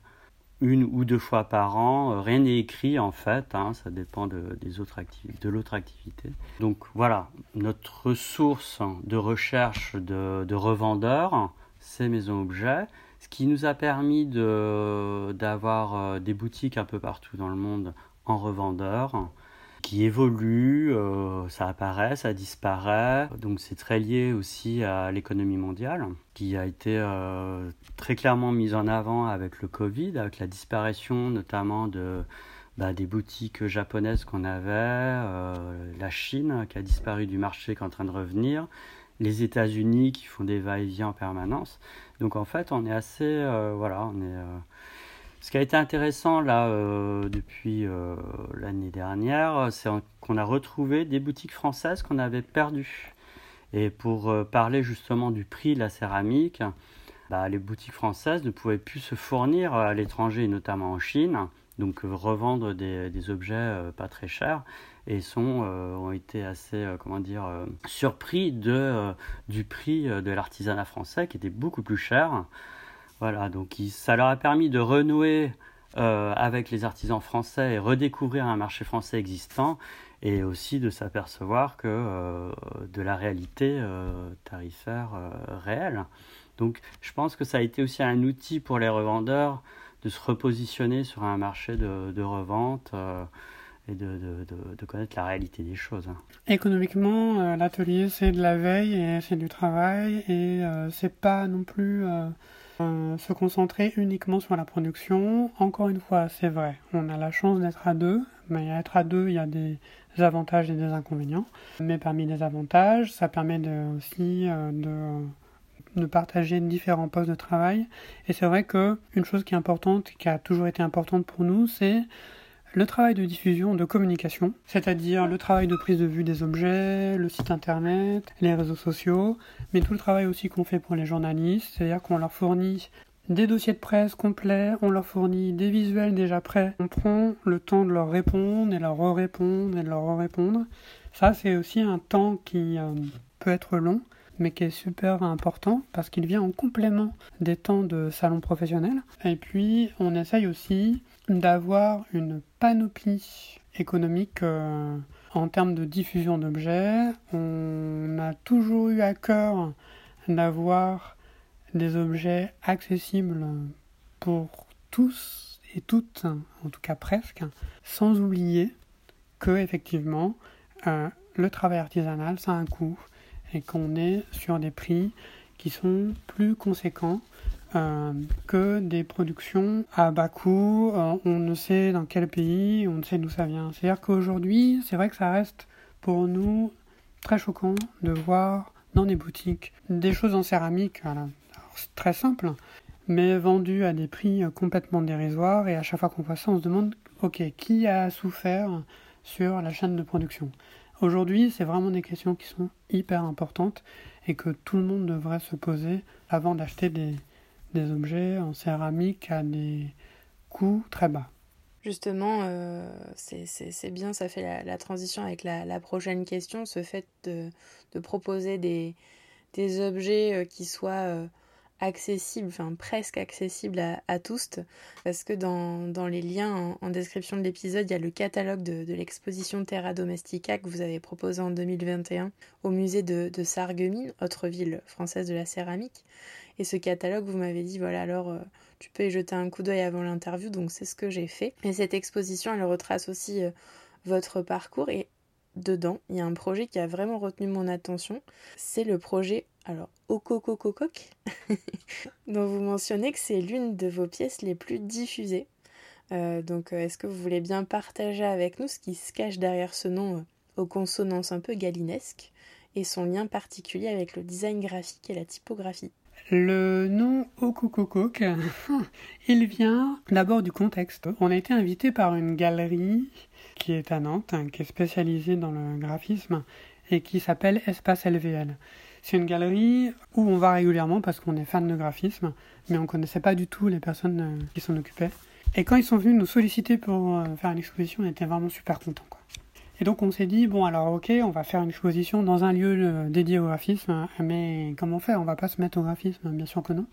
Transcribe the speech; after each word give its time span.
une 0.60 0.84
ou 0.84 1.04
deux 1.04 1.18
fois 1.18 1.44
par 1.44 1.76
an. 1.76 2.22
Rien 2.22 2.40
n'est 2.40 2.58
écrit 2.58 2.98
en 2.98 3.12
fait, 3.12 3.54
hein, 3.54 3.74
ça 3.74 3.90
dépend 3.90 4.26
de, 4.26 4.58
des 4.60 4.80
autres 4.80 4.98
de 5.40 5.48
l'autre 5.48 5.74
activité. 5.74 6.30
Donc 6.58 6.78
voilà, 6.94 7.28
notre 7.54 8.14
source 8.14 8.80
de 9.04 9.16
recherche 9.16 9.94
de, 9.94 10.44
de 10.44 10.54
revendeurs, 10.54 11.52
c'est 11.78 12.08
maison 12.08 12.40
objet 12.40 12.86
ce 13.26 13.28
qui 13.28 13.48
nous 13.48 13.64
a 13.64 13.74
permis 13.74 14.24
d'avoir 14.24 15.96
euh, 15.96 16.20
des 16.20 16.32
boutiques 16.32 16.78
un 16.78 16.84
peu 16.84 17.00
partout 17.00 17.36
dans 17.36 17.48
le 17.48 17.56
monde 17.56 17.92
en 18.24 18.36
revendeur 18.36 19.30
qui 19.82 20.04
évoluent, 20.04 20.94
euh, 20.94 21.48
ça 21.48 21.66
apparaît, 21.66 22.14
ça 22.14 22.32
disparaît. 22.32 23.28
Donc 23.40 23.58
c'est 23.58 23.74
très 23.74 23.98
lié 23.98 24.32
aussi 24.32 24.84
à 24.84 25.10
l'économie 25.10 25.56
mondiale, 25.56 26.06
qui 26.34 26.56
a 26.56 26.66
été 26.66 26.96
euh, 26.96 27.68
très 27.96 28.14
clairement 28.14 28.52
mise 28.52 28.76
en 28.76 28.86
avant 28.86 29.26
avec 29.26 29.60
le 29.60 29.66
Covid, 29.66 30.18
avec 30.18 30.38
la 30.38 30.46
disparition 30.46 31.28
notamment 31.28 31.88
de, 31.88 32.22
bah, 32.78 32.92
des 32.92 33.06
boutiques 33.06 33.66
japonaises 33.66 34.24
qu'on 34.24 34.44
avait, 34.44 35.58
la 35.98 36.10
Chine 36.10 36.66
qui 36.68 36.78
a 36.78 36.82
disparu 36.82 37.26
du 37.26 37.38
marché, 37.38 37.74
qui 37.74 37.82
est 37.82 37.86
en 37.86 37.90
train 37.90 38.04
de 38.04 38.10
revenir, 38.10 38.68
les 39.18 39.42
États-Unis 39.42 40.12
qui 40.12 40.26
font 40.26 40.44
des 40.44 40.60
va-et-vient 40.60 41.08
en 41.08 41.12
permanence. 41.12 41.80
Donc 42.20 42.36
en 42.36 42.44
fait, 42.44 42.72
on 42.72 42.86
est 42.86 42.92
assez, 42.92 43.24
euh, 43.24 43.74
voilà, 43.76 44.06
on 44.06 44.20
est. 44.20 44.36
Euh, 44.36 44.58
ce 45.40 45.50
qui 45.50 45.58
a 45.58 45.60
été 45.60 45.76
intéressant 45.76 46.40
là 46.40 46.66
euh, 46.66 47.28
depuis 47.28 47.86
l'année 48.54 48.90
dernière, 48.90 49.68
c'est 49.70 49.88
qu'on 50.20 50.38
a 50.38 50.42
retrouvé 50.42 51.04
des 51.04 51.20
boutiques 51.20 51.52
françaises 51.52 52.02
qu'on 52.02 52.18
avait 52.18 52.42
perdues. 52.42 53.12
Et 53.72 53.90
pour 53.90 54.34
parler 54.50 54.82
justement 54.82 55.30
du 55.30 55.44
prix 55.44 55.74
de 55.74 55.78
la 55.78 55.88
céramique, 55.88 56.62
bah, 57.30 57.48
les 57.48 57.58
boutiques 57.58 57.92
françaises 57.92 58.42
ne 58.42 58.50
pouvaient 58.50 58.78
plus 58.78 58.98
se 58.98 59.14
fournir 59.14 59.74
à 59.74 59.94
l'étranger, 59.94 60.48
notamment 60.48 60.92
en 60.92 60.98
Chine, 60.98 61.48
donc 61.78 62.00
revendre 62.02 62.74
des, 62.74 63.30
objets 63.30 63.92
pas 63.96 64.08
très 64.08 64.28
chers 64.28 64.62
et 65.06 65.20
sont, 65.20 65.62
euh, 65.64 65.94
ont 65.96 66.12
été 66.12 66.44
assez 66.44 66.76
euh, 66.76 66.96
comment 66.96 67.20
dire, 67.20 67.44
euh, 67.44 67.66
surpris 67.86 68.52
de, 68.52 69.12
du 69.48 69.64
prix 69.64 70.04
de 70.04 70.30
l'artisanat 70.30 70.84
français 70.84 71.26
qui 71.28 71.36
était 71.36 71.50
beaucoup 71.50 71.82
plus 71.82 71.96
cher. 71.96 72.44
Voilà, 73.20 73.48
donc 73.48 73.76
ça 73.90 74.16
leur 74.16 74.26
a 74.26 74.36
permis 74.36 74.68
de 74.68 74.78
renouer 74.78 75.52
avec 75.94 76.70
les 76.70 76.84
artisans 76.84 77.22
français 77.22 77.72
et 77.72 77.78
redécouvrir 77.78 78.44
un 78.44 78.56
marché 78.56 78.84
français 78.84 79.18
existant 79.18 79.78
et 80.20 80.42
aussi 80.42 80.78
de 80.78 80.90
s'apercevoir 80.90 81.78
que 81.78 82.52
de 82.92 83.00
la 83.00 83.16
réalité 83.16 83.82
tarifaire 84.44 85.12
réelle. 85.64 86.04
Donc 86.58 86.82
je 87.00 87.14
pense 87.14 87.34
que 87.34 87.44
ça 87.44 87.56
a 87.56 87.60
été 87.62 87.82
aussi 87.82 88.02
un 88.02 88.22
outil 88.24 88.60
pour 88.60 88.78
les 88.78 88.90
revendeurs 88.90 89.62
de 90.06 90.10
se 90.10 90.20
repositionner 90.20 91.02
sur 91.02 91.24
un 91.24 91.36
marché 91.36 91.76
de, 91.76 92.22
revente 92.22 92.92
et 93.88 93.94
de, 93.96 94.86
connaître 94.86 95.16
la 95.16 95.24
réalité 95.24 95.64
des 95.64 95.74
choses. 95.74 96.06
Hein. 96.06 96.16
Économiquement, 96.46 97.40
euh, 97.40 97.56
l'atelier 97.56 98.08
c'est 98.08 98.30
de 98.30 98.40
la 98.40 98.56
veille 98.56 98.94
et 98.94 99.20
c'est 99.20 99.34
du 99.34 99.48
travail 99.48 100.22
et 100.28 100.62
euh, 100.62 100.90
c'est 100.90 101.12
pas 101.12 101.48
non 101.48 101.64
plus 101.64 102.04
euh, 102.04 103.16
se 103.18 103.32
concentrer 103.32 103.92
uniquement 103.96 104.38
sur 104.38 104.54
la 104.54 104.64
production. 104.64 105.50
Encore 105.58 105.88
une 105.88 106.00
fois, 106.00 106.28
c'est 106.28 106.50
vrai, 106.50 106.78
on 106.92 107.08
a 107.08 107.16
la 107.16 107.32
chance 107.32 107.58
d'être 107.58 107.88
à 107.88 107.94
deux, 107.94 108.22
mais 108.48 108.68
être 108.68 108.96
à 108.96 109.02
deux, 109.02 109.26
il 109.26 109.34
y 109.34 109.38
a 109.38 109.46
des 109.46 109.76
avantages 110.18 110.70
et 110.70 110.74
des 110.74 110.92
inconvénients. 110.92 111.46
Mais 111.80 111.98
parmi 111.98 112.26
les 112.26 112.44
avantages, 112.44 113.12
ça 113.12 113.26
permet 113.26 113.60
aussi 113.96 114.46
de 114.46 115.26
de 115.96 116.06
partager 116.06 116.60
différents 116.60 117.08
postes 117.08 117.30
de 117.30 117.34
travail. 117.34 117.86
Et 118.28 118.32
c'est 118.32 118.46
vrai 118.46 118.64
que 118.64 118.98
une 119.14 119.24
chose 119.24 119.44
qui 119.44 119.54
est 119.54 119.56
importante, 119.56 120.12
qui 120.18 120.28
a 120.28 120.38
toujours 120.38 120.66
été 120.66 120.82
importante 120.82 121.26
pour 121.26 121.44
nous, 121.44 121.66
c'est 121.66 122.02
le 122.76 122.84
travail 122.84 123.14
de 123.14 123.24
diffusion, 123.24 123.74
de 123.74 123.84
communication, 123.86 124.52
c'est-à-dire 124.66 125.26
le 125.26 125.38
travail 125.38 125.66
de 125.66 125.76
prise 125.76 125.98
de 125.98 126.04
vue 126.04 126.24
des 126.24 126.42
objets, 126.42 127.16
le 127.16 127.28
site 127.30 127.50
internet, 127.50 128.34
les 128.42 128.54
réseaux 128.54 128.76
sociaux, 128.76 129.38
mais 129.72 129.80
tout 129.80 129.92
le 129.92 129.98
travail 129.98 130.26
aussi 130.26 130.50
qu'on 130.50 130.64
fait 130.64 130.78
pour 130.78 130.94
les 130.94 131.06
journalistes, 131.06 131.72
c'est-à-dire 131.72 132.02
qu'on 132.02 132.18
leur 132.18 132.32
fournit 132.32 132.90
des 133.28 133.46
dossiers 133.46 133.72
de 133.72 133.78
presse 133.78 134.14
complets, 134.14 134.74
on 134.82 134.90
leur 134.90 135.06
fournit 135.06 135.52
des 135.52 135.70
visuels 135.70 136.14
déjà 136.14 136.40
prêts, 136.40 136.74
on 136.78 136.86
prend 136.86 137.32
le 137.44 137.58
temps 137.60 137.84
de 137.84 137.92
leur 137.92 138.10
répondre 138.10 138.74
et 138.74 138.78
leur 138.78 139.14
répondre 139.14 139.78
et 139.78 139.82
de 139.82 139.88
leur 139.88 140.16
répondre. 140.18 140.64
Ça, 141.12 141.32
c'est 141.32 141.56
aussi 141.56 141.80
un 141.80 141.98
temps 141.98 142.36
qui 142.44 142.78
euh, 142.78 142.92
peut 143.38 143.50
être 143.50 143.78
long, 143.78 144.02
mais 144.38 144.50
qui 144.50 144.64
est 144.64 144.70
super 144.70 145.22
important 145.22 145.82
parce 145.92 146.10
qu'il 146.10 146.26
vient 146.26 146.42
en 146.42 146.52
complément 146.52 147.14
des 147.40 147.56
temps 147.56 147.82
de 147.82 148.10
salon 148.10 148.40
professionnel. 148.40 149.02
Et 149.24 149.36
puis, 149.36 149.90
on 149.98 150.14
essaye 150.14 150.46
aussi 150.46 151.02
d'avoir 151.28 152.04
une 152.12 152.40
panoplie 152.58 153.58
économique 153.78 154.42
euh, 154.42 154.96
en 155.34 155.48
termes 155.48 155.74
de 155.74 155.84
diffusion 155.84 156.38
d'objets. 156.38 157.12
On 157.32 158.18
a 158.18 158.34
toujours 158.34 158.88
eu 158.88 159.00
à 159.00 159.14
cœur 159.14 159.72
d'avoir 160.28 161.16
des 161.74 161.96
objets 161.96 162.54
accessibles 162.62 163.44
pour 164.20 164.66
tous 164.90 165.60
et 165.74 165.80
toutes, 165.80 166.24
en 166.64 166.70
tout 166.70 166.80
cas 166.80 166.94
presque, 166.94 167.44
sans 167.82 168.20
oublier 168.20 168.74
que 169.38 169.56
effectivement 169.56 170.36
euh, 170.86 171.08
le 171.34 171.50
travail 171.50 171.78
artisanal 171.78 172.38
ça 172.38 172.52
a 172.52 172.54
un 172.54 172.64
coût 172.64 172.98
et 173.54 173.60
qu'on 173.60 173.96
est 173.96 174.24
sur 174.32 174.58
des 174.58 174.70
prix 174.70 175.12
qui 175.58 175.70
sont 175.70 176.14
plus 176.26 176.54
conséquents 176.54 177.20
euh, 177.74 178.12
que 178.46 178.78
des 178.78 179.04
productions 179.04 179.84
à 179.94 180.10
bas 180.10 180.28
coût. 180.28 180.92
Euh, 180.94 181.16
on 181.24 181.38
ne 181.38 181.54
sait 181.54 181.92
dans 181.92 182.04
quel 182.04 182.28
pays, 182.28 182.86
on 182.88 182.94
ne 182.94 183.02
sait 183.02 183.18
d'où 183.18 183.28
ça 183.28 183.46
vient. 183.46 183.72
C'est-à-dire 183.72 184.00
qu'aujourd'hui, 184.00 184.82
c'est 184.86 184.96
vrai 184.96 185.08
que 185.08 185.16
ça 185.16 185.30
reste 185.30 185.66
pour 186.00 186.28
nous 186.28 186.72
très 187.22 187.38
choquant 187.38 187.74
de 188.02 188.12
voir 188.12 188.72
dans 188.94 189.04
des 189.04 189.16
boutiques 189.16 189.72
des 189.90 190.12
choses 190.12 190.34
en 190.34 190.42
céramique. 190.42 191.02
c'est 191.74 191.94
très 191.94 192.12
simple, 192.12 192.52
mais 193.08 193.36
vendues 193.36 193.84
à 193.84 193.92
des 193.92 194.06
prix 194.06 194.42
complètement 194.54 195.02
dérisoires. 195.02 195.68
Et 195.68 195.76
à 195.76 195.82
chaque 195.82 196.00
fois 196.00 196.08
qu'on 196.08 196.22
voit 196.22 196.36
ça, 196.36 196.50
on 196.50 196.58
se 196.58 196.62
demande 196.62 196.94
ok, 197.22 197.42
qui 197.56 197.86
a 197.86 198.10
souffert 198.10 198.82
sur 199.22 199.60
la 199.60 199.70
chaîne 199.70 199.96
de 199.96 200.02
production? 200.02 200.50
Aujourd'hui, 201.02 201.50
c'est 201.50 201.64
vraiment 201.64 201.90
des 201.90 202.02
questions 202.02 202.34
qui 202.34 202.46
sont 202.46 202.70
hyper 202.90 203.22
importantes 203.22 203.84
et 204.26 204.34
que 204.34 204.50
tout 204.50 204.76
le 204.76 204.82
monde 204.82 205.06
devrait 205.06 205.40
se 205.40 205.54
poser 205.54 206.02
avant 206.28 206.54
d'acheter 206.54 206.88
des, 206.88 207.14
des 207.74 207.90
objets 207.90 208.38
en 208.38 208.54
céramique 208.54 209.30
à 209.30 209.42
des 209.42 209.88
coûts 210.48 210.84
très 210.90 211.08
bas. 211.08 211.28
Justement, 211.82 212.40
euh, 212.42 212.88
c'est 213.14 213.90
bien, 213.92 214.12
ça 214.12 214.28
fait 214.28 214.64
la, 214.64 214.78
transition 214.78 215.22
avec 215.22 215.44
la, 215.44 215.80
prochaine 215.80 216.24
question, 216.24 216.66
ce 216.66 216.82
fait 216.82 217.06
de, 217.22 217.50
de 217.92 218.00
proposer 218.00 218.58
des, 218.58 218.96
des, 219.52 219.80
objets 219.80 220.34
euh, 220.34 220.44
qui 220.44 220.64
soient 220.64 220.90
euh, 220.90 221.26
accessible, 221.80 222.48
enfin 222.48 222.74
presque 222.74 223.18
accessible 223.18 223.80
à, 224.08 224.18
tous, 224.18 224.50
parce 225.04 225.24
que 225.24 225.32
dans, 225.32 226.06
les 226.06 226.22
liens 226.22 226.76
en, 226.80 226.90
description 226.90 227.36
de 227.36 227.42
l'épisode, 227.42 227.88
il 227.90 227.92
y 227.92 227.96
a 227.96 227.98
le 227.98 228.10
catalogue 228.10 228.62
de, 228.62 228.92
l'exposition 228.92 229.64
Terra 229.64 229.94
Domestica 229.94 230.58
que 230.58 230.68
vous 230.68 230.80
avez 230.80 231.00
proposé 231.00 231.40
en 231.42 231.50
2021 231.50 232.32
au 232.62 232.70
musée 232.70 233.02
de, 233.02 233.30
de 233.32 233.44
Sarreguemines, 233.44 234.12
autre 234.20 234.48
ville 234.48 234.80
française 234.86 235.28
de 235.28 235.34
la 235.34 235.46
céramique. 235.46 236.04
Et 236.58 236.64
ce 236.64 236.76
catalogue, 236.76 237.24
vous 237.24 237.36
m'avez 237.36 237.62
dit, 237.62 237.78
voilà, 237.78 238.02
alors 238.02 238.30
euh, 238.30 238.38
tu 238.78 238.90
peux 238.90 239.04
y 239.04 239.10
jeter 239.10 239.34
un 239.34 239.50
coup 239.50 239.62
d'œil 239.62 239.80
avant 239.80 240.02
l'interview, 240.02 240.48
donc 240.48 240.70
c'est 240.70 240.86
ce 240.86 240.94
que 240.94 241.10
j'ai 241.10 241.26
fait. 241.26 241.54
Et 241.62 241.74
cette 241.74 241.92
exposition, 241.92 242.54
elle 242.54 242.64
retrace 242.64 243.08
aussi 243.08 243.44
euh, 243.44 243.50
votre 244.06 244.40
parcours 244.40 244.88
et 244.88 245.08
dedans, 245.56 246.00
il 246.08 246.16
y 246.16 246.20
a 246.20 246.26
un 246.26 246.34
projet 246.34 246.66
qui 246.66 246.78
a 246.78 246.86
vraiment 246.86 247.18
retenu 247.18 247.46
mon 247.46 247.68
attention. 247.68 248.22
C'est 248.56 248.84
le 248.84 248.98
projet 248.98 249.46
alors, 249.68 249.88
Okokokokok, 250.08 251.10
dont 252.28 252.46
vous 252.46 252.60
mentionnez 252.60 253.10
que 253.10 253.18
c'est 253.18 253.40
l'une 253.40 253.74
de 253.74 253.88
vos 253.88 254.06
pièces 254.06 254.42
les 254.42 254.54
plus 254.54 254.78
diffusées. 254.78 255.48
Euh, 256.12 256.40
donc, 256.40 256.72
euh, 256.72 256.78
est-ce 256.78 256.96
que 256.96 257.08
vous 257.08 257.20
voulez 257.20 257.40
bien 257.40 257.64
partager 257.64 258.24
avec 258.24 258.60
nous 258.60 258.68
ce 258.68 258.78
qui 258.78 258.94
se 258.94 259.12
cache 259.12 259.38
derrière 259.38 259.74
ce 259.74 259.88
nom 259.88 260.18
euh, 260.18 260.62
aux 260.62 260.66
consonances 260.66 261.32
un 261.32 261.40
peu 261.40 261.54
galinesques 261.54 262.30
et 262.76 262.84
son 262.84 263.06
lien 263.06 263.26
particulier 263.26 263.88
avec 263.88 264.14
le 264.14 264.22
design 264.22 264.60
graphique 264.60 265.10
et 265.10 265.14
la 265.14 265.24
typographie? 265.24 265.90
Le 266.30 266.86
nom 266.86 267.26
Okokokok, 267.40 268.22
il 269.28 269.46
vient 269.46 270.00
d'abord 270.10 270.44
du 270.44 270.52
contexte. 270.52 271.08
On 271.18 271.32
a 271.32 271.36
été 271.36 271.52
invité 271.52 271.90
par 271.90 272.14
une 272.14 272.36
galerie 272.36 273.08
qui 273.56 273.72
est 273.72 273.90
à 273.90 273.98
Nantes, 273.98 274.34
qui 274.52 274.62
est 274.62 274.66
spécialisée 274.66 275.34
dans 275.34 275.50
le 275.50 275.76
graphisme 275.78 276.44
et 276.92 277.00
qui 277.00 277.18
s'appelle 277.18 277.62
Espace 277.66 278.06
LVL. 278.06 278.56
C'est 279.02 279.16
une 279.16 279.26
galerie 279.26 279.92
où 280.14 280.28
on 280.28 280.36
va 280.36 280.52
régulièrement 280.52 281.00
parce 281.00 281.20
qu'on 281.20 281.36
est 281.36 281.44
fan 281.44 281.68
de 281.68 281.76
graphisme, 281.76 282.32
mais 282.68 282.78
on 282.78 282.86
connaissait 282.86 283.20
pas 283.20 283.34
du 283.34 283.46
tout 283.46 283.68
les 283.68 283.78
personnes 283.78 284.20
euh, 284.20 284.44
qui 284.54 284.60
s'en 284.60 284.76
occupaient. 284.76 285.10
Et 285.54 285.64
quand 285.64 285.76
ils 285.76 285.84
sont 285.84 285.96
venus 285.96 286.18
nous 286.18 286.26
solliciter 286.26 286.76
pour 286.76 287.18
euh, 287.18 287.24
faire 287.36 287.52
une 287.52 287.58
exposition, 287.58 288.02
on 288.02 288.06
était 288.06 288.24
vraiment 288.24 288.48
super 288.48 288.80
contents. 288.80 289.04
Et 289.80 289.84
donc 289.84 290.02
on 290.02 290.10
s'est 290.10 290.26
dit, 290.26 290.46
bon 290.46 290.64
alors 290.64 290.92
ok, 290.92 291.12
on 291.22 291.30
va 291.30 291.44
faire 291.44 291.62
une 291.62 291.68
exposition 291.68 292.22
dans 292.22 292.44
un 292.44 292.52
lieu 292.52 292.76
euh, 292.78 293.08
dédié 293.08 293.38
au 293.38 293.44
graphisme, 293.44 294.08
mais 294.18 294.74
comment 294.76 294.98
faire? 294.98 295.20
On 295.20 295.24
va 295.24 295.36
pas 295.36 295.48
se 295.48 295.60
mettre 295.60 295.78
au 295.78 295.82
graphisme, 295.82 296.30
bien 296.30 296.46
sûr 296.46 296.62
que 296.62 296.72
non. 296.72 296.86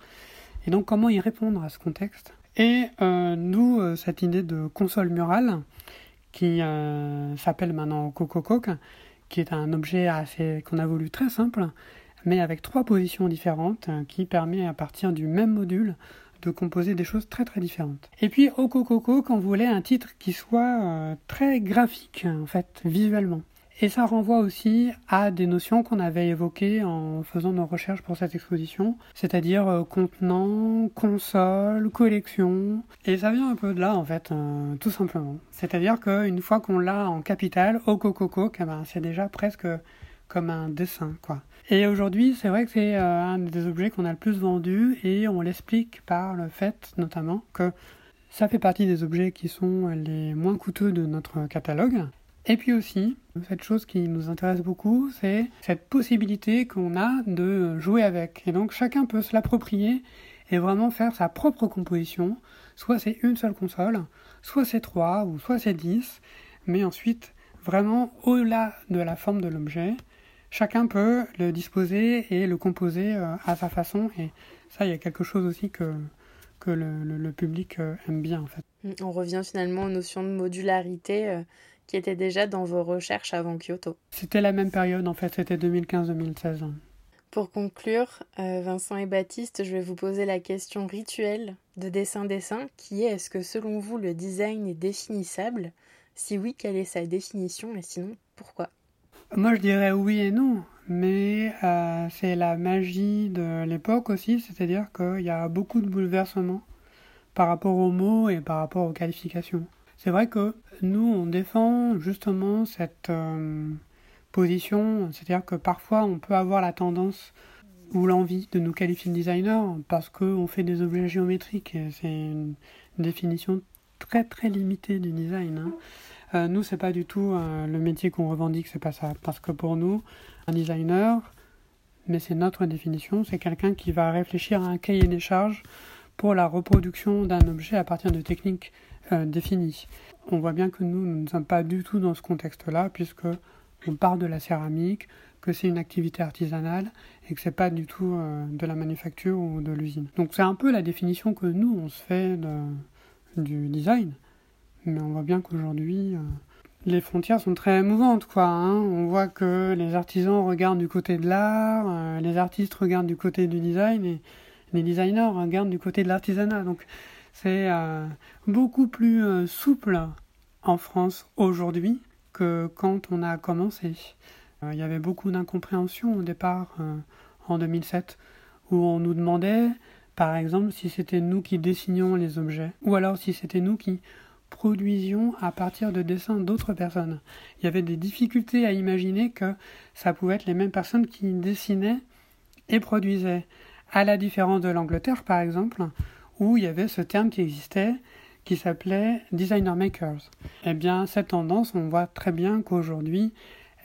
Et 0.68 0.72
donc 0.72 0.86
comment 0.86 1.10
y 1.10 1.20
répondre 1.20 1.64
à 1.64 1.70
ce 1.70 1.80
contexte? 1.80 2.34
Et 2.56 2.90
nous, 3.00 3.96
cette 3.96 4.22
idée 4.22 4.44
de 4.44 4.68
console 4.68 5.10
murale, 5.10 5.62
qui 6.32 6.62
s'appelle 7.38 7.74
maintenant 7.74 8.12
Coco 8.12 8.44
Coke, 8.44 8.70
qui 9.34 9.40
est 9.40 9.52
un 9.52 9.74
objet 9.74 10.12
qu'on 10.64 10.78
a 10.78 10.86
voulu 10.86 11.10
très 11.10 11.28
simple, 11.28 11.68
mais 12.24 12.40
avec 12.40 12.62
trois 12.62 12.84
positions 12.84 13.28
différentes 13.28 13.90
euh, 13.90 14.04
qui 14.08 14.26
permet 14.26 14.68
à 14.68 14.74
partir 14.74 15.12
du 15.12 15.26
même 15.26 15.52
module 15.52 15.96
de 16.44 16.52
composer 16.52 16.94
des 16.94 17.04
choses 17.04 17.28
très 17.28 17.44
très 17.44 17.60
différentes. 17.60 18.12
Et 18.22 18.30
puis 18.30 18.52
Coco 18.52 19.24
qu'on 19.24 19.40
voulait 19.40 19.66
un 19.66 19.82
titre 19.82 20.10
qui 20.20 20.34
soit 20.34 20.80
euh, 20.84 21.16
très 21.26 21.62
graphique 21.62 22.28
en 22.30 22.46
fait 22.46 22.80
visuellement. 22.86 23.42
Et 23.82 23.90
ça 23.90 24.06
renvoie 24.06 24.40
aussi 24.40 24.92
à 25.08 25.32
des 25.32 25.48
notions 25.48 25.82
qu'on 25.82 26.00
avait 26.00 26.28
évoquées 26.28 26.84
en 26.84 27.24
faisant 27.24 27.54
nos 27.54 27.66
recherches 27.66 28.04
pour 28.04 28.16
cette 28.16 28.36
exposition, 28.36 28.98
c'est-à-dire 29.16 29.68
euh, 29.68 29.84
contenant, 29.84 30.90
console, 30.90 31.90
collection. 31.90 32.84
Et 33.06 33.18
ça 33.18 33.32
vient 33.32 33.50
un 33.50 33.56
peu 33.56 33.74
de 33.74 33.80
là 33.80 33.96
en 33.96 34.06
fait, 34.06 34.32
tout 34.80 34.92
simplement. 34.92 35.38
C'est-à-dire 35.52 36.00
qu'une 36.00 36.42
fois 36.42 36.60
qu'on 36.60 36.78
l'a 36.78 37.10
en 37.10 37.22
capital, 37.22 37.82
au 37.88 37.98
Coco 37.98 38.52
eh 38.60 38.64
ben, 38.64 38.84
c'est 38.86 39.02
déjà 39.02 39.28
presque 39.28 39.68
comme 40.28 40.50
un 40.50 40.70
dessin 40.70 41.16
quoi. 41.22 41.42
Et 41.70 41.88
aujourd'hui, 41.88 42.36
c'est 42.40 42.50
vrai 42.50 42.66
que 42.66 42.72
c'est 42.72 42.96
euh, 42.96 43.24
un 43.24 43.40
des 43.40 43.68
objets 43.68 43.90
qu'on 43.90 44.06
a 44.06 44.12
le 44.12 44.18
plus 44.18 44.38
vendu 44.38 45.00
et 45.04 45.28
on 45.28 45.42
l'explique 45.42 46.02
par 46.06 46.36
le 46.36 46.50
fait 46.50 46.92
notamment 46.98 47.44
que 47.54 47.72
ça 48.30 48.48
fait 48.48 48.60
partie 48.60 48.86
des 48.86 49.04
objets 49.04 49.32
qui 49.32 49.48
sont 49.48 49.88
les 49.88 50.34
moins 50.34 50.58
coûteux 50.58 50.92
de 50.92 51.06
notre 51.06 51.48
catalogue. 51.48 52.08
Et 52.46 52.58
puis 52.58 52.74
aussi, 52.74 53.16
cette 53.48 53.64
chose 53.64 53.86
qui 53.86 54.08
nous 54.10 54.30
intéresse 54.30 54.62
beaucoup, 54.62 55.10
c'est 55.22 55.46
cette 55.62 55.88
possibilité 55.88 56.68
qu'on 56.68 56.98
a 56.98 57.22
de 57.26 57.80
jouer 57.80 58.04
avec. 58.04 58.44
Et 58.46 58.52
donc 58.52 58.72
chacun 58.72 59.06
peut 59.06 59.22
se 59.22 59.34
l'approprier 59.34 60.04
et 60.52 60.58
vraiment 60.58 60.92
faire 60.92 61.16
sa 61.16 61.30
propre 61.30 61.68
composition. 61.68 62.38
Soit 62.76 63.00
c'est 63.00 63.18
une 63.24 63.38
seule 63.38 63.54
console, 63.54 64.04
soit 64.42 64.66
c'est 64.66 64.82
trois, 64.82 65.24
ou 65.26 65.40
soit 65.40 65.58
c'est 65.58 65.74
dix. 65.74 66.22
Mais 66.68 66.84
ensuite, 66.84 67.34
vraiment 67.64 68.12
au-delà 68.24 68.74
de 68.90 69.00
la 69.00 69.16
forme 69.16 69.40
de 69.40 69.48
l'objet, 69.48 69.94
chacun 70.50 70.88
peut 70.88 71.26
le 71.40 71.52
disposer 71.52 72.28
et 72.30 72.46
le 72.46 72.58
composer 72.58 73.16
euh, 73.16 73.36
à 73.46 73.56
sa 73.56 73.70
façon. 73.70 74.10
Et 74.20 74.32
ça, 74.70 74.86
il 74.86 74.90
y 74.90 74.94
a 74.94 74.98
quelque 74.98 75.24
chose 75.24 75.46
aussi 75.46 75.70
que, 75.70 75.94
que 76.60 76.72
le, 76.72 77.32
public 77.32 77.80
euh, 77.80 77.96
aime 78.08 78.22
bien 78.22 78.42
en 78.42 78.48
fait. 78.48 78.64
On 79.02 79.12
revient 79.12 79.42
finalement 79.44 79.84
aux 79.84 79.90
notions 79.90 80.24
de 80.24 80.30
modularité 80.30 81.30
euh, 81.30 81.42
qui 81.88 81.98
étaient 81.98 82.16
déjà 82.16 82.48
dans 82.48 82.64
vos 82.64 82.84
recherches 82.84 83.34
avant 83.34 83.58
Kyoto. 83.58 83.98
C'était 84.12 84.42
la 84.42 84.52
même 84.52 84.72
période 84.72 85.08
en 85.08 85.14
fait, 85.14 85.34
c'était 85.36 85.58
2015-2016. 85.58 86.72
Pour 87.32 87.50
conclure, 87.50 88.22
Vincent 88.38 88.96
et 88.96 89.08
Baptiste, 89.08 89.64
je 89.64 89.72
vais 89.72 89.82
vous 89.82 89.96
poser 89.96 90.26
la 90.26 90.40
question 90.40 90.86
rituelle 90.86 91.56
de 91.78 91.90
dessin-dessin 91.90 92.68
qui 92.78 93.04
est 93.04 93.08
est-ce 93.08 93.32
que 93.32 93.42
selon 93.42 93.80
vous 93.80 93.98
le 93.98 94.14
design 94.14 94.68
est 94.68 94.76
définissable? 94.76 95.72
Si 96.14 96.38
oui, 96.38 96.54
quelle 96.56 96.76
est 96.76 96.86
sa 96.86 97.06
définition? 97.08 97.76
Et 97.76 97.82
sinon 97.82 98.16
pourquoi? 98.36 98.70
Moi, 99.36 99.56
je 99.56 99.62
dirais 99.62 99.92
oui 99.92 100.20
et 100.20 100.30
non, 100.30 100.64
mais 100.88 101.54
euh, 101.64 102.08
c'est 102.12 102.36
la 102.36 102.56
magie 102.56 103.30
de 103.30 103.64
l'époque 103.64 104.12
aussi, 104.12 104.40
c'est-à-dire 104.40 104.88
qu'il 104.96 105.22
y 105.22 105.32
a 105.32 105.48
beaucoup 105.48 105.82
de 105.82 105.90
bouleversements 105.90 106.62
par 107.34 107.48
rapport 107.48 107.76
aux 107.76 107.92
mots 107.92 108.30
et 108.30 108.42
par 108.42 108.58
rapport 108.58 108.88
aux 108.88 108.94
qualifications. 108.94 109.66
C'est 109.98 110.12
vrai 110.12 110.28
que 110.28 110.56
nous, 110.84 111.06
on 111.06 111.26
défend 111.26 111.98
justement 111.98 112.66
cette 112.66 113.10
euh, 113.10 113.70
position, 114.32 115.10
c'est-à-dire 115.12 115.46
que 115.46 115.56
parfois 115.56 116.04
on 116.04 116.20
peut 116.20 116.36
avoir 116.36 116.62
la 116.62 116.74
tendance 116.74 117.34
ou 117.94 118.06
l'envie 118.06 118.48
de 118.52 118.60
nous 118.60 118.74
qualifier 118.74 119.10
de 119.10 119.16
designer 119.16 119.78
parce 119.88 120.10
qu'on 120.10 120.48
fait 120.48 120.64
des 120.64 120.82
objets 120.82 121.08
géométriques 121.08 121.78
c'est 121.92 122.08
une 122.08 122.56
définition 122.98 123.62
très 124.00 124.24
très 124.24 124.50
limitée 124.50 125.00
du 125.00 125.12
design. 125.12 125.58
Hein. 125.58 125.72
Euh, 126.36 126.48
nous, 126.48 126.64
c'est 126.64 126.78
pas 126.78 126.92
du 126.92 127.06
tout 127.06 127.32
euh, 127.34 127.68
le 127.68 127.80
métier 127.80 128.10
qu'on 128.10 128.30
revendique, 128.30 128.68
c'est 128.68 128.80
pas 128.80 128.92
ça. 128.92 129.14
Parce 129.22 129.40
que 129.40 129.52
pour 129.52 129.76
nous, 129.76 130.04
un 130.48 130.52
designer, 130.52 131.22
mais 132.08 132.20
c'est 132.20 132.36
notre 132.36 132.66
définition, 132.66 133.24
c'est 133.24 133.40
quelqu'un 133.40 133.74
qui 133.74 133.92
va 133.92 134.12
réfléchir 134.12 134.62
à 134.62 134.68
un 134.68 134.78
cahier 134.78 135.08
des 135.08 135.20
charges 135.20 135.64
pour 136.18 136.36
la 136.36 136.48
reproduction 136.48 137.24
d'un 137.24 137.48
objet 137.48 137.78
à 137.78 137.84
partir 137.84 138.12
de 138.12 138.22
techniques 138.22 138.72
euh, 139.12 139.26
définies. 139.26 139.88
On 140.32 140.40
voit 140.40 140.54
bien 140.54 140.70
que 140.70 140.84
nous, 140.84 141.06
nous 141.06 141.22
ne 141.22 141.28
sommes 141.28 141.46
pas 141.46 141.64
du 141.64 141.84
tout 141.84 142.00
dans 142.00 142.14
ce 142.14 142.22
contexte-là, 142.22 142.90
puisque 142.90 143.28
on 143.88 143.96
part 143.96 144.18
de 144.18 144.26
la 144.26 144.40
céramique, 144.40 145.08
que 145.42 145.52
c'est 145.52 145.68
une 145.68 145.78
activité 145.78 146.24
artisanale 146.24 146.92
et 147.30 147.34
que 147.34 147.42
c'est 147.42 147.52
pas 147.52 147.70
du 147.70 147.86
tout 147.86 148.18
de 148.50 148.66
la 148.66 148.76
manufacture 148.76 149.38
ou 149.38 149.62
de 149.62 149.74
l'usine. 149.74 150.08
Donc 150.16 150.30
c'est 150.32 150.42
un 150.42 150.56
peu 150.56 150.72
la 150.72 150.82
définition 150.82 151.34
que 151.34 151.46
nous 151.48 151.78
on 151.84 151.90
se 151.90 152.02
fait 152.02 152.40
du 153.36 153.68
design. 153.68 154.14
Mais 154.86 155.02
on 155.02 155.10
voit 155.10 155.24
bien 155.24 155.40
qu'aujourd'hui, 155.42 156.16
euh, 156.16 156.20
les 156.86 157.00
frontières 157.00 157.40
sont 157.40 157.54
très 157.54 157.82
mouvantes, 157.84 158.26
quoi. 158.26 158.46
Hein. 158.46 158.74
On 158.74 159.08
voit 159.08 159.28
que 159.28 159.74
les 159.78 159.96
artisans 159.96 160.46
regardent 160.46 160.80
du 160.80 160.90
côté 160.90 161.18
de 161.18 161.28
l'art, 161.28 161.86
euh, 161.88 162.20
les 162.20 162.38
artistes 162.38 162.74
regardent 162.74 163.08
du 163.08 163.16
côté 163.16 163.48
du 163.48 163.60
design, 163.60 164.04
et 164.04 164.22
les 164.74 164.84
designers 164.84 165.30
regardent 165.34 165.70
du 165.70 165.80
côté 165.80 166.04
de 166.04 166.10
l'artisanat. 166.10 166.66
C'est 167.34 167.70
euh, 167.70 168.08
beaucoup 168.48 168.88
plus 168.88 169.26
euh, 169.26 169.48
souple 169.48 170.00
en 170.62 170.78
France 170.78 171.30
aujourd'hui 171.36 172.02
que 172.32 172.70
quand 172.76 173.12
on 173.12 173.22
a 173.22 173.38
commencé. 173.38 173.96
Euh, 174.64 174.72
il 174.72 174.80
y 174.80 174.84
avait 174.84 175.00
beaucoup 175.00 175.32
d'incompréhension 175.32 176.16
au 176.16 176.22
départ 176.22 176.78
en 177.48 177.58
2007 177.58 178.18
où 178.72 178.78
on 178.78 179.00
nous 179.00 179.14
demandait 179.14 179.68
par 180.16 180.36
exemple 180.36 180.72
si 180.72 180.90
c'était 180.90 181.20
nous 181.20 181.42
qui 181.42 181.58
dessinions 181.58 182.16
les 182.16 182.38
objets 182.38 182.72
ou 182.82 182.96
alors 182.96 183.18
si 183.18 183.34
c'était 183.34 183.60
nous 183.60 183.76
qui 183.76 184.00
produisions 184.50 185.34
à 185.42 185.52
partir 185.52 185.92
de 185.92 186.04
dessins 186.04 186.36
d'autres 186.36 186.74
personnes. 186.74 187.20
Il 187.60 187.66
y 187.66 187.68
avait 187.68 187.82
des 187.82 187.98
difficultés 187.98 188.68
à 188.68 188.72
imaginer 188.72 189.32
que 189.32 189.56
ça 189.96 190.14
pouvait 190.14 190.36
être 190.36 190.46
les 190.46 190.54
mêmes 190.54 190.72
personnes 190.72 191.08
qui 191.08 191.34
dessinaient 191.34 192.00
et 192.70 192.80
produisaient. 192.80 193.48
À 193.92 194.04
la 194.04 194.18
différence 194.18 194.62
de 194.62 194.70
l'Angleterre, 194.70 195.24
par 195.24 195.40
exemple, 195.40 195.84
où 196.44 196.58
il 196.58 196.64
y 196.64 196.68
avait 196.68 196.88
ce 196.88 197.02
terme 197.02 197.30
qui 197.30 197.42
existait 197.42 197.94
qui 198.44 198.58
s'appelait 198.58 199.22
designer 199.32 199.76
makers. 199.76 200.30
Eh 200.66 200.74
bien, 200.74 201.06
cette 201.06 201.30
tendance, 201.30 201.74
on 201.76 201.88
voit 201.90 202.08
très 202.08 202.32
bien 202.32 202.62
qu'aujourd'hui, 202.62 203.34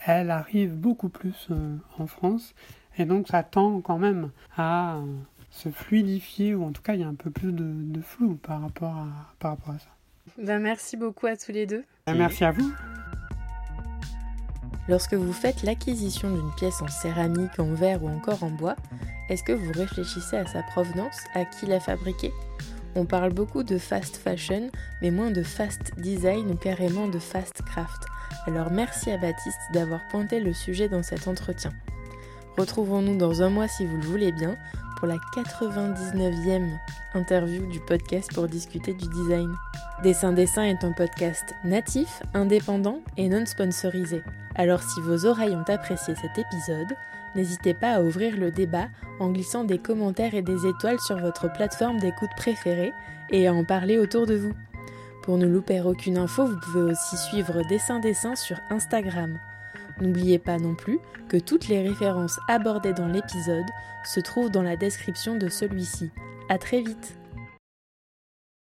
elle 0.05 0.31
arrive 0.31 0.75
beaucoup 0.75 1.09
plus 1.09 1.47
euh, 1.51 1.77
en 1.99 2.07
France, 2.07 2.55
et 2.97 3.05
donc 3.05 3.29
ça 3.29 3.43
tend 3.43 3.81
quand 3.81 3.99
même 3.99 4.31
à 4.57 4.97
euh, 4.97 5.05
se 5.51 5.69
fluidifier, 5.69 6.55
ou 6.55 6.65
en 6.65 6.73
tout 6.73 6.83
cas, 6.83 6.95
il 6.95 7.01
y 7.01 7.05
a 7.05 7.09
un 7.09 7.15
peu 7.15 7.31
plus 7.31 7.53
de, 7.53 8.01
flou 8.01 8.35
par 8.35 8.63
rapport 8.63 8.97
à, 8.97 9.07
par 9.39 9.53
rapport 9.53 9.75
à 9.75 9.79
ça. 9.79 9.89
Ben, 10.43 10.61
merci 10.61 10.97
beaucoup 10.97 11.27
à 11.27 11.37
tous 11.37 11.53
les 11.53 11.67
deux. 11.67 11.85
Ben, 12.07 12.15
merci 12.15 12.45
à 12.45 12.53
vous. 12.53 12.73
Lorsque 14.89 15.15
vous 15.15 15.35
faites 15.35 15.63
l'acquisition 15.65 16.31
d'une 16.31 16.51
pièce 16.57 16.81
en 16.81 16.89
céramique, 16.89 17.59
en 17.59 17.75
verre 17.75 18.03
ou 18.03 18.09
encore 18.09 18.43
en 18.43 18.51
bois, 18.51 18.77
est-ce 19.29 19.43
que 19.43 19.53
vous 19.53 19.73
réfléchissez 19.73 20.37
à 20.37 20.47
sa 20.47 20.63
provenance, 20.63 21.21
à 21.35 21.45
qui 21.45 21.67
l'a 21.67 21.79
fabriquée? 21.79 22.33
On 22.95 23.05
parle 23.05 23.35
beaucoup 23.35 23.63
de 23.63 23.77
fast 23.77 24.17
fashion, 24.17 24.71
mais 25.03 25.11
moins 25.11 25.31
de 25.31 25.43
fast 25.43 25.93
design 25.99 26.51
ou 26.51 26.57
carrément 26.57 27.07
de 27.07 27.19
fast 27.19 27.61
craft. 27.63 28.07
Alors 28.47 28.71
merci 28.71 29.11
à 29.11 29.19
Baptiste 29.19 29.61
d'avoir 29.75 30.01
pointé 30.09 30.41
le 30.41 30.55
sujet 30.55 30.89
dans 30.89 31.03
cet 31.03 31.29
entretien. 31.29 31.71
Retrouvons-nous 32.57 33.19
dans 33.19 33.43
un 33.43 33.51
mois 33.51 33.69
si 33.69 33.85
vous 33.85 33.99
le 33.99 34.07
voulez 34.07 34.33
bien 34.33 34.57
pour 34.97 35.07
la 35.07 35.19
99e 35.37 36.71
interview 37.15 37.67
du 37.67 37.79
podcast 37.81 38.33
pour 38.35 38.49
discuter 38.49 38.95
du 38.95 39.07
design. 39.09 39.55
Dessin 40.03 40.33
Dessin 40.33 40.65
est 40.65 40.83
un 40.83 40.93
podcast 40.93 41.55
natif, 41.63 42.23
indépendant 42.33 43.01
et 43.17 43.29
non 43.29 43.45
sponsorisé. 43.45 44.23
Alors 44.59 44.83
si 44.83 45.01
vos 45.01 45.25
oreilles 45.25 45.55
ont 45.55 45.73
apprécié 45.73 46.15
cet 46.17 46.37
épisode, 46.37 46.97
n'hésitez 47.37 47.75
pas 47.75 47.93
à 47.93 48.03
ouvrir 48.03 48.37
le 48.37 48.51
débat 48.51 48.89
en 49.21 49.31
glissant 49.31 49.63
des 49.63 49.79
commentaires 49.79 50.35
et 50.35 50.43
des 50.43 50.67
étoiles 50.67 51.01
sur 51.01 51.17
votre 51.17 51.51
plateforme 51.53 51.99
d'écoute 51.99 52.31
préférée 52.37 52.93
et 53.31 53.47
à 53.47 53.55
en 53.55 53.65
parler 53.65 53.99
autour 53.99 54.27
de 54.27 54.35
vous. 54.35 54.53
Pour 55.23 55.39
ne 55.39 55.47
louper 55.47 55.81
aucune 55.81 56.19
info, 56.19 56.47
vous 56.47 56.59
pouvez 56.59 56.93
aussi 56.93 57.17
suivre 57.17 57.63
Dessin 57.69 58.01
Dessin 58.01 58.35
sur 58.35 58.57
Instagram. 58.71 59.39
N'oubliez 60.01 60.39
pas 60.39 60.59
non 60.59 60.75
plus 60.75 60.99
que 61.29 61.37
toutes 61.37 61.69
les 61.69 61.87
références 61.87 62.41
abordées 62.49 62.95
dans 62.95 63.09
l'épisode 63.09 63.67
se 64.05 64.21
trouvent 64.21 64.51
dans 64.51 64.63
la 64.63 64.77
description 64.77 65.37
de 65.37 65.49
celui-ci. 65.49 66.11
A 66.49 66.59
très 66.59 66.81
vite 66.81 67.18